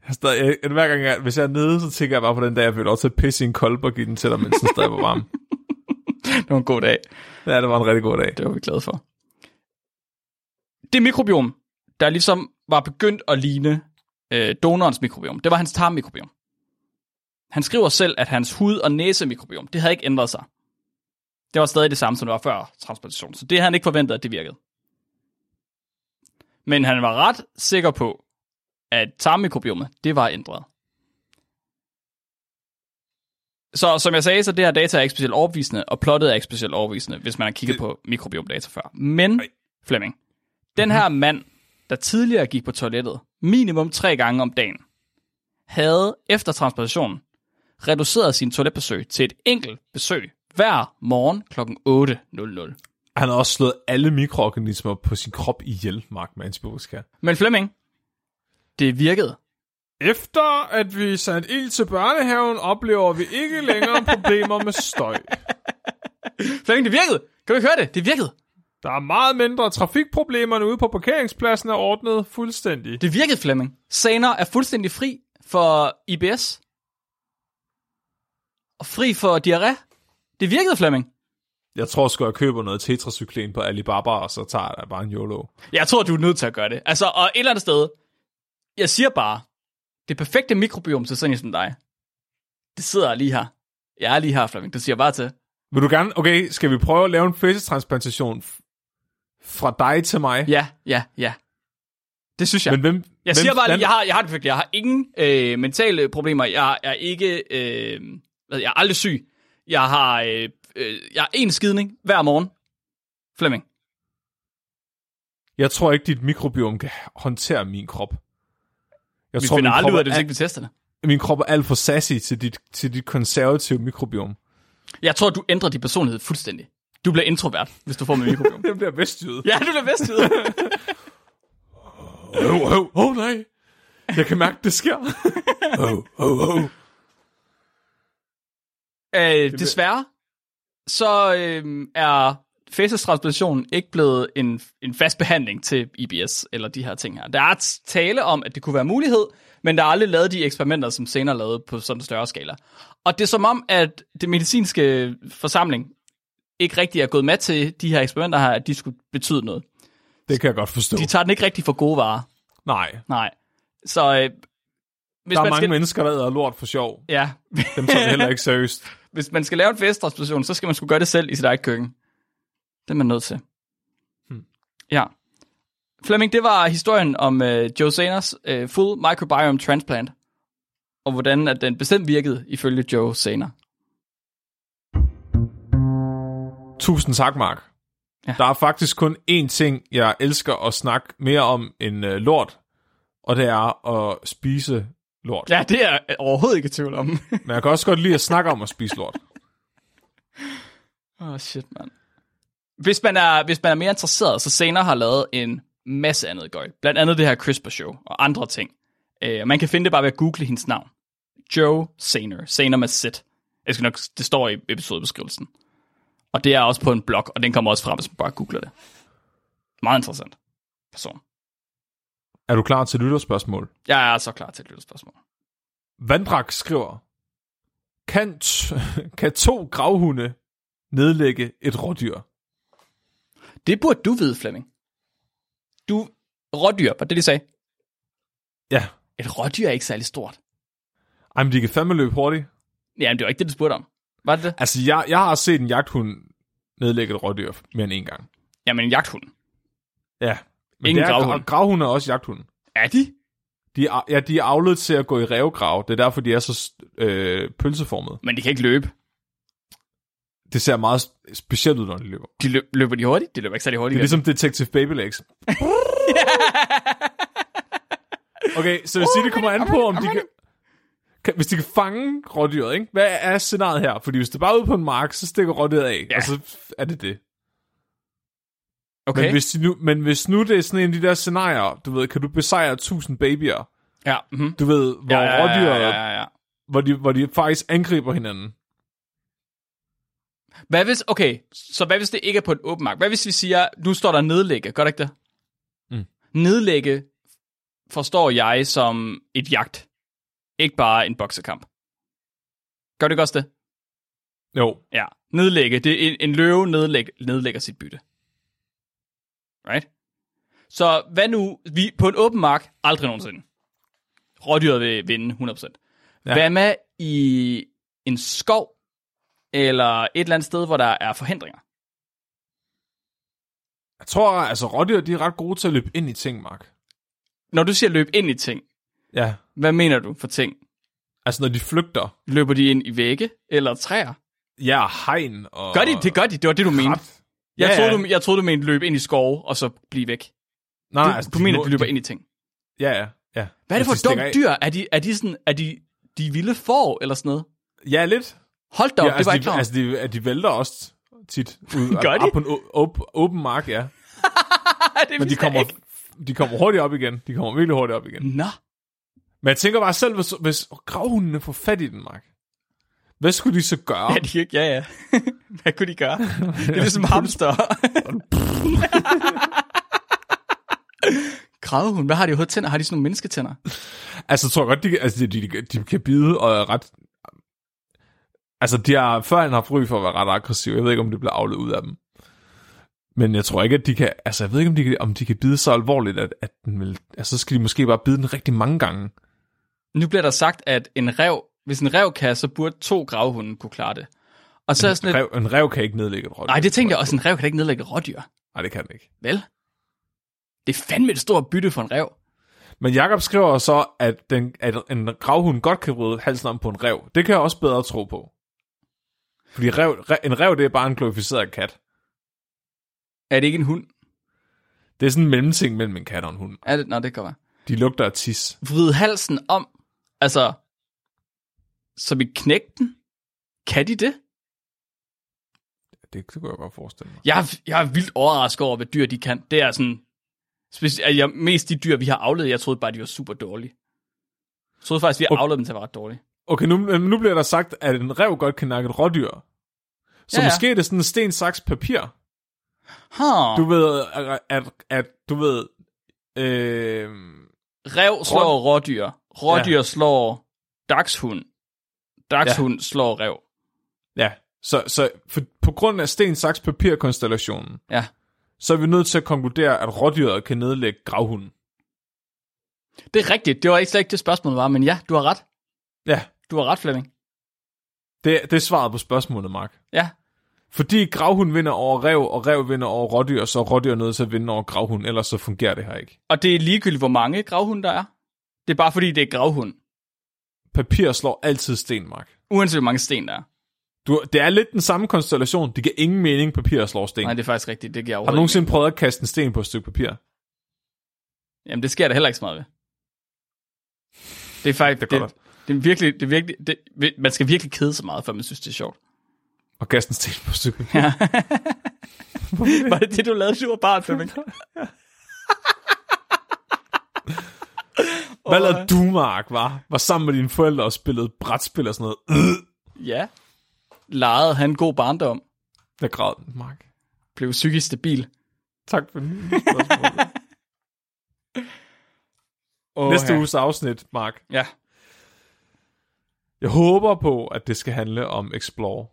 [0.08, 2.46] Jeg stadig, jeg, hver gang, jeg, hvis jeg er nede, så tænker jeg bare på
[2.46, 4.30] den dag, jeg fik lov til at pisse i en kolbe og give den til
[4.30, 5.24] dig, mens den stadig var varm.
[6.26, 6.98] Det var en god dag.
[7.46, 8.34] Ja, det var en rigtig god dag.
[8.38, 9.04] Det var vi glade for.
[10.94, 11.56] Det mikrobiom,
[12.00, 13.82] der ligesom var begyndt at ligne
[14.34, 16.30] øh, donorens mikrobiom, det var hans tarmmikrobiom.
[17.52, 20.44] Han skriver selv, at hans hud- og næsemikrobiom, det havde ikke ændret sig.
[21.54, 23.84] Det var stadig det samme, som det var før transplantation, så det havde han ikke
[23.84, 24.56] forventet, at det virkede.
[26.66, 28.26] Men han var ret sikker på,
[28.92, 30.64] at tarmmikrobiomet, det var ændret.
[33.74, 36.34] Så som jeg sagde, så det her data er ikke specielt overbevisende, og plottet er
[36.34, 38.92] ikke specielt overbevisende, hvis man har kigget Det- på mikrobiomdata før.
[38.94, 39.48] Men, Nej.
[39.84, 40.16] Flemming,
[40.78, 41.44] den her mand,
[41.90, 44.78] der tidligere gik på toilettet minimum tre gange om dagen,
[45.68, 47.22] havde efter transplantationen
[47.88, 51.60] reduceret sin toiletbesøg til et enkelt besøg hver morgen kl.
[51.60, 53.12] 8.00.
[53.16, 57.02] Han har også slået alle mikroorganismer på sin krop ihjel, Mark, med antibiotika.
[57.22, 57.72] Men Flemming,
[58.80, 59.38] det virkede.
[60.02, 65.18] Efter at vi satte ild til børnehaven, oplever vi ikke længere problemer med støj.
[66.66, 67.20] Flemming, det virkede!
[67.48, 67.96] Kan du ikke høre det?
[67.96, 68.32] Det virkede!
[68.84, 73.02] Der er meget mindre trafikproblemerne ude på parkeringspladsen er ordnet fuldstændig.
[73.02, 73.78] Det virkede, Flemming.
[73.90, 76.62] Saner er fuldstændig fri for IBS.
[78.80, 79.89] Og fri for diarré.
[80.40, 81.08] Det virkede, Flemming.
[81.76, 85.14] Jeg tror sgu, jeg køber noget tetracyklen på Alibaba, og så tager jeg bare en
[85.14, 85.44] YOLO.
[85.74, 86.82] Jeg tror, du er nødt til at gøre det.
[86.86, 87.90] Altså, og et eller andet sted,
[88.78, 89.42] jeg siger bare,
[90.08, 91.76] det perfekte mikrobiom til sådan en som dig,
[92.78, 93.46] det sidder lige her.
[94.00, 94.74] Jeg er lige her, Flemming.
[94.74, 95.32] Det siger bare til.
[95.72, 98.44] Vil du gerne, okay, skal vi prøve at lave en fæsestransplantation
[99.44, 100.46] fra dig til mig?
[100.48, 101.34] Ja, ja, ja.
[102.40, 102.74] Det synes jeg.
[102.74, 104.46] Men hvem, Jeg hvem, siger bare, lige, jeg har, jeg har det perfekt.
[104.46, 106.46] Jeg har ingen øh, mentale problemer.
[106.46, 108.02] Jeg er ikke, øh,
[108.52, 109.29] jeg er aldrig syg.
[109.70, 112.50] Jeg har, øh, øh, jeg har en skidning hver morgen.
[113.38, 113.64] Flemming.
[115.58, 118.14] Jeg tror ikke, dit mikrobiom kan håndtere min krop.
[119.34, 120.70] Jeg Vi tror, finder aldrig ud af det, hvis ikke vi tester det.
[121.04, 124.36] Min krop er alt for sassy til dit, til dit konservative mikrobiom.
[125.02, 126.68] Jeg tror, du ændrer din personlighed fuldstændig.
[127.06, 128.62] Du bliver introvert, hvis du får med mikrobiom.
[128.68, 129.42] Jeg bliver vestjyde.
[129.46, 130.30] ja, du bliver.
[132.36, 133.46] Åh, oh, oh, oh, nej.
[134.18, 134.98] Jeg kan mærke, det sker.
[135.80, 136.64] oh, oh, oh.
[139.16, 140.06] Øh, desværre,
[140.88, 142.36] så øh, er
[142.72, 147.28] fæsestransplantation ikke blevet en, en fast behandling til IBS eller de her ting her.
[147.28, 149.26] Der er tale om, at det kunne være mulighed,
[149.64, 152.56] men der er aldrig lavet de eksperimenter, som senere lavet på sådan en større skala.
[153.06, 155.88] Og det er som om, at det medicinske forsamling
[156.60, 159.64] ikke rigtig er gået med til de her eksperimenter her, at de skulle betyde noget.
[160.30, 160.98] Det kan jeg godt forstå.
[160.98, 162.22] De tager den ikke rigtig for gode varer.
[162.66, 163.30] Nej, Nej.
[163.86, 164.30] Så øh,
[165.26, 167.04] hvis der er man mange skal, mennesker, der æder lort for sjov.
[167.10, 167.32] ja,
[167.76, 168.84] Dem tager vi heller ikke seriøst.
[169.12, 171.46] hvis man skal lave en fæsestransplantation, så skal man sgu gøre det selv i sit
[171.46, 171.96] eget køkken.
[172.88, 173.40] Det er man nødt til.
[174.30, 174.46] Hmm.
[174.92, 175.04] Ja.
[176.06, 180.12] Flemming, det var historien om øh, Joe Saners øh, full microbiome transplant,
[181.06, 183.50] og hvordan at den bestemt virkede ifølge Joe Saner.
[186.80, 187.64] Tusind tak, Mark.
[188.28, 188.36] Ja.
[188.38, 192.60] Der er faktisk kun én ting, jeg elsker at snakke mere om end uh, lort,
[193.24, 194.88] og det er at spise
[195.24, 195.50] lort.
[195.50, 197.08] Ja, det er jeg overhovedet ikke i tvivl om.
[197.46, 199.18] Men jeg kan også godt lide at snakke om at spise lort.
[201.22, 201.92] Åh, oh, shit, mand.
[202.78, 206.52] Hvis man, er, hvis man er mere interesseret, så Saner har lavet en masse andet
[206.52, 206.72] gøjl.
[206.82, 208.72] Blandt andet det her CRISPR-show og andre ting.
[209.26, 210.88] Uh, man kan finde det bare ved at google hendes navn.
[211.58, 212.46] Joe Saner.
[212.46, 213.06] Saner med Z.
[213.68, 215.48] Jeg skal nok, det står i episodebeskrivelsen.
[216.34, 218.32] Og det er også på en blog, og den kommer også frem, hvis man bare
[218.32, 218.70] googler det.
[219.84, 220.38] Meget interessant
[220.92, 221.20] person.
[222.50, 223.70] Er du klar til lytterspørgsmål?
[223.88, 225.14] Jeg er så klar til lytterspørgsmål.
[226.00, 226.98] Vandrak skriver,
[228.08, 228.42] kan,
[229.20, 230.34] kan to gravhunde
[230.92, 232.20] nedlægge et rådyr?
[233.68, 234.68] Det burde du vide, Flemming.
[235.90, 236.10] Du,
[236.56, 237.40] rådyr, var det, de sagde?
[238.72, 238.88] Ja.
[239.18, 240.40] Et rådyr er ikke særlig stort.
[241.36, 242.46] Ej, men de kan fandme løbe hurtigt.
[243.00, 243.86] Ja, men det var ikke det, du spurgte om.
[244.26, 244.54] Var det det?
[244.58, 246.18] Altså, jeg, jeg har set en jagthund
[246.82, 248.30] nedlægge et rådyr mere end en gang.
[248.68, 249.24] Jamen, en jagthund.
[250.22, 250.38] Ja.
[250.82, 251.44] Men Ingen det gravhund.
[251.46, 252.44] Gravhunde er også jagthunde.
[252.76, 253.14] Er de?
[253.76, 255.84] De er, ja, de er avlet til at gå i revgrav.
[255.88, 258.20] Det er derfor, de er så øh, pølseformede.
[258.24, 258.90] Men de kan ikke løbe.
[260.54, 262.26] Det ser meget sp- specielt ud, når de løber.
[262.42, 263.36] De løb, løber de hurtigt?
[263.36, 263.98] De løber ikke særlig Det hurtigt.
[263.98, 265.22] er ligesom Detective Baby Legs.
[268.58, 270.22] Okay, så hvis det kommer an på, om de kan,
[271.24, 271.34] kan...
[271.36, 272.88] Hvis de kan fange rådyret, ikke?
[272.92, 274.00] Hvad er scenariet her?
[274.04, 276.16] Fordi hvis det bare er ude på en mark, så stikker rådyret af, Ja.
[276.18, 276.40] og så
[276.78, 277.18] er det det.
[279.10, 279.22] Okay.
[279.22, 281.82] Men, hvis de nu, men hvis nu det er sådan en af de der scenarier,
[281.86, 283.70] du ved, kan du besejre 1000 babyer,
[284.06, 284.54] Ja, mm-hmm.
[284.54, 286.26] du ved, hvor ja, ja, rådyret, ja, ja, ja.
[286.68, 288.54] Hvor, de, hvor de faktisk angriber hinanden.
[290.70, 292.98] Hvad hvis, okay, så hvad hvis det ikke er på et åben mark?
[292.98, 295.10] Hvad hvis vi siger, nu står der nedlægge, gør det ikke det?
[295.92, 296.06] Mm.
[296.34, 297.04] Nedlægge
[297.92, 299.88] forstår jeg som et jagt,
[300.60, 301.66] ikke bare en boksekamp.
[303.00, 303.52] Gør det ikke også det?
[304.58, 308.00] Jo, Ja, nedlægge, det er en, en løve nedlæg, nedlægger sit bytte.
[309.70, 309.90] Right?
[310.70, 313.42] Så hvad nu, vi på en åben mark, aldrig nogensinde.
[314.48, 315.66] Rådyret vil vinde 100%.
[316.26, 316.34] Ja.
[316.34, 317.66] Hvad med i
[318.06, 318.70] en skov,
[319.54, 321.60] eller et eller andet sted, hvor der er forhindringer?
[324.00, 326.72] jeg tror, altså rådyr, de er ret gode til at løbe ind i ting, Mark.
[327.54, 328.62] Når du siger løb ind i ting,
[329.14, 330.54] Ja, hvad mener du for ting?
[331.26, 332.18] altså når de flygter.
[332.28, 334.14] Løber de ind i vægge eller træer?
[334.62, 335.74] Ja, hegn og...
[335.74, 336.02] Gør de?
[336.04, 337.19] Det gør de, det var det, du mente.
[337.60, 340.08] Jeg, Ja, troede, du, jeg troede, du mente løb ind i skove, og så blive
[340.08, 340.32] væk.
[340.94, 342.22] Nej, Du, altså, du mener, må- de løber ind i ting.
[342.80, 343.06] Ja, ja, ja.
[343.34, 343.48] Hvad er
[343.84, 344.50] det Altså, for de et dumt dyr?
[344.62, 345.78] Er de, er de sådan, er de,
[346.18, 347.44] de vilde får, eller sådan noget?
[347.90, 348.38] Ja, lidt.
[348.72, 349.52] Hold da op, ja, det altså, var de, ikke klar.
[349.54, 349.58] over.
[349.58, 350.92] altså, de, de vælter også
[351.28, 351.98] tit ud.
[352.04, 352.24] Gør de?
[352.24, 353.80] Op på en åb, åben mark, ja.
[355.10, 355.76] det Men de kommer, ikke.
[356.28, 357.22] de kommer hurtigt op igen.
[357.28, 358.24] De kommer virkelig hurtigt op igen.
[358.26, 358.44] Nå,
[359.42, 362.24] Men jeg tænker bare selv, hvis, hvis gravhundene får fat i den, Mark.
[363.20, 364.12] Hvad skulle de så gøre?
[364.12, 364.84] ja, de ja, ja.
[365.62, 366.18] Hvad kunne de gøre?
[366.18, 367.56] Det er ligesom hamster.
[371.62, 372.70] Gravhund, hvad har de i hovedet tænder?
[372.70, 373.54] Har de sådan nogle mennesketænder?
[374.30, 376.92] Altså, tror jeg godt, de, kan- altså, de, de, de kan bide og er ret...
[378.62, 380.76] Altså, de har førhen haft ry for at være ret aggressive.
[380.76, 381.96] Jeg ved ikke, om det bliver afledt ud af dem.
[383.16, 384.10] Men jeg tror ikke, at de kan...
[384.26, 386.50] Altså, jeg ved ikke, om de kan, om de kan bide så alvorligt, at, at
[386.66, 386.98] den vil...
[387.18, 389.10] Altså, så skal de måske bare bide den rigtig mange gange.
[389.96, 393.56] Nu bliver der sagt, at en rev, hvis en rev kan, så burde to gravhunde
[393.56, 394.08] kunne klare det.
[394.68, 396.48] Og så er jeg sådan lidt, Rev, en rev kan ikke nedlægge et rådyr.
[396.48, 398.22] nej, det tænkte jeg også, en rev kan ikke nedlægge et rådyr.
[398.56, 399.12] Nej, det kan den ikke.
[399.22, 399.42] Vel?
[400.68, 402.14] Det er fandme et stort bytte for en rev.
[402.82, 406.70] Men Jakob skriver så, at, den, at en gravhund godt kan vride halsen om på
[406.70, 407.10] en rev.
[407.16, 408.32] Det kan jeg også bedre tro på.
[409.50, 411.80] Fordi rev, re, en rev, det er bare en glorificeret kat.
[413.32, 413.84] Er det ikke en hund?
[415.00, 416.58] Det er sådan en mellemting mellem en kat og en hund.
[416.66, 416.88] Er det?
[416.88, 417.34] Nå, det kan være.
[417.68, 418.58] De lugter af tis.
[418.62, 419.68] Vride halsen om,
[420.22, 420.54] altså,
[422.00, 422.96] så vi knække den?
[423.68, 424.14] Kan de det?
[425.92, 427.22] Det, det kunne jeg godt forestille mig.
[427.26, 429.44] Jeg er, jeg er vildt overrasket over, hvad dyr de kan.
[429.52, 430.02] Det er sådan,
[430.76, 433.34] speci- at jeg, mest de dyr, vi har afledt, jeg troede bare, de var super
[433.34, 433.76] dårlige.
[434.78, 435.42] Jeg troede faktisk, vi har Okay.
[435.44, 436.22] afledt dem til at være ret dårlige.
[436.48, 439.30] Okay, nu, men nu bliver der sagt, at en rev godt kan nakke et rådyr.
[440.28, 442.00] Så Ja, ja, måske er det sådan en sten, saks, papir.
[443.18, 443.58] Huh.
[443.58, 445.60] Du ved, at, at, at du ved,
[446.38, 447.10] øh,
[447.88, 449.10] Rev slår rådyr.
[449.44, 449.84] Rådyr Ja.
[449.84, 450.46] slår
[450.90, 451.46] dagshund.
[452.32, 452.82] Dagshund ja.
[452.82, 453.40] slår rev.
[454.18, 454.32] ja,
[454.62, 458.06] så, så for, på grund af sten, saks, papir konstellationen, Ja.
[458.60, 461.52] så er vi nødt til at konkludere, at rådyret kan nedlægge gravhunden.
[463.14, 463.64] Det er rigtigt.
[463.64, 465.46] Det var ikke slet ikke det spørgsmål var, men ja, du har ret.
[466.06, 467.12] Ja, Du har ret, Flemming.
[468.24, 469.74] det, det er svaret på spørgsmålet, Mark.
[469.94, 470.10] Ja.
[470.72, 474.24] Fordi gravhund vinder over rev, og rev vinder over rådyr, så er rådyr nødt til
[474.24, 476.20] at vinde over gravhund, ellers så fungerer det her ikke.
[476.30, 478.04] Og det er ligegyldigt, hvor mange gravhunde der er.
[478.68, 479.74] Det er bare fordi, det er gravhund.
[480.74, 482.30] Papir slår altid sten, Mark.
[482.52, 483.42] Uanset hvor mange sten der er.
[484.08, 485.72] Du, det er lidt den samme konstellation.
[485.76, 487.24] Det giver ingen mening, papir slår sten.
[487.24, 487.94] Nej, det er faktisk rigtigt.
[487.94, 490.10] Det giver Har du nogensinde prøvet at kaste en sten på et stykke papir?
[491.70, 492.64] Jamen, det sker der heller ikke så meget ved.
[494.64, 495.02] Det er faktisk...
[495.02, 495.68] Det er det, godt.
[495.68, 496.14] det er virkelig...
[496.14, 498.74] Det er virkelig det, man skal virkelig kede sig meget, før man synes, det er
[498.74, 498.98] sjovt.
[499.80, 501.00] Og kaste en sten på et stykke papir?
[501.00, 501.14] Ja.
[502.90, 504.32] var det det, du lavede, du var barn, Flemming?
[508.50, 509.80] Hvad lavede du, Mark, var?
[509.90, 512.44] Var sammen med dine forældre og spillede brætspil og sådan noget.
[512.48, 513.28] Øh, Ja.
[514.08, 515.42] Lejede han god barndom.
[516.02, 516.86] jeg græd, Mark.
[517.36, 518.28] Blev psykisk stabil.
[518.88, 519.20] Tak for
[519.60, 520.28] spørgsmål.
[522.96, 523.38] Oh, Næste ja.
[523.38, 524.42] uges afsnit, Mark.
[524.52, 524.66] Ja.
[526.62, 529.08] Jeg håber på, at det skal handle om Explore.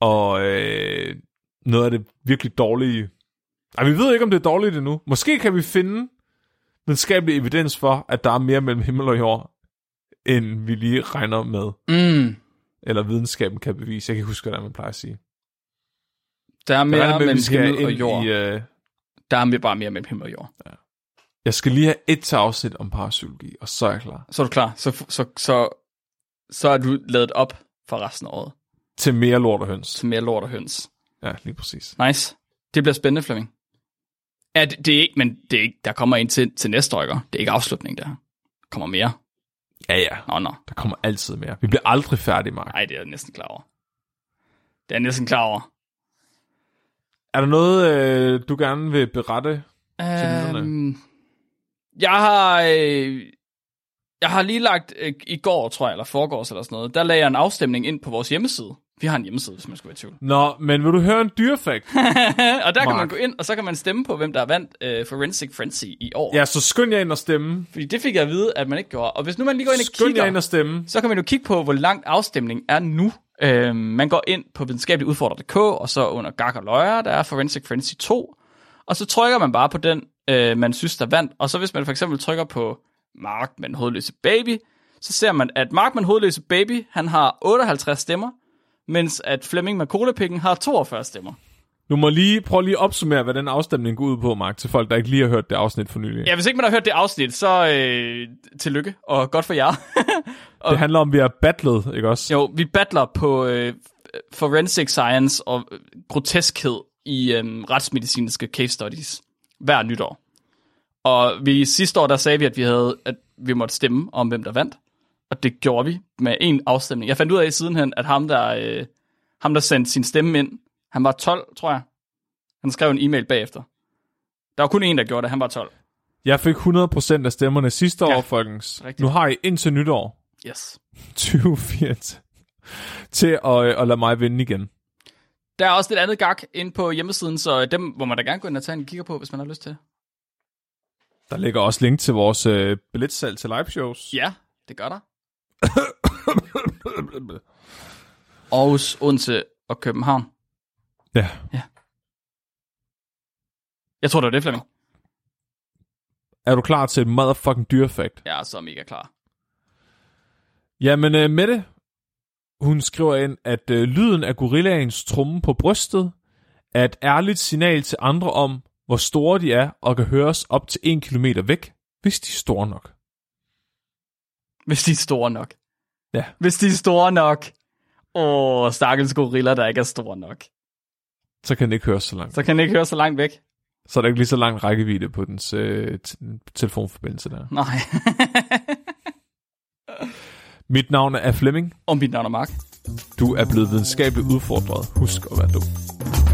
[0.00, 1.16] Og øh,
[1.66, 3.10] noget af det virkelig dårlige.
[3.78, 5.00] Ej, vi ved ikke, om det er dårligt endnu.
[5.06, 6.08] Måske kan vi finde
[6.88, 9.50] videnskabelig evidens for, at der er mere mellem himmel og jord,
[10.26, 11.70] end vi lige regner med.
[11.88, 12.36] Mm.
[12.82, 14.10] Eller videnskaben kan bevise.
[14.10, 15.18] Jeg kan ikke huske, hvad man plejer at sige.
[16.68, 18.24] Der er mere med, mellem himmel og jord.
[18.24, 18.28] i...
[18.28, 18.62] Øh,
[19.30, 20.50] Der er mere- bare mere mellem himmel og jord.
[21.44, 24.26] jeg skal lige have et til afsnit om parapsykologi, og så er jeg klar.
[24.30, 24.72] Så er du klar.
[24.76, 25.68] Så, så, så,
[26.50, 28.52] så er du lavet op for resten af året.
[28.98, 29.94] Til mere lort og høns.
[29.94, 30.90] Til mere lort og høns.
[31.22, 31.98] Ja, lige præcis.
[31.98, 32.36] Nice.
[32.74, 33.52] Det bliver spændende, Flemming.
[34.56, 36.96] Ja, det, det er ikke, men det er ikke, der kommer en til, til næste
[36.96, 37.14] år, ikke?
[37.14, 38.20] Det er ikke afslutning, der.
[38.70, 39.12] Kommer mere.
[39.88, 40.16] Ja, ja.
[40.28, 40.54] Nå, nå.
[40.68, 41.56] Der kommer altid mere.
[41.60, 42.72] Vi bliver aldrig færdige, Mark.
[42.72, 43.60] Nej, det er jeg næsten klar over.
[44.88, 45.70] Det er jeg næsten klar over.
[47.34, 49.62] Er der noget, øh, du gerne vil berette?
[50.00, 50.96] Øhm,
[52.00, 52.62] jeg har...
[52.62, 53.22] Øh,
[54.20, 57.02] jeg har lige lagt øh, i går, tror jeg, eller forgårs eller sådan noget, der
[57.02, 58.74] lagde jeg en afstemning ind på vores hjemmeside.
[59.00, 60.14] Vi har en hjemmeside, hvis man skulle være i tvivl.
[60.20, 61.84] Nå, men vil du høre en dyrefakt?
[62.66, 63.10] og der kan man Mark.
[63.10, 66.10] gå ind, og så kan man stemme på, hvem der vandt øh, Forensic Frenzy i
[66.14, 66.36] år.
[66.36, 67.66] ja, så skynd jer ind og stemme.
[67.72, 69.10] Fordi det fik jeg at vide, at man ikke gjorde.
[69.12, 70.84] Og hvis nu man lige går ind og Skynd jer kigger, ind og stemme.
[70.86, 73.12] så kan man jo kigge på, hvor langt afstemningen er nu.
[73.42, 77.66] Øhm, man går ind på videnskabeligudfordrer.dk, og så under Gak og Løjer, der er Forensic
[77.66, 78.34] Frenzy 2.
[78.86, 81.32] Og så trykker man bare på den, øh, man synes, der vandt.
[81.38, 82.78] Og så hvis man for eksempel trykker på
[83.22, 84.56] Mark med en hovedløse baby,
[85.00, 88.30] så ser man, at Mark med en hovedløse baby, han har 58 stemmer,
[88.88, 91.32] mens at Flemming med kolapikken har 42 stemmer.
[91.90, 94.70] Du må lige prøve lige at opsummere, hvad den afstemning går ud på, Mark, til
[94.70, 96.26] folk, der ikke lige har hørt det afsnit for nylig.
[96.26, 98.28] Ja, hvis ikke man har hørt det afsnit, så øh,
[98.58, 99.72] tillykke, og godt for jer.
[100.70, 102.34] Det handler om, at vi har battlet, ikke også?
[102.34, 103.74] Jo, vi battler på øh,
[104.32, 105.64] forensic science og
[106.08, 109.22] groteskhed i øh, retsmedicinske case studies
[109.60, 110.20] hver nytår.
[111.04, 114.28] Og vi sidste år, der sagde vi, at vi havde, at vi måtte stemme om,
[114.28, 114.74] hvem der vandt.
[115.30, 117.08] Og det gjorde vi med en afstemning.
[117.08, 118.86] Jeg fandt ud af sidenhen, at ham, der, øh,
[119.40, 120.58] ham, der sendte sin stemme ind,
[120.92, 121.80] han var 12, tror jeg.
[122.60, 123.62] Han skrev en e-mail bagefter.
[124.56, 125.30] Der var kun en, der gjorde det.
[125.30, 125.72] Han var 12.
[126.24, 128.84] Jeg fik 100% af stemmerne sidste Ja, år, folkens.
[128.84, 129.00] rigtigt.
[129.00, 130.78] Nu har I indtil nytår Yes.
[131.16, 132.20] 2024
[133.10, 134.70] til at, øh, at lade mig vinde igen.
[135.58, 138.40] Der er også lidt andet gak ind på hjemmesiden, så dem må man da gerne
[138.40, 139.76] gå ind og tage en kigger på, hvis man har lyst til.
[141.30, 144.10] Der ligger også link til vores øh, billetsalg til live shows.
[144.14, 144.32] Ja,
[144.68, 144.98] det gør der.
[148.52, 150.22] Aarhus, Odense og København.
[151.14, 151.30] Ja.
[154.02, 154.64] Jeg tror, det var det, Flemming.
[156.46, 158.22] Er du klar til et motherfucking dyrefakt?
[158.24, 159.12] Jeg er så mega klar.
[160.80, 161.64] Jamen, øh, Mette,
[162.60, 166.12] hun skriver ind, at øh, lyden af gorillaens tromme på brystet
[166.74, 170.68] er et ærligt signal til andre om, hvor store de er, og kan høres op
[170.68, 171.72] til en kilometer væk,
[172.02, 172.97] hvis de er store nok.
[174.68, 175.54] Hvis de er store nok.
[176.14, 176.24] Ja.
[176.38, 177.46] Hvis de er store nok.
[178.14, 180.44] Åh, stakkels gorilla, der ikke er store nok.
[181.44, 182.34] Så kan den ikke høres så langt.
[182.34, 183.30] Så kan den ikke høre så langt væk.
[183.88, 185.98] Så er der ikke lige så lang rækkevidde på dens øh,
[186.54, 187.46] telefonforbindelse der.
[187.50, 187.64] Nej.
[190.74, 191.74] Mit navn er Flemming.
[191.86, 192.50] Og mit navn er Mark.
[193.18, 194.86] Du er blevet videnskabeligt udfordret.
[194.96, 196.27] Husk at være dum.